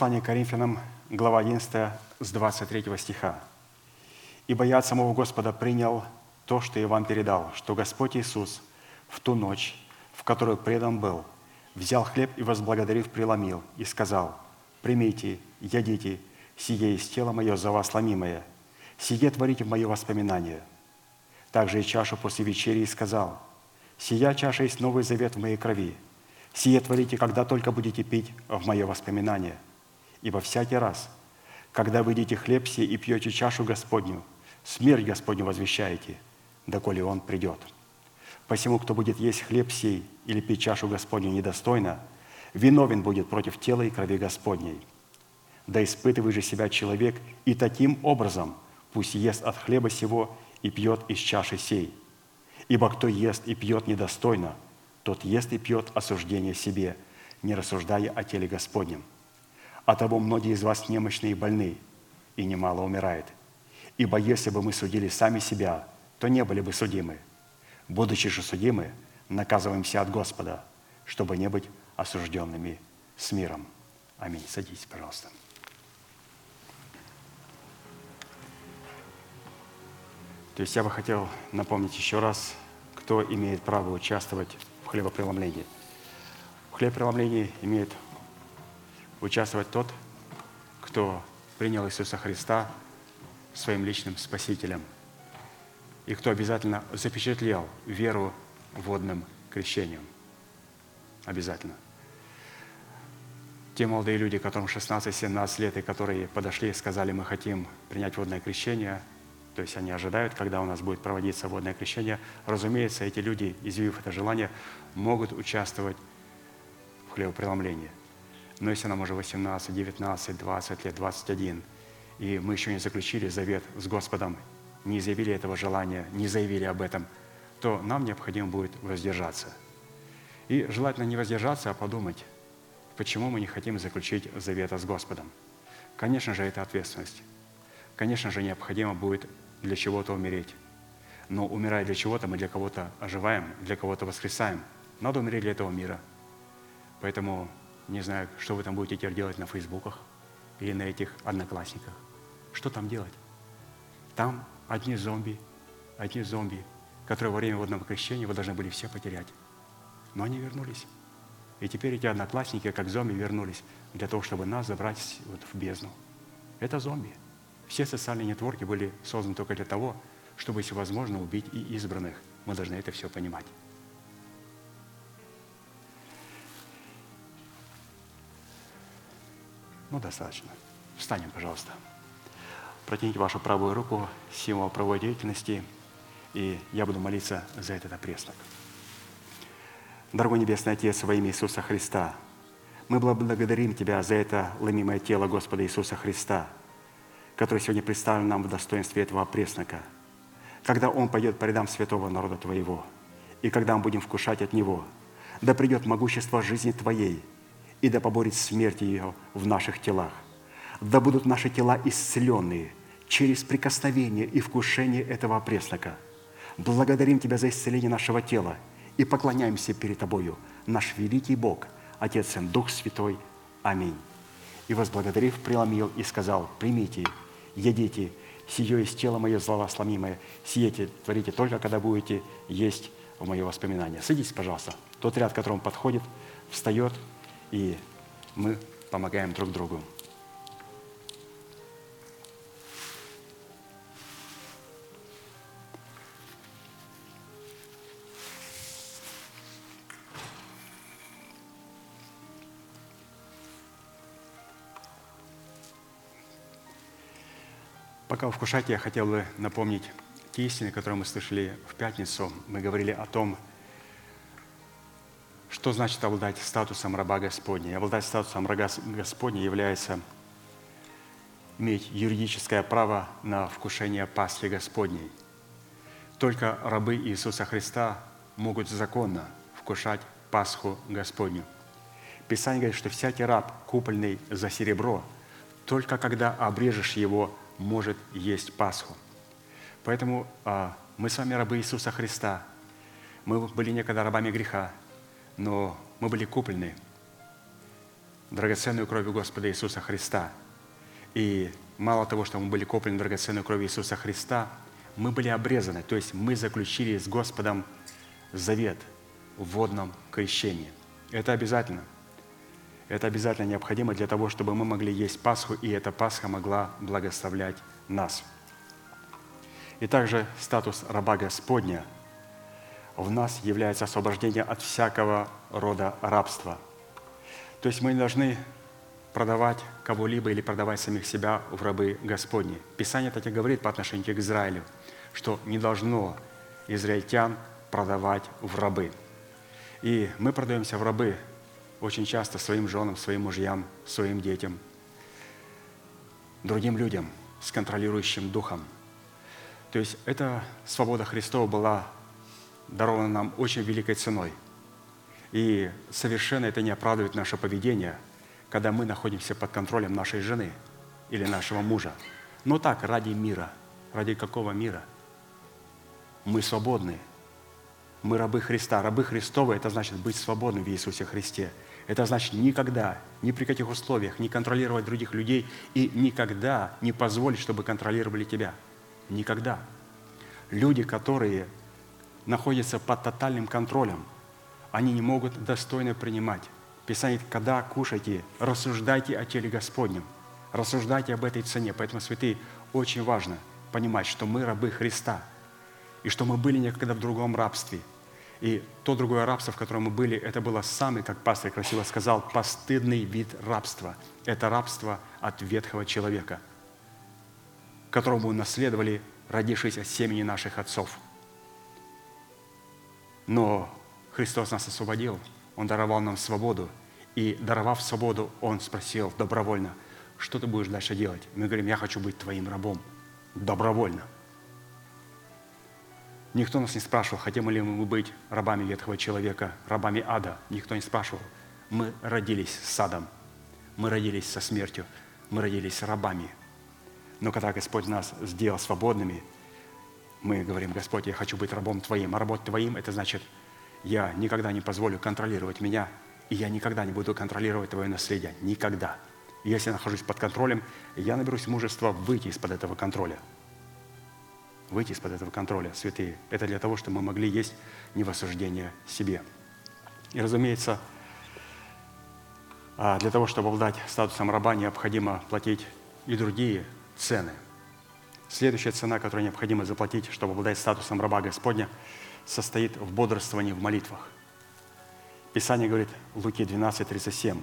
Послание 0.03 0.21
к 0.21 0.25
Коринфянам, 0.25 0.81
глава 1.11 1.39
11, 1.39 1.93
с 2.19 2.33
23 2.33 2.99
стиха. 2.99 3.39
«Ибо 4.49 4.65
я 4.65 4.79
от 4.79 4.85
самого 4.85 5.15
Господа 5.15 5.53
принял 5.53 6.03
то, 6.45 6.61
что 6.61 6.81
я 6.81 6.89
вам 6.89 7.05
передал, 7.05 7.53
что 7.55 7.77
Господь 7.77 8.17
Иисус 8.17 8.63
в 9.09 9.21
ту 9.21 9.37
ночь, 9.37 9.77
в 10.13 10.25
которую 10.25 10.57
предан 10.57 10.99
был, 10.99 11.25
взял 11.77 12.03
хлеб 12.03 12.33
и, 12.37 12.43
возблагодарив, 12.43 13.11
преломил 13.11 13.63
и 13.77 13.85
сказал, 13.85 14.37
«Примите, 14.83 15.39
едите, 15.61 16.19
сие 16.57 16.97
из 16.97 17.09
тела 17.09 17.31
мое 17.31 17.57
за 17.57 17.71
вас 17.71 17.95
ломимое, 17.95 18.43
сие 18.99 19.31
творите 19.31 19.63
в 19.63 19.69
мое 19.69 19.87
воспоминание». 19.87 20.63
Также 21.53 21.79
и 21.79 21.85
чашу 21.85 22.17
после 22.17 22.45
вечери 22.45 22.85
сказал, 22.87 23.41
Сия 23.99 24.35
чаша 24.35 24.65
есть 24.65 24.81
новый 24.81 25.05
завет 25.05 25.37
в 25.37 25.39
моей 25.39 25.57
крови. 25.57 25.95
Сие 26.53 26.81
творите, 26.81 27.17
когда 27.17 27.45
только 27.45 27.71
будете 27.71 28.03
пить 28.03 28.33
в 28.49 28.67
мое 28.67 28.85
воспоминание. 28.85 29.57
Ибо 30.23 30.41
всякий 30.41 30.77
раз, 30.77 31.11
когда 31.73 32.03
вы 32.03 32.13
едите 32.13 32.37
хлеб 32.37 32.67
сей 32.67 32.87
и 32.87 32.97
пьете 32.97 33.31
чашу 33.31 33.65
Господню, 33.65 34.23
смерть 34.65 35.05
Господню 35.05 35.45
возвещаете, 35.45 36.17
доколе 36.67 37.05
Он 37.05 37.21
придет. 37.21 37.59
Посему, 38.47 38.79
кто 38.79 38.95
будет 38.95 39.19
есть 39.19 39.43
хлеб 39.43 39.71
сей 39.71 40.05
или 40.27 40.41
пить 40.41 40.61
чашу 40.61 40.89
Господню 40.89 41.31
недостойно, 41.31 42.01
виновен 42.55 43.03
будет 43.03 43.29
против 43.29 43.59
тела 43.59 43.83
и 43.83 43.91
крови 43.91 44.19
Господней. 44.19 44.81
Да 45.67 45.83
испытывай 45.83 46.33
же 46.33 46.43
себя 46.43 46.69
человек, 46.69 47.21
и 47.45 47.55
таким 47.55 47.99
образом 48.03 48.57
пусть 48.93 49.15
ест 49.15 49.43
от 49.43 49.57
хлеба 49.57 49.91
сего 49.91 50.37
и 50.63 50.71
пьет 50.71 51.01
из 51.09 51.19
чаши 51.19 51.59
сей. 51.59 51.95
Ибо 52.69 52.91
кто 52.91 53.09
ест 53.09 53.43
и 53.47 53.55
пьет 53.55 53.87
недостойно, 53.87 54.55
тот 55.03 55.25
ест 55.25 55.53
и 55.53 55.59
пьет 55.59 55.91
осуждение 55.95 56.55
себе, 56.55 56.97
не 57.43 57.55
рассуждая 57.55 58.11
о 58.11 58.23
теле 58.23 58.47
Господнем. 58.47 59.03
А 59.85 59.97
того 59.97 60.19
многие 60.19 60.53
из 60.53 60.63
вас 60.63 60.89
немощные 60.89 61.33
и 61.33 61.35
больны, 61.35 61.77
и 62.37 62.45
немало 62.45 62.83
умирает. 62.83 63.27
Ибо 63.99 64.17
если 64.19 64.51
бы 64.51 64.63
мы 64.63 64.73
судили 64.73 65.09
сами 65.09 65.39
себя, 65.39 65.87
то 66.19 66.29
не 66.29 66.45
были 66.45 66.61
бы 66.61 66.73
судимы. 66.73 67.19
Будучи 67.89 68.29
же 68.29 68.43
судимы, 68.43 68.93
наказываемся 69.29 70.01
от 70.01 70.11
Господа, 70.11 70.65
чтобы 71.05 71.37
не 71.37 71.49
быть 71.49 71.65
осужденными 71.97 72.79
с 73.17 73.33
миром. 73.33 73.67
Аминь. 74.19 74.45
Садитесь, 74.49 74.87
пожалуйста. 74.87 75.29
То 80.55 80.61
есть 80.61 80.77
я 80.77 80.85
бы 80.85 80.91
хотел 80.91 81.29
напомнить 81.51 81.97
еще 81.97 82.19
раз, 82.19 82.55
кто 82.95 83.23
имеет 83.25 83.63
право 83.63 83.91
участвовать 83.91 84.57
в 84.85 84.87
хлебопреломлении. 84.87 85.65
В 86.71 86.75
хлебопреломлении 86.75 87.51
имеет 87.63 87.91
участвовать 89.23 89.71
тот, 89.71 89.91
кто 90.83 91.23
принял 91.59 91.87
Иисуса 91.87 92.19
Христа 92.19 92.71
своим 93.55 93.87
личным 93.87 94.19
Спасителем 94.19 94.83
и 96.05 96.15
кто 96.15 96.29
обязательно 96.29 96.85
запечатлел 96.93 97.67
веру 97.87 98.35
водным 98.75 99.25
крещением. 99.49 100.03
Обязательно. 101.25 101.75
Те 103.75 103.87
молодые 103.87 104.19
люди, 104.19 104.37
которым 104.37 104.67
16-17 104.67 105.61
лет, 105.63 105.77
и 105.79 105.83
которые 105.83 106.29
подошли 106.29 106.69
и 106.69 106.75
сказали, 106.75 107.13
мы 107.13 107.25
хотим 107.25 107.67
принять 107.89 108.19
водное 108.19 108.41
крещение– 108.41 109.01
то 109.55 109.61
есть 109.61 109.77
они 109.77 109.91
ожидают, 109.91 110.35
когда 110.35 110.61
у 110.61 110.65
нас 110.65 110.81
будет 110.81 111.01
проводиться 111.01 111.49
водное 111.49 111.75
крещение. 111.75 112.19
Разумеется, 112.47 113.05
эти 113.05 113.21
люди, 113.21 113.55
изъявив 113.63 113.99
это 114.01 114.11
желание, 114.11 114.51
могут 114.95 115.33
участвовать 115.33 115.97
в 117.09 117.15
хлебопреломлении. 117.15 117.91
Но 118.61 118.71
если 118.71 118.89
нам 118.89 119.01
уже 119.01 119.15
18, 119.15 119.75
19, 119.75 120.39
20 120.39 120.85
лет, 120.85 120.95
21, 120.95 121.63
и 122.19 122.39
мы 122.39 122.55
еще 122.55 122.73
не 122.73 122.79
заключили 122.79 123.29
завет 123.29 123.65
с 123.77 123.87
Господом, 123.87 124.37
не 124.85 124.99
изъявили 124.99 125.33
этого 125.33 125.57
желания, 125.57 126.07
не 126.13 126.29
заявили 126.29 126.65
об 126.65 126.83
этом, 126.83 127.07
то 127.61 127.81
нам 127.83 128.05
необходимо 128.05 128.49
будет 128.49 128.73
воздержаться. 128.83 129.49
И 130.49 130.67
желательно 130.69 131.05
не 131.05 131.17
воздержаться, 131.17 131.71
а 131.71 131.75
подумать, 131.75 132.25
почему 132.97 133.31
мы 133.31 133.41
не 133.41 133.47
хотим 133.47 133.79
заключить 133.79 134.29
завета 134.37 134.79
с 134.79 134.85
Господом. 134.85 135.31
Конечно 135.97 136.35
же, 136.35 136.43
это 136.43 136.63
ответственность. 136.63 137.23
Конечно 137.97 138.31
же, 138.31 138.43
необходимо 138.43 138.95
будет 138.95 139.29
для 139.63 139.77
чего-то 139.77 140.13
умереть. 140.13 140.55
Но 141.29 141.47
умирая 141.47 141.85
для 141.85 141.95
чего-то, 141.95 142.27
мы 142.27 142.37
для 142.37 142.49
кого-то 142.49 142.91
оживаем, 143.01 143.45
для 143.63 143.77
кого-то 143.77 144.05
воскресаем. 144.05 144.61
Надо 145.01 145.21
умереть 145.21 145.43
для 145.43 145.53
этого 145.53 145.71
мира. 145.71 146.01
Поэтому 147.01 147.49
не 147.93 148.01
знаю, 148.01 148.29
что 148.39 148.57
вы 148.57 148.63
там 148.63 148.75
будете 148.75 148.97
теперь 148.97 149.15
делать 149.15 149.39
на 149.39 149.47
фейсбуках 149.47 149.99
или 150.61 150.73
на 150.73 150.83
этих 150.83 151.15
одноклассниках. 151.25 151.93
Что 152.53 152.71
там 152.71 152.89
делать? 152.89 153.13
Там 154.17 154.45
одни 154.67 154.97
зомби, 154.97 155.39
одни 155.99 156.23
зомби, 156.23 156.65
которые 157.07 157.33
во 157.33 157.39
время 157.39 157.59
водного 157.59 157.85
крещения 157.85 158.27
вы 158.27 158.35
должны 158.35 158.55
были 158.55 158.71
все 158.71 158.89
потерять. 158.89 159.27
Но 160.15 160.25
они 160.25 160.39
вернулись. 160.39 160.87
И 161.61 161.69
теперь 161.69 161.95
эти 161.95 162.07
одноклассники, 162.07 162.71
как 162.71 162.89
зомби, 162.89 163.13
вернулись 163.13 163.63
для 163.95 164.09
того, 164.09 164.23
чтобы 164.23 164.47
нас 164.47 164.67
забрать 164.67 165.21
вот 165.27 165.41
в 165.43 165.55
бездну. 165.55 165.91
Это 166.61 166.81
зомби. 166.81 167.15
Все 167.69 167.87
социальные 167.87 168.27
нетворки 168.27 168.65
были 168.65 168.93
созданы 169.03 169.35
только 169.35 169.55
для 169.55 169.65
того, 169.65 169.97
чтобы, 170.37 170.61
если 170.61 170.75
возможно, 170.75 171.23
убить 171.23 171.47
и 171.53 171.61
избранных. 171.75 172.21
Мы 172.47 172.55
должны 172.55 172.75
это 172.75 172.91
все 172.91 173.09
понимать. 173.09 173.47
Ну, 179.93 180.01
достаточно. 180.01 180.51
Встанем, 180.97 181.31
пожалуйста. 181.31 181.71
Протяните 182.87 183.21
вашу 183.21 183.39
правую 183.39 183.75
руку, 183.75 184.09
символ 184.33 184.69
правовой 184.69 184.99
деятельности, 184.99 185.63
и 186.35 186.59
я 186.73 186.85
буду 186.85 186.99
молиться 186.99 187.45
за 187.57 187.75
этот 187.75 187.93
опреснок. 187.93 188.35
Дорогой 190.13 190.41
Небесный 190.41 190.73
Отец, 190.73 191.05
во 191.05 191.15
имя 191.15 191.29
Иисуса 191.29 191.63
Христа, 191.63 192.17
мы 192.89 192.99
благодарим 192.99 193.73
Тебя 193.73 194.03
за 194.03 194.17
это 194.17 194.51
ломимое 194.59 194.99
тело 194.99 195.29
Господа 195.29 195.63
Иисуса 195.63 195.95
Христа– 195.95 196.49
который 197.37 197.59
сегодня 197.59 197.83
представлен 197.83 198.29
нам 198.29 198.43
в 198.43 198.49
достоинстве 198.49 199.03
этого 199.03 199.25
преснока, 199.25 199.81
когда 200.65 200.89
Он 200.89 201.09
пойдет 201.09 201.39
по 201.39 201.45
рядам 201.45 201.67
святого 201.67 202.09
народа 202.09 202.37
Твоего, 202.37 202.85
и 203.43 203.51
когда 203.51 203.77
мы 203.77 203.83
будем 203.83 204.01
вкушать 204.01 204.43
от 204.43 204.53
Него, 204.53 204.85
да 205.41 205.55
придет 205.55 205.87
могущество 205.87 206.43
жизни 206.43 206.73
Твоей, 206.73 207.23
и 207.83 207.91
да 207.91 208.01
поборет 208.01 208.35
смерть 208.35 208.81
ее 208.81 209.15
в 209.35 209.47
наших 209.47 209.79
телах. 209.81 210.13
Да 210.81 211.01
будут 211.01 211.27
наши 211.27 211.51
тела 211.51 211.79
исцеленные 211.85 212.73
через 213.07 213.45
прикосновение 213.45 214.25
и 214.25 214.41
вкушение 214.41 215.03
этого 215.03 215.39
преснока. 215.41 215.97
Благодарим 216.57 217.19
Тебя 217.19 217.37
за 217.37 217.51
исцеление 217.51 217.91
нашего 217.91 218.23
тела 218.23 218.57
и 218.97 219.05
поклоняемся 219.05 219.75
перед 219.75 219.99
Тобою, 219.99 220.39
наш 220.67 220.95
великий 220.97 221.37
Бог, 221.37 221.67
Отец 221.99 222.37
и 222.37 222.41
Дух 222.41 222.71
Святой. 222.71 223.19
Аминь 223.63 223.97
и, 224.73 224.75
возблагодарив, 224.75 225.39
преломил 225.41 225.91
и 225.97 226.03
сказал, 226.03 226.49
«Примите, 226.59 227.05
едите, 227.57 228.11
сие 228.49 228.79
есть 228.79 228.99
тело 228.99 229.19
мое 229.19 229.39
злосломимое, 229.39 230.19
сиете 230.45 230.89
творите 231.05 231.31
только, 231.31 231.59
когда 231.59 231.79
будете 231.79 232.23
есть 232.49 232.91
в 233.19 233.29
мое 233.29 233.45
воспоминание». 233.45 234.01
Садитесь, 234.03 234.33
пожалуйста. 234.33 234.75
Тот 235.01 235.17
ряд, 235.19 235.33
к 235.33 235.37
которому 235.37 235.61
подходит, 235.61 236.03
встает, 236.51 236.93
и 237.53 237.79
мы 238.35 238.59
помогаем 238.91 239.33
друг 239.33 239.53
другу. 239.53 239.81
Пока 258.09 258.27
вы 258.27 258.33
вкушаете, 258.33 258.73
я 258.73 258.79
хотел 258.79 259.07
бы 259.07 259.25
напомнить 259.39 259.91
те 260.33 260.47
истины, 260.47 260.71
которые 260.71 260.99
мы 260.99 261.05
слышали 261.05 261.59
в 261.67 261.75
пятницу. 261.75 262.33
Мы 262.47 262.61
говорили 262.61 262.91
о 262.91 263.07
том, 263.07 263.39
что 265.53 265.71
значит 265.75 266.03
обладать 266.03 266.39
статусом 266.39 266.97
раба 266.97 267.21
Господня. 267.21 267.77
Обладать 267.77 268.07
статусом 268.07 268.47
раба 268.47 268.69
Господня 268.87 269.43
является 269.43 270.01
иметь 271.59 271.91
юридическое 271.93 272.63
право 272.63 273.07
на 273.23 273.49
вкушение 273.49 274.07
Пасхи 274.07 274.47
Господней. 274.47 275.13
Только 276.19 276.59
рабы 276.65 276.97
Иисуса 276.97 277.45
Христа 277.45 277.99
могут 278.37 278.71
законно 278.71 279.29
вкушать 279.55 280.01
Пасху 280.31 280.79
Господню. 280.89 281.45
Писание 282.29 282.63
говорит, 282.63 282.79
что 282.79 282.89
всякий 282.89 283.25
раб, 283.25 283.53
купленный 283.67 284.19
за 284.31 284.49
серебро, 284.49 285.03
только 285.67 285.99
когда 285.99 286.31
обрежешь 286.31 286.95
его 286.95 287.31
может 287.59 287.99
есть 288.15 288.55
Пасху. 288.55 288.97
Поэтому 289.85 290.27
а, 290.47 290.75
мы 290.97 291.11
с 291.11 291.19
вами 291.19 291.35
рабы 291.35 291.59
Иисуса 291.59 291.91
Христа. 291.91 292.43
Мы 293.27 293.47
были 293.49 293.71
некогда 293.71 294.03
рабами 294.03 294.31
греха, 294.31 294.73
но 295.37 295.77
мы 296.01 296.09
были 296.09 296.25
куплены 296.25 296.75
драгоценной 298.31 298.87
кровью 298.87 299.13
Господа 299.13 299.49
Иисуса 299.49 299.81
Христа. 299.81 300.33
И 301.15 301.53
мало 301.79 302.07
того, 302.07 302.25
что 302.25 302.39
мы 302.39 302.49
были 302.51 302.65
куплены 302.65 302.99
драгоценной 302.99 303.43
кровью 303.43 303.67
Иисуса 303.67 303.97
Христа, 303.97 304.49
мы 304.97 305.11
были 305.13 305.29
обрезаны, 305.29 305.83
то 305.83 305.97
есть 305.97 306.15
мы 306.15 306.37
заключили 306.37 306.99
с 306.99 307.09
Господом 307.09 307.65
завет 308.33 308.79
в 309.37 309.45
водном 309.45 309.93
крещении. 310.11 310.71
Это 311.11 311.33
обязательно. 311.33 311.83
Это 312.89 313.07
обязательно 313.07 313.47
необходимо 313.47 313.95
для 313.95 314.07
того, 314.07 314.29
чтобы 314.29 314.55
мы 314.55 314.65
могли 314.65 314.93
есть 314.93 315.21
Пасху, 315.21 315.55
и 315.55 315.71
эта 315.71 315.93
Пасха 315.93 316.29
могла 316.29 316.71
благословлять 316.81 317.57
нас. 317.89 318.23
И 319.81 319.87
также 319.87 320.27
статус 320.39 320.85
раба 320.89 321.17
Господня 321.17 321.85
в 322.97 323.11
нас 323.11 323.41
является 323.43 323.85
освобождение 323.85 324.43
от 324.43 324.63
всякого 324.63 325.29
рода 325.51 325.95
рабства. 326.01 326.59
То 327.61 327.69
есть 327.69 327.81
мы 327.81 327.93
не 327.93 327.99
должны 327.99 328.37
продавать 329.13 329.59
кого-либо 329.85 330.31
или 330.31 330.41
продавать 330.41 330.81
самих 330.81 331.07
себя 331.07 331.43
в 331.51 331.63
рабы 331.63 331.99
Господни. 332.03 332.61
Писание 332.77 333.11
так 333.11 333.27
и 333.27 333.31
говорит 333.31 333.61
по 333.61 333.71
отношению 333.71 334.17
к 334.17 334.19
Израилю, 334.19 334.63
что 335.13 335.39
не 335.45 335.59
должно 335.59 336.17
израильтян 336.69 337.37
продавать 337.71 338.25
в 338.41 338.59
рабы. 338.59 338.91
И 339.83 340.11
мы 340.19 340.33
продаемся 340.33 340.79
в 340.79 340.83
рабы 340.83 341.17
очень 341.81 342.07
часто 342.07 342.39
своим 342.39 342.69
женам, 342.69 342.97
своим 342.97 343.23
мужьям, 343.23 343.67
своим 343.85 344.21
детям, 344.21 344.59
другим 346.43 346.79
людям 346.79 347.11
с 347.41 347.51
контролирующим 347.51 348.31
духом. 348.31 348.65
То 349.73 349.79
есть 349.79 349.97
эта 350.05 350.45
свобода 350.65 351.05
Христова 351.05 351.47
была 351.47 351.87
дарована 352.73 353.09
нам 353.09 353.35
очень 353.37 353.63
великой 353.63 353.95
ценой. 353.95 354.33
И 355.31 355.71
совершенно 355.91 356.47
это 356.47 356.63
не 356.63 356.71
оправдывает 356.71 357.15
наше 357.15 357.37
поведение, 357.37 357.97
когда 358.51 358.73
мы 358.73 358.85
находимся 358.85 359.35
под 359.35 359.51
контролем 359.51 359.93
нашей 359.93 360.21
жены 360.21 360.53
или 361.11 361.25
нашего 361.25 361.63
мужа. 361.63 361.93
Но 362.45 362.59
так, 362.59 362.83
ради 362.83 363.11
мира. 363.11 363.53
Ради 363.93 364.15
какого 364.15 364.53
мира? 364.53 364.83
Мы 366.25 366.43
свободны. 366.43 366.99
Мы 368.03 368.19
рабы 368.19 368.41
Христа. 368.41 368.83
Рабы 368.83 369.05
Христовы– 369.05 369.55
это 369.57 369.71
значит 369.71 369.97
быть 369.97 370.17
свободным 370.17 370.65
в 370.65 370.69
Иисусе 370.69 371.05
Христе. 371.05 371.51
Это 371.87 372.07
значит 372.07 372.33
никогда, 372.33 372.99
ни 373.23 373.33
при 373.33 373.45
каких 373.45 373.69
условиях 373.69 374.19
не 374.19 374.29
контролировать 374.29 374.85
других 374.85 375.15
людей 375.15 375.47
и 375.75 375.91
никогда 375.95 376.77
не 376.81 376.93
позволить, 376.93 377.39
чтобы 377.39 377.65
контролировали 377.65 378.25
тебя. 378.25 378.55
Никогда. 379.09 379.59
Люди, 380.51 380.83
которые 380.83 381.47
находятся 382.27 382.79
под 382.79 383.03
тотальным 383.03 383.47
контролем, 383.47 384.05
они 384.71 384.93
не 384.93 385.03
могут 385.03 385.45
достойно 385.45 385.95
принимать. 385.95 386.43
Писание, 386.87 387.21
когда 387.31 387.63
кушайте, 387.63 388.25
рассуждайте 388.39 389.17
о 389.17 389.25
теле 389.25 389.49
Господнем, 389.49 390.05
рассуждайте 390.53 391.15
об 391.15 391.25
этой 391.25 391.43
цене. 391.43 391.73
Поэтому, 391.73 392.01
святые, 392.01 392.37
очень 392.73 393.03
важно 393.03 393.39
понимать, 393.71 394.07
что 394.07 394.27
мы 394.27 394.45
рабы 394.45 394.71
Христа, 394.71 395.23
и 396.03 396.09
что 396.09 396.25
мы 396.25 396.37
были 396.37 396.59
некогда 396.59 396.95
в 396.95 397.01
другом 397.01 397.37
рабстве. 397.37 397.81
И 398.41 398.63
то 398.83 398.97
другое 398.97 399.25
рабство, 399.25 399.53
в 399.53 399.57
котором 399.57 399.85
мы 399.85 399.91
были, 399.91 400.17
это 400.17 400.41
было 400.41 400.63
самый, 400.63 401.05
как 401.05 401.19
пастор 401.19 401.53
красиво 401.53 401.85
сказал, 401.85 402.21
постыдный 402.21 403.05
вид 403.05 403.29
рабства. 403.47 403.95
Это 404.25 404.49
рабство 404.49 404.99
от 405.21 405.43
ветхого 405.43 405.87
человека, 405.87 406.41
которому 407.91 408.29
мы 408.29 408.35
наследовали, 408.35 409.01
родившись 409.29 409.79
от 409.79 409.87
семени 409.87 410.23
наших 410.23 410.59
отцов. 410.59 410.99
Но 413.27 413.73
Христос 414.13 414.51
нас 414.51 414.67
освободил, 414.69 415.19
Он 415.57 415.67
даровал 415.67 416.01
нам 416.01 416.17
свободу. 416.17 416.69
И 417.15 417.37
даровав 417.41 417.83
свободу, 417.83 418.31
Он 418.41 418.61
спросил 418.61 419.13
добровольно, 419.19 419.75
что 420.19 420.39
ты 420.39 420.47
будешь 420.47 420.69
дальше 420.69 420.95
делать? 420.95 421.23
Мы 421.35 421.47
говорим, 421.47 421.67
я 421.67 421.77
хочу 421.77 422.01
быть 422.01 422.17
твоим 422.17 422.49
рабом. 422.49 422.81
Добровольно. 423.35 424.03
Никто 426.35 426.61
нас 426.61 426.75
не 426.75 426.81
спрашивал, 426.81 427.19
хотим 427.19 427.51
ли 427.51 427.61
мы 427.61 427.85
быть 427.85 428.13
рабами 428.31 428.65
ветхого 428.65 428.97
человека, 428.97 429.53
рабами 429.67 430.03
ада. 430.07 430.39
Никто 430.49 430.75
не 430.75 430.81
спрашивал. 430.81 431.21
Мы 431.69 431.93
родились 432.03 432.59
с 432.63 432.71
садом, 432.71 433.07
мы 433.77 433.91
родились 433.91 434.31
со 434.31 434.41
смертью, 434.41 434.87
мы 435.31 435.43
родились 435.43 435.83
рабами. 435.83 436.29
Но 437.21 437.33
когда 437.33 437.53
Господь 437.53 437.87
нас 437.87 438.15
сделал 438.23 438.59
свободными, 438.59 439.23
мы 440.23 440.45
говорим, 440.45 440.73
Господь, 440.73 441.07
я 441.07 441.13
хочу 441.13 441.37
быть 441.37 441.53
рабом 441.53 441.81
Твоим. 441.81 442.15
А 442.15 442.19
работать 442.19 442.47
Твоим– 442.47 442.77
это 442.79 442.93
значит, 442.93 443.23
я 443.85 444.13
никогда 444.15 444.53
не 444.53 444.61
позволю 444.61 444.99
контролировать 444.99 445.61
меня, 445.61 445.89
и 446.31 446.35
я 446.35 446.49
никогда 446.49 446.85
не 446.85 446.93
буду 446.93 447.15
контролировать 447.15 447.71
Твое 447.71 447.89
наследие. 447.89 448.35
Никогда. 448.41 448.99
И 449.45 449.51
если 449.51 449.71
я 449.71 449.73
нахожусь 449.73 450.03
под 450.03 450.19
контролем, 450.19 450.63
я 450.97 451.17
наберусь 451.17 451.47
мужества 451.47 451.93
выйти 451.93 452.29
из-под 452.29 452.53
этого 452.53 452.75
контроля– 452.75 453.19
выйти 454.73 454.93
из-под 454.93 455.13
этого 455.13 455.31
контроля, 455.31 455.73
святые. 455.75 456.17
Это 456.31 456.47
для 456.47 456.59
того, 456.59 456.77
чтобы 456.77 456.97
мы 456.97 457.03
могли 457.03 457.29
есть 457.29 457.55
не 457.95 458.05
в 458.05 458.11
осуждение 458.11 458.73
себе. 458.87 459.23
И, 460.13 460.21
разумеется, 460.21 460.79
а, 462.77 462.99
для 462.99 463.11
того, 463.11 463.27
чтобы 463.27 463.49
обладать 463.49 463.77
статусом 463.87 464.31
раба, 464.31 464.55
необходимо 464.55 465.23
платить 465.29 465.67
и 466.07 466.17
другие 466.17 466.65
цены. 466.97 467.33
Следующая 468.33 468.71
цена, 468.71 468.99
которую 468.99 469.25
необходимо 469.25 469.67
заплатить, 469.67 470.11
чтобы 470.11 470.33
обладать 470.33 470.57
статусом 470.57 470.99
раба 471.03 471.21
Господня, 471.21 471.69
состоит 472.25 472.79
в 472.79 472.91
бодрствовании 472.91 473.53
в 473.53 473.61
молитвах. 473.61 474.09
Писание 475.35 475.69
говорит, 475.69 475.91
Луки 476.15 476.47
12, 476.47 476.89
37, 476.89 477.39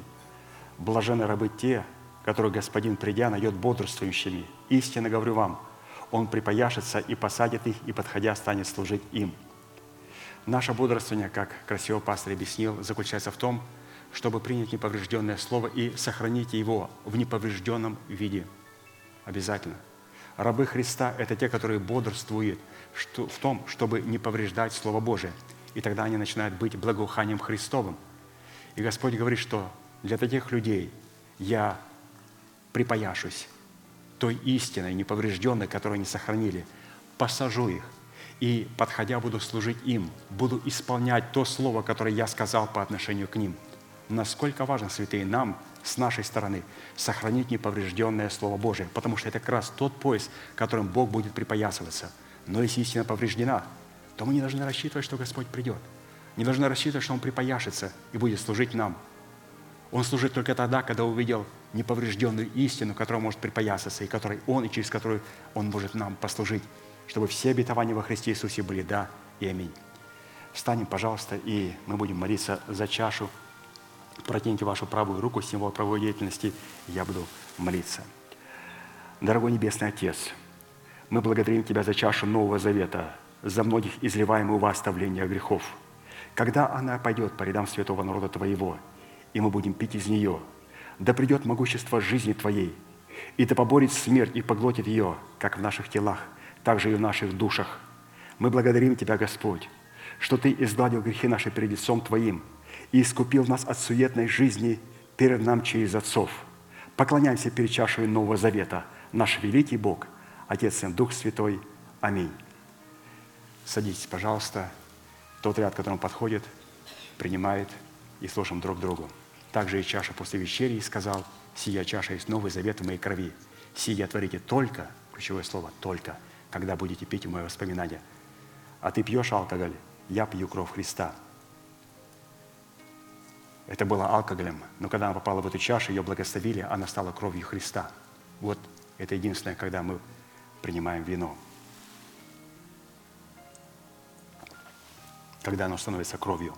«Блажены 0.80 1.28
рабы 1.28 1.50
те, 1.50 1.86
которые 2.26 2.52
Господин, 2.52 2.98
придя, 2.98 3.30
найдет 3.30 3.54
бодрствующими. 3.54 4.48
Истинно 4.70 5.12
говорю 5.12 5.36
вам, 5.36 5.62
он 6.10 6.26
припояшется 6.26 6.98
и 6.98 7.14
посадит 7.14 7.68
их, 7.68 7.76
и, 7.86 7.92
подходя, 7.92 8.34
станет 8.34 8.66
служить 8.66 9.04
им. 9.12 9.32
Наше 10.48 10.74
бодрствование, 10.74 11.30
как 11.30 11.52
красиво 11.68 12.00
пастор 12.00 12.34
объяснил, 12.34 12.82
заключается 12.82 13.30
в 13.30 13.38
том, 13.38 13.62
чтобы 14.12 14.40
принять 14.40 14.74
неповрежденное 14.74 15.38
слово 15.38 15.68
и 15.68 15.96
сохранить 15.98 16.54
его 16.54 16.90
в 17.06 17.16
неповрежденном 17.16 17.96
виде. 18.08 18.48
Обязательно. 19.26 19.76
Рабы 20.40 20.66
Христа– 20.66 21.14
это 21.18 21.36
те, 21.36 21.50
которые 21.50 21.82
бодрствуют 21.82 22.60
в 22.94 23.40
том, 23.40 23.62
чтобы 23.68 24.00
не 24.00 24.18
повреждать 24.18 24.72
Слово 24.72 25.02
Божие. 25.02 25.34
И 25.74 25.82
тогда 25.82 26.06
они 26.06 26.16
начинают 26.16 26.54
быть 26.54 26.78
благоуханием 26.78 27.40
Христовым. 27.40 27.98
И 28.78 28.82
Господь 28.82 29.16
говорит, 29.16 29.38
что 29.38 29.70
для 30.02 30.18
таких 30.18 30.54
людей 30.54 30.94
я 31.40 31.78
припояшусь, 32.72 33.50
той 34.18 34.36
истиной 34.46 34.94
неповрежденной, 34.94 35.68
которую 35.68 35.98
они 35.98 36.06
сохранили. 36.06 36.66
Посажу 37.18 37.68
их, 37.68 37.84
и, 38.40 38.66
подходя, 38.78 39.20
буду 39.20 39.42
служить 39.42 39.78
им, 39.84 40.10
буду 40.30 40.62
исполнять 40.64 41.34
то 41.34 41.44
слово, 41.44 41.82
которое 41.82 42.16
я 42.16 42.28
сказал 42.28 42.66
по 42.66 42.82
отношению 42.82 43.28
к 43.28 43.36
ним. 43.36 43.58
Насколько 44.08 44.66
важно, 44.66 44.88
святые, 44.88 45.26
нам 45.26 45.60
с 45.84 45.98
нашей 45.98 46.24
стороны 46.24 46.64
сохранить 46.96 47.52
неповрежденное 47.52 48.30
Слово 48.30 48.58
Божие, 48.58 48.90
потому 48.94 49.18
что 49.18 49.30
это 49.30 49.40
как 49.40 49.50
раз 49.50 49.74
тот 49.76 49.96
пояс, 49.96 50.30
которым 50.56 50.88
Бог 50.88 51.10
будет 51.10 51.34
припоясываться. 51.34 52.12
Но 52.48 52.62
если 52.62 52.82
истина 52.82 53.04
повреждена, 53.04 53.64
то 54.18 54.26
мы 54.26 54.34
не 54.34 54.42
должны 54.42 54.66
рассчитывать, 54.66 55.06
что 55.06 55.18
Господь 55.18 55.48
придет. 55.48 55.78
Не 56.36 56.44
должны 56.44 56.68
рассчитывать, 56.68 57.04
что 57.04 57.14
Он 57.14 57.20
припояшется 57.20 57.92
и 58.12 58.18
будет 58.18 58.40
служить 58.40 58.74
нам. 58.74 58.98
Он 59.92 60.04
служит 60.04 60.34
только 60.34 60.54
тогда, 60.56 60.84
когда 60.84 61.04
увидел 61.04 61.46
неповрежденную 61.74 62.52
истину, 62.54 62.94
которая 62.94 63.22
может 63.22 63.40
припоясаться, 63.40 64.04
и 64.04 64.08
которой 64.08 64.40
Он, 64.48 64.66
и 64.66 64.72
через 64.72 64.90
которую 64.90 65.22
Он 65.54 65.68
может 65.70 65.96
нам 65.96 66.16
послужить, 66.16 66.64
чтобы 67.08 67.28
все 67.28 67.52
обетования 67.52 67.96
во 67.96 68.04
Христе 68.04 68.32
Иисусе 68.32 68.62
были 68.62 68.82
«да» 68.82 69.10
и 69.40 69.48
«аминь». 69.48 69.72
Встанем, 70.54 70.86
пожалуйста, 70.86 71.40
и 71.44 71.74
мы 71.86 71.96
будем 71.96 72.18
молиться 72.18 72.60
за 72.68 72.88
чашу. 72.88 73.30
Протяните 74.26 74.66
вашу 74.66 74.86
правую 74.86 75.22
руку, 75.22 75.42
символ 75.42 75.72
правовой 75.72 76.02
деятельности, 76.02 76.54
я 76.88 77.06
буду 77.06 77.26
молиться. 77.58 78.04
Дорогой 79.22 79.52
Небесный 79.52 79.90
Отец, 79.90 80.32
мы 81.10 81.22
благодарим 81.22 81.64
Тебя 81.64 81.84
за 81.84 81.94
чашу 81.94 82.26
Нового 82.26 82.60
Завета, 82.60 83.16
за 83.44 83.64
многих 83.64 83.92
изливаемую 84.04 84.60
вас 84.60 84.78
оставление 84.78 85.28
грехов. 85.28 85.64
Когда 86.36 86.72
она 86.72 86.98
пойдет 86.98 87.36
по 87.36 87.44
рядам 87.44 87.68
святого 87.68 88.04
народа 88.04 88.30
Твоего, 88.30 88.78
и 89.34 89.42
мы 89.42 89.50
будем 89.50 89.74
пить 89.74 89.96
из 89.96 90.08
нее– 90.08 90.40
да 91.00 91.14
придет 91.14 91.46
могущество 91.46 92.02
жизни 92.02 92.34
Твоей, 92.34 92.76
и 93.38 93.46
да 93.46 93.56
поборет 93.56 93.92
смерть 93.92 94.36
и 94.36 94.42
поглотит 94.42 94.86
ее, 94.86 95.16
как 95.40 95.58
в 95.58 95.62
наших 95.62 95.90
телах, 95.90 96.20
так 96.64 96.80
же 96.80 96.92
и 96.92 96.96
в 96.96 97.02
наших 97.02 97.36
душах. 97.36 97.80
Мы 98.38 98.50
благодарим 98.50 98.96
Тебя, 98.96 99.18
Господь, 99.18 99.70
что 100.20 100.38
Ты 100.38 100.56
изгладил 100.60 101.02
грехи 101.02 101.28
наши 101.28 101.50
перед 101.50 101.72
лицом 101.72 102.02
Твоим 102.02 102.44
и 102.92 103.02
искупил 103.02 103.46
нас 103.46 103.66
от 103.66 103.78
суетной 103.78 104.28
жизни 104.28 104.80
перед 105.18 105.46
нам 105.46 105.62
через 105.62 105.96
отцов. 105.96 106.30
Поклоняемся 106.96 107.50
перед 107.50 107.72
чашей 107.72 108.08
Нового 108.08 108.38
Завета, 108.38 108.86
наш 109.12 109.42
великий 109.42 109.78
Бог, 109.78 110.08
Отец 110.48 110.84
и 110.84 110.88
Дух 110.88 111.14
Святой. 111.14 111.60
Аминь. 112.02 112.32
Садитесь, 113.66 114.08
пожалуйста. 114.08 114.70
Тот 115.42 115.60
ряд, 115.60 115.74
к 115.74 115.78
которому 115.78 116.00
подходит, 116.00 116.44
принимает 117.18 117.70
и 118.20 118.28
слушаем 118.28 118.62
друг 118.62 118.80
другу. 118.80 119.08
Также 119.52 119.80
и 119.80 119.84
чаша 119.84 120.14
после 120.14 120.40
вечери 120.40 120.74
и 120.74 120.82
сказал, 120.82 121.26
«Сия 121.56 121.84
чаша 121.84 122.14
есть 122.14 122.30
новый 122.30 122.52
завет 122.52 122.82
в 122.82 122.86
моей 122.86 122.98
крови. 122.98 123.32
Сия 123.76 124.08
творите 124.08 124.40
только, 124.40 124.90
ключевое 125.14 125.44
слово, 125.44 125.72
только, 125.80 126.18
когда 126.52 126.76
будете 126.76 127.06
пить 127.06 127.26
в 127.26 127.30
мое 127.30 127.46
воспоминание. 127.46 128.02
А 128.82 128.92
ты 128.92 129.04
пьешь 129.04 129.32
алкоголь, 129.32 129.74
я 130.10 130.26
пью 130.26 130.48
кровь 130.48 130.72
Христа». 130.72 131.16
Это 133.70 133.86
было 133.86 134.08
алкоголем, 134.08 134.62
но 134.80 134.90
когда 134.90 135.06
она 135.06 135.14
попала 135.14 135.40
в 135.42 135.48
эту 135.48 135.58
чашу, 135.58 135.94
ее 135.94 136.02
благословили, 136.02 136.60
она 136.60 136.88
стала 136.88 137.14
кровью 137.14 137.46
Христа. 137.46 137.90
Вот 138.42 138.60
это 138.98 139.16
единственное, 139.16 139.56
когда 139.56 139.82
мы 139.82 140.00
принимаем 140.62 141.04
вино. 141.04 141.38
когда 145.50 145.66
оно 145.66 145.78
становится 145.78 146.18
кровью. 146.18 146.56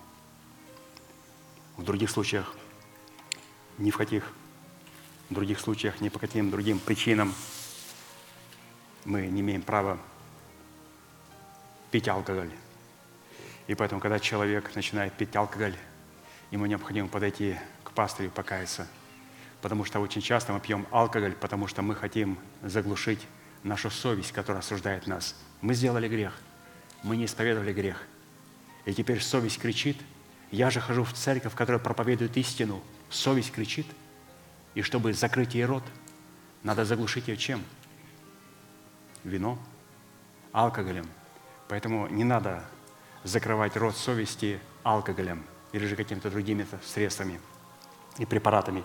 В 1.78 1.84
других 1.84 2.10
случаях, 2.10 2.56
ни 3.78 3.92
в 3.92 3.98
каких 3.98 4.34
в 5.30 5.34
других 5.34 5.62
случаях, 5.62 6.02
ни 6.02 6.10
по 6.10 6.20
каким 6.20 6.52
другим 6.52 6.78
причинам 6.78 7.34
мы 9.06 9.28
не 9.28 9.40
имеем 9.40 9.62
права 9.62 9.98
пить 11.90 12.10
алкоголь. 12.10 12.52
И 13.68 13.76
поэтому, 13.76 14.02
когда 14.02 14.20
человек 14.20 14.76
начинает 14.76 15.14
пить 15.14 15.34
алкоголь, 15.38 15.78
ему 16.52 16.66
необходимо 16.66 17.08
подойти 17.08 17.56
к 17.84 17.92
пастырю 17.92 18.28
и 18.28 18.32
покаяться. 18.32 18.88
Потому 19.62 19.86
что 19.86 20.00
очень 20.00 20.22
часто 20.22 20.54
мы 20.54 20.60
пьем 20.60 20.86
алкоголь, 20.92 21.34
потому 21.34 21.68
что 21.68 21.82
мы 21.82 21.96
хотим 21.96 22.38
заглушить 22.62 23.26
нашу 23.64 23.90
совесть, 23.90 24.32
которая 24.32 24.60
осуждает 24.60 25.08
нас. 25.08 25.36
Мы 25.62 25.74
сделали 25.74 26.08
грех, 26.08 26.34
мы 27.04 27.16
не 27.16 27.26
исповедовали 27.26 27.74
грех. 27.74 28.04
И 28.86 28.94
теперь 28.94 29.22
совесть 29.22 29.60
кричит, 29.60 29.98
я 30.52 30.70
же 30.70 30.82
хожу 30.82 31.04
в 31.04 31.14
церковь, 31.14 31.56
которая 31.56 31.80
проповедует 31.80 32.36
истину. 32.38 32.82
Совесть 33.10 33.52
кричит, 33.52 33.86
и 34.74 34.82
чтобы 34.82 35.14
закрыть 35.14 35.54
ей 35.54 35.66
рот, 35.66 35.84
надо 36.64 36.86
заглушить 36.86 37.28
ее 37.28 37.38
чем? 37.38 37.64
Вино, 39.24 39.60
алкоголем. 40.52 41.08
Поэтому 41.68 42.08
не 42.08 42.24
надо 42.24 42.66
закрывать 43.24 43.78
рот 43.78 43.96
совести 43.96 44.60
алкоголем 44.84 45.44
или 45.72 45.86
же 45.86 45.96
какими-то 45.96 46.30
другими 46.30 46.68
средствами 46.86 47.40
и 48.18 48.26
препаратами. 48.26 48.84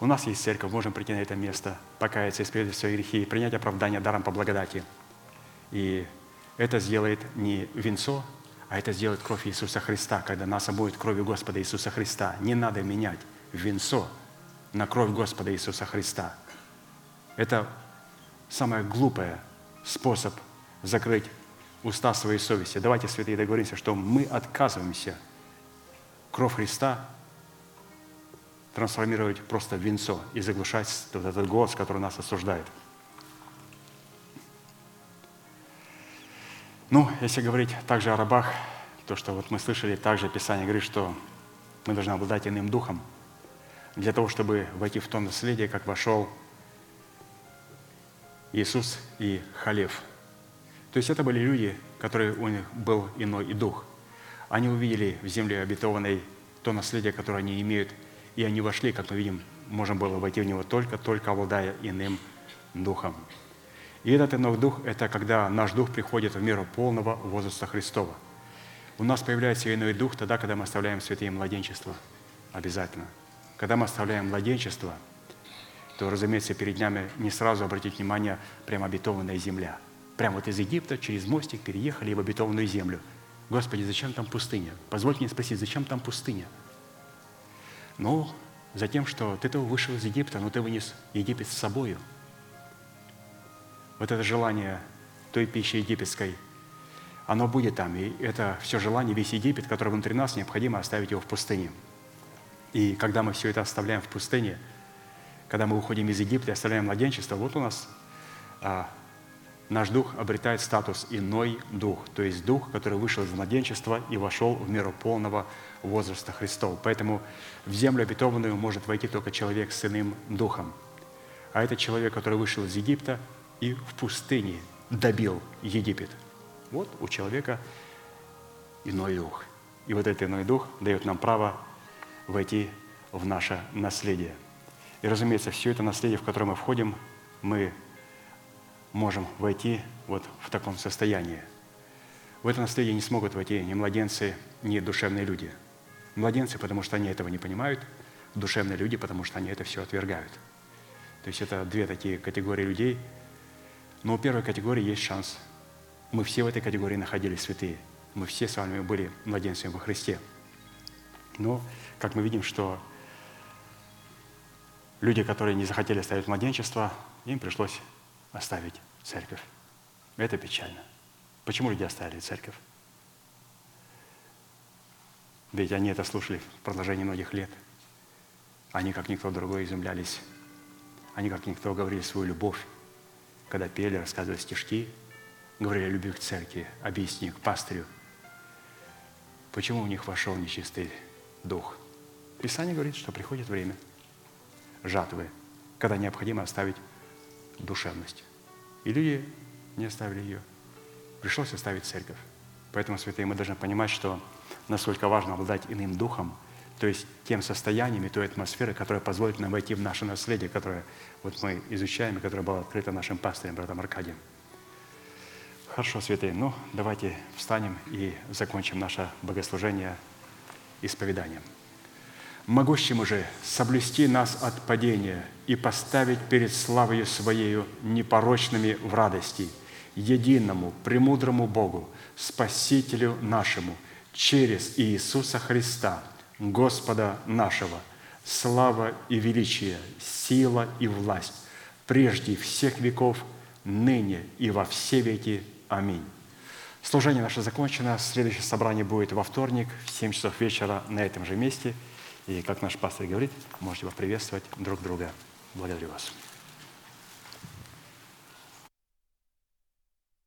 У 0.00 0.06
нас 0.06 0.26
есть 0.26 0.42
церковь, 0.42 0.70
можем 0.70 0.92
прийти 0.92 1.12
на 1.12 1.20
это 1.20 1.34
место, 1.34 1.76
покаяться, 1.98 2.42
исповедовать 2.42 2.76
свои 2.76 2.94
грехи 2.94 3.22
и 3.22 3.26
принять 3.26 3.54
оправдание 3.54 4.00
даром 4.00 4.22
по 4.22 4.30
благодати. 4.30 4.84
И 5.72 6.06
это 6.56 6.78
сделает 6.78 7.18
не 7.36 7.68
венцо, 7.74 8.24
а 8.68 8.78
это 8.78 8.92
сделает 8.92 9.20
кровь 9.22 9.46
Иисуса 9.46 9.80
Христа, 9.80 10.22
когда 10.22 10.46
нас 10.46 10.68
обоит 10.68 10.96
кровью 10.96 11.24
Господа 11.24 11.58
Иисуса 11.60 11.90
Христа. 11.90 12.36
Не 12.40 12.54
надо 12.54 12.82
менять 12.82 13.18
венцо 13.52 14.08
на 14.72 14.86
кровь 14.86 15.10
Господа 15.10 15.52
Иисуса 15.52 15.84
Христа. 15.84 16.34
Это 17.36 17.66
самый 18.48 18.82
глупый 18.84 19.32
способ 19.84 20.34
закрыть 20.82 21.24
уста 21.82 22.14
своей 22.14 22.38
совести. 22.38 22.78
Давайте, 22.78 23.08
святые, 23.08 23.36
договоримся, 23.36 23.76
что 23.76 23.94
мы 23.94 24.24
отказываемся 24.24 25.16
кровь 26.30 26.54
Христа 26.54 27.08
трансформировать 28.74 29.40
просто 29.40 29.76
в 29.76 29.80
венцо 29.80 30.20
и 30.34 30.40
заглушать 30.40 30.88
вот 31.12 31.24
этот 31.24 31.46
голос, 31.48 31.74
который 31.74 31.98
нас 31.98 32.18
осуждает. 32.18 32.64
Ну, 36.90 37.08
если 37.20 37.42
говорить 37.42 37.74
также 37.86 38.12
о 38.12 38.16
рабах, 38.16 38.52
то, 39.06 39.16
что 39.16 39.32
вот 39.32 39.50
мы 39.50 39.58
слышали, 39.58 39.96
также 39.96 40.28
Писание 40.28 40.64
говорит, 40.64 40.82
что 40.82 41.14
мы 41.86 41.94
должны 41.94 42.12
обладать 42.12 42.46
иным 42.46 42.68
духом, 42.68 43.02
для 43.96 44.12
того, 44.12 44.28
чтобы 44.28 44.66
войти 44.78 45.00
в 45.00 45.08
то 45.08 45.18
наследие, 45.18 45.68
как 45.68 45.86
вошел 45.86 46.28
Иисус 48.52 48.98
и 49.18 49.42
Халев. 49.56 50.02
То 50.92 50.98
есть 50.98 51.10
это 51.10 51.22
были 51.22 51.40
люди, 51.40 51.78
которые 51.98 52.32
у 52.34 52.48
них 52.48 52.62
был 52.74 53.08
иной 53.16 53.50
и 53.50 53.54
дух. 53.54 53.84
Они 54.48 54.68
увидели 54.68 55.18
в 55.22 55.28
земле 55.28 55.60
обетованной 55.60 56.22
то 56.62 56.72
наследие, 56.72 57.12
которое 57.12 57.38
они 57.38 57.60
имеют, 57.60 57.90
и 58.36 58.44
они 58.44 58.60
вошли, 58.60 58.92
как 58.92 59.10
мы 59.10 59.16
видим, 59.16 59.42
можно 59.68 59.94
было 59.94 60.18
войти 60.18 60.40
в 60.40 60.44
него 60.44 60.62
только, 60.62 60.98
только 60.98 61.30
обладая 61.30 61.74
иным 61.82 62.18
духом. 62.74 63.14
И 64.04 64.12
этот 64.12 64.34
иной 64.34 64.56
дух– 64.56 64.80
это 64.84 65.08
когда 65.08 65.48
наш 65.48 65.72
дух 65.72 65.90
приходит 65.90 66.34
в 66.34 66.42
меру 66.42 66.66
полного 66.74 67.16
возраста 67.16 67.66
Христова. 67.66 68.14
У 68.96 69.04
нас 69.04 69.22
появляется 69.22 69.72
иной 69.72 69.92
дух 69.92 70.16
тогда, 70.16 70.38
когда 70.38 70.56
мы 70.56 70.64
оставляем 70.64 71.00
святые 71.00 71.30
младенчество. 71.30 71.94
Обязательно. 72.52 73.06
Когда 73.56 73.76
мы 73.76 73.84
оставляем 73.84 74.28
младенчество, 74.28 74.94
то, 75.98 76.10
разумеется, 76.10 76.54
перед 76.54 76.78
нами 76.78 77.10
не 77.18 77.30
сразу 77.30 77.64
обратить 77.64 77.98
внимание 77.98 78.38
прямо 78.66 78.86
обетованная 78.86 79.36
земля. 79.36 79.78
Прямо 80.16 80.36
вот 80.36 80.48
из 80.48 80.58
Египта 80.58 80.96
через 80.96 81.26
мостик 81.26 81.60
переехали 81.60 82.14
в 82.14 82.20
обетованную 82.20 82.66
землю. 82.66 83.00
Господи, 83.50 83.82
зачем 83.82 84.12
там 84.12 84.26
пустыня? 84.26 84.72
Позвольте 84.90 85.20
мне 85.20 85.28
спросить, 85.28 85.58
зачем 85.58 85.84
там 85.84 86.00
пустыня? 86.00 86.46
Ну, 87.96 88.28
за 88.74 88.88
тем, 88.88 89.06
что 89.06 89.36
ты-то 89.36 89.58
вышел 89.58 89.94
из 89.94 90.04
Египта, 90.04 90.38
но 90.38 90.50
ты 90.50 90.60
вынес 90.60 90.94
Египет 91.14 91.48
с 91.48 91.52
собою. 91.52 91.98
Вот 93.98 94.12
это 94.12 94.22
желание 94.22 94.80
той 95.32 95.46
пищи 95.46 95.76
египетской, 95.76 96.36
оно 97.26 97.48
будет 97.48 97.76
там. 97.76 97.96
И 97.96 98.12
это 98.22 98.58
все 98.62 98.78
желание, 98.78 99.14
весь 99.14 99.32
Египет, 99.32 99.66
который 99.66 99.90
внутри 99.90 100.14
нас, 100.14 100.36
необходимо 100.36 100.78
оставить 100.78 101.10
его 101.10 101.20
в 101.20 101.26
пустыне. 101.26 101.70
И 102.72 102.94
когда 102.94 103.22
мы 103.22 103.32
все 103.32 103.48
это 103.48 103.60
оставляем 103.60 104.00
в 104.00 104.08
пустыне, 104.08 104.58
когда 105.48 105.66
мы 105.66 105.76
уходим 105.76 106.08
из 106.10 106.20
Египта 106.20 106.50
и 106.50 106.52
оставляем 106.52 106.84
младенчество, 106.84 107.34
вот 107.34 107.56
у 107.56 107.60
нас 107.60 107.88
а, 108.60 108.88
наш 109.68 109.90
дух 109.90 110.14
обретает 110.16 110.60
статус 110.60 111.06
иной 111.10 111.58
дух, 111.70 112.04
то 112.14 112.22
есть 112.22 112.44
дух, 112.44 112.70
который 112.70 112.98
вышел 112.98 113.24
из 113.24 113.32
младенчества 113.32 114.02
и 114.10 114.16
вошел 114.16 114.54
в 114.54 114.70
меру 114.70 114.92
полного 114.92 115.46
возраста 115.82 116.32
Христов. 116.32 116.78
Поэтому 116.82 117.20
в 117.66 117.72
землю 117.72 118.02
обетованную 118.02 118.56
может 118.56 118.86
войти 118.86 119.08
только 119.08 119.30
человек 119.30 119.72
с 119.72 119.84
иным 119.84 120.14
духом. 120.28 120.72
А 121.52 121.62
это 121.62 121.76
человек, 121.76 122.14
который 122.14 122.38
вышел 122.38 122.64
из 122.64 122.76
Египта 122.76 123.18
и 123.60 123.74
в 123.74 123.94
пустыне 123.94 124.60
добил 124.90 125.42
Египет. 125.62 126.10
Вот 126.70 126.88
у 127.00 127.08
человека 127.08 127.60
иной 128.84 129.16
дух. 129.16 129.44
И 129.86 129.94
вот 129.94 130.06
этот 130.06 130.22
иной 130.24 130.44
дух 130.44 130.66
дает 130.80 131.04
нам 131.04 131.18
право 131.18 131.56
войти 132.26 132.70
в 133.12 133.26
наше 133.26 133.60
наследие. 133.72 134.34
И, 135.00 135.08
разумеется, 135.08 135.50
все 135.50 135.70
это 135.70 135.82
наследие, 135.82 136.18
в 136.18 136.22
которое 136.22 136.46
мы 136.46 136.54
входим, 136.54 136.94
мы 137.40 137.72
можем 138.98 139.28
войти 139.38 139.80
вот 140.08 140.24
в 140.40 140.50
таком 140.50 140.76
состоянии. 140.76 141.40
В 142.42 142.48
это 142.48 142.60
наследие 142.60 142.94
не 142.94 143.00
смогут 143.00 143.34
войти 143.34 143.64
ни 143.64 143.72
младенцы, 143.72 144.34
ни 144.62 144.80
душевные 144.80 145.24
люди. 145.24 145.52
Младенцы, 146.16 146.58
потому 146.58 146.82
что 146.82 146.96
они 146.96 147.08
этого 147.08 147.28
не 147.28 147.38
понимают, 147.38 147.80
душевные 148.34 148.76
люди, 148.76 148.96
потому 148.96 149.22
что 149.22 149.38
они 149.38 149.50
это 149.50 149.62
все 149.62 149.82
отвергают. 149.82 150.32
То 151.22 151.28
есть 151.28 151.40
это 151.40 151.64
две 151.64 151.86
такие 151.86 152.18
категории 152.18 152.64
людей. 152.64 152.98
Но 154.02 154.14
у 154.14 154.18
первой 154.18 154.42
категории 154.42 154.82
есть 154.82 155.02
шанс. 155.02 155.38
Мы 156.10 156.24
все 156.24 156.42
в 156.42 156.48
этой 156.48 156.60
категории 156.60 156.96
находились 156.96 157.42
святые. 157.42 157.76
Мы 158.14 158.26
все 158.26 158.48
с 158.48 158.56
вами 158.56 158.80
были 158.80 159.12
младенцами 159.24 159.72
во 159.72 159.78
Христе. 159.78 160.18
Но, 161.38 161.60
как 162.00 162.16
мы 162.16 162.22
видим, 162.22 162.42
что 162.42 162.80
люди, 165.00 165.22
которые 165.22 165.54
не 165.54 165.66
захотели 165.66 166.00
оставить 166.00 166.26
младенчество, 166.26 166.92
им 167.26 167.38
пришлось 167.38 167.80
оставить 168.32 168.80
церковь. 169.08 169.40
Это 170.16 170.36
печально. 170.36 170.82
Почему 171.44 171.70
люди 171.70 171.82
оставили 171.82 172.20
церковь? 172.20 172.54
Ведь 175.52 175.72
они 175.72 175.88
это 175.88 176.04
слушали 176.04 176.38
в 176.38 176.60
продолжении 176.62 177.04
многих 177.04 177.32
лет. 177.32 177.48
Они, 178.72 178.92
как 178.92 179.08
никто 179.08 179.30
другой, 179.30 179.64
изумлялись. 179.64 180.20
Они, 181.14 181.30
как 181.30 181.46
никто, 181.46 181.74
говорили 181.74 182.02
свою 182.02 182.26
любовь. 182.26 182.58
Когда 183.48 183.66
пели, 183.66 183.96
рассказывали 183.96 184.38
стишки, 184.38 184.88
говорили 185.58 185.84
о 185.84 185.88
любви 185.88 186.12
к 186.12 186.18
церкви, 186.18 186.66
объясни 186.82 187.30
к 187.30 187.40
пастырю. 187.40 187.86
Почему 189.52 189.80
у 189.80 189.86
них 189.86 190.06
вошел 190.06 190.36
нечистый 190.36 190.92
дух. 191.44 191.78
Писание 192.42 192.74
говорит, 192.74 192.94
что 192.94 193.10
приходит 193.10 193.48
время 193.48 193.74
жатвы, 194.84 195.30
когда 195.78 195.96
необходимо 195.96 196.42
оставить 196.42 196.76
душевность. 197.58 198.22
И 198.88 198.92
люди 198.94 199.22
не 199.76 199.84
оставили 199.84 200.20
ее. 200.20 200.40
Пришлось 201.20 201.52
оставить 201.52 201.84
церковь. 201.84 202.16
Поэтому, 202.72 202.96
святые, 202.96 203.26
мы 203.26 203.34
должны 203.34 203.54
понимать, 203.54 203.90
что 203.90 204.18
насколько 204.68 205.08
важно 205.08 205.34
обладать 205.34 205.60
иным 205.68 205.98
духом, 205.98 206.34
то 206.78 206.86
есть 206.86 207.04
тем 207.24 207.42
состоянием 207.42 208.02
и 208.06 208.08
той 208.08 208.24
атмосферой, 208.24 208.74
которая 208.74 209.02
позволит 209.02 209.40
нам 209.40 209.50
войти 209.50 209.74
в 209.74 209.82
наше 209.82 210.06
наследие, 210.06 210.48
которое 210.48 210.84
вот 211.22 211.34
мы 211.42 211.60
изучаем 211.68 212.16
и 212.16 212.20
которое 212.20 212.42
было 212.42 212.60
открыто 212.60 212.90
нашим 212.90 213.18
пастырем, 213.18 213.56
братом 213.56 213.78
Аркадием. 213.78 214.16
Хорошо, 215.68 216.00
святые, 216.00 216.32
ну 216.32 216.54
давайте 216.72 217.14
встанем 217.36 217.76
и 217.88 218.14
закончим 218.30 218.78
наше 218.78 219.10
богослужение 219.20 219.98
исповеданием. 220.80 221.42
Могущему 222.46 223.04
же 223.04 223.26
соблюсти 223.42 224.06
нас 224.06 224.42
от 224.42 224.62
падения 224.62 225.26
и 225.48 225.56
поставить 225.56 226.20
перед 226.28 226.52
славою 226.52 227.06
Своею 227.06 227.66
непорочными 227.82 228.74
в 228.74 228.92
радости, 228.92 229.48
единому, 229.96 230.74
премудрому 230.84 231.48
Богу, 231.48 231.88
Спасителю 232.16 233.16
нашему, 233.22 233.74
через 234.12 234.78
Иисуса 234.78 235.38
Христа, 235.38 236.04
Господа 236.38 237.18
нашего, 237.24 237.80
слава 238.24 238.92
и 239.08 239.18
величие, 239.18 239.78
сила 239.98 240.68
и 240.80 240.86
власть, 240.86 241.32
прежде 241.86 242.36
всех 242.36 242.78
веков, 242.78 243.24
ныне 243.64 244.26
и 244.36 244.50
во 244.50 244.66
все 244.66 245.00
веки. 245.00 245.42
Аминь. 245.68 246.04
Служение 246.82 247.22
наше 247.22 247.40
закончено. 247.40 247.98
Следующее 247.98 248.42
собрание 248.42 248.84
будет 248.84 249.12
во 249.12 249.22
вторник 249.22 249.68
в 249.86 249.90
7 249.90 250.12
часов 250.12 250.38
вечера 250.40 250.84
на 250.88 251.00
этом 251.00 251.24
же 251.24 251.36
месте. 251.36 251.74
И, 252.26 252.42
как 252.42 252.60
наш 252.60 252.76
пастор 252.76 253.06
говорит, 253.06 253.30
можете 253.60 253.86
поприветствовать 253.86 254.44
друг 254.58 254.82
друга. 254.82 255.10
Благодарю 255.58 255.88
вас. 255.88 256.12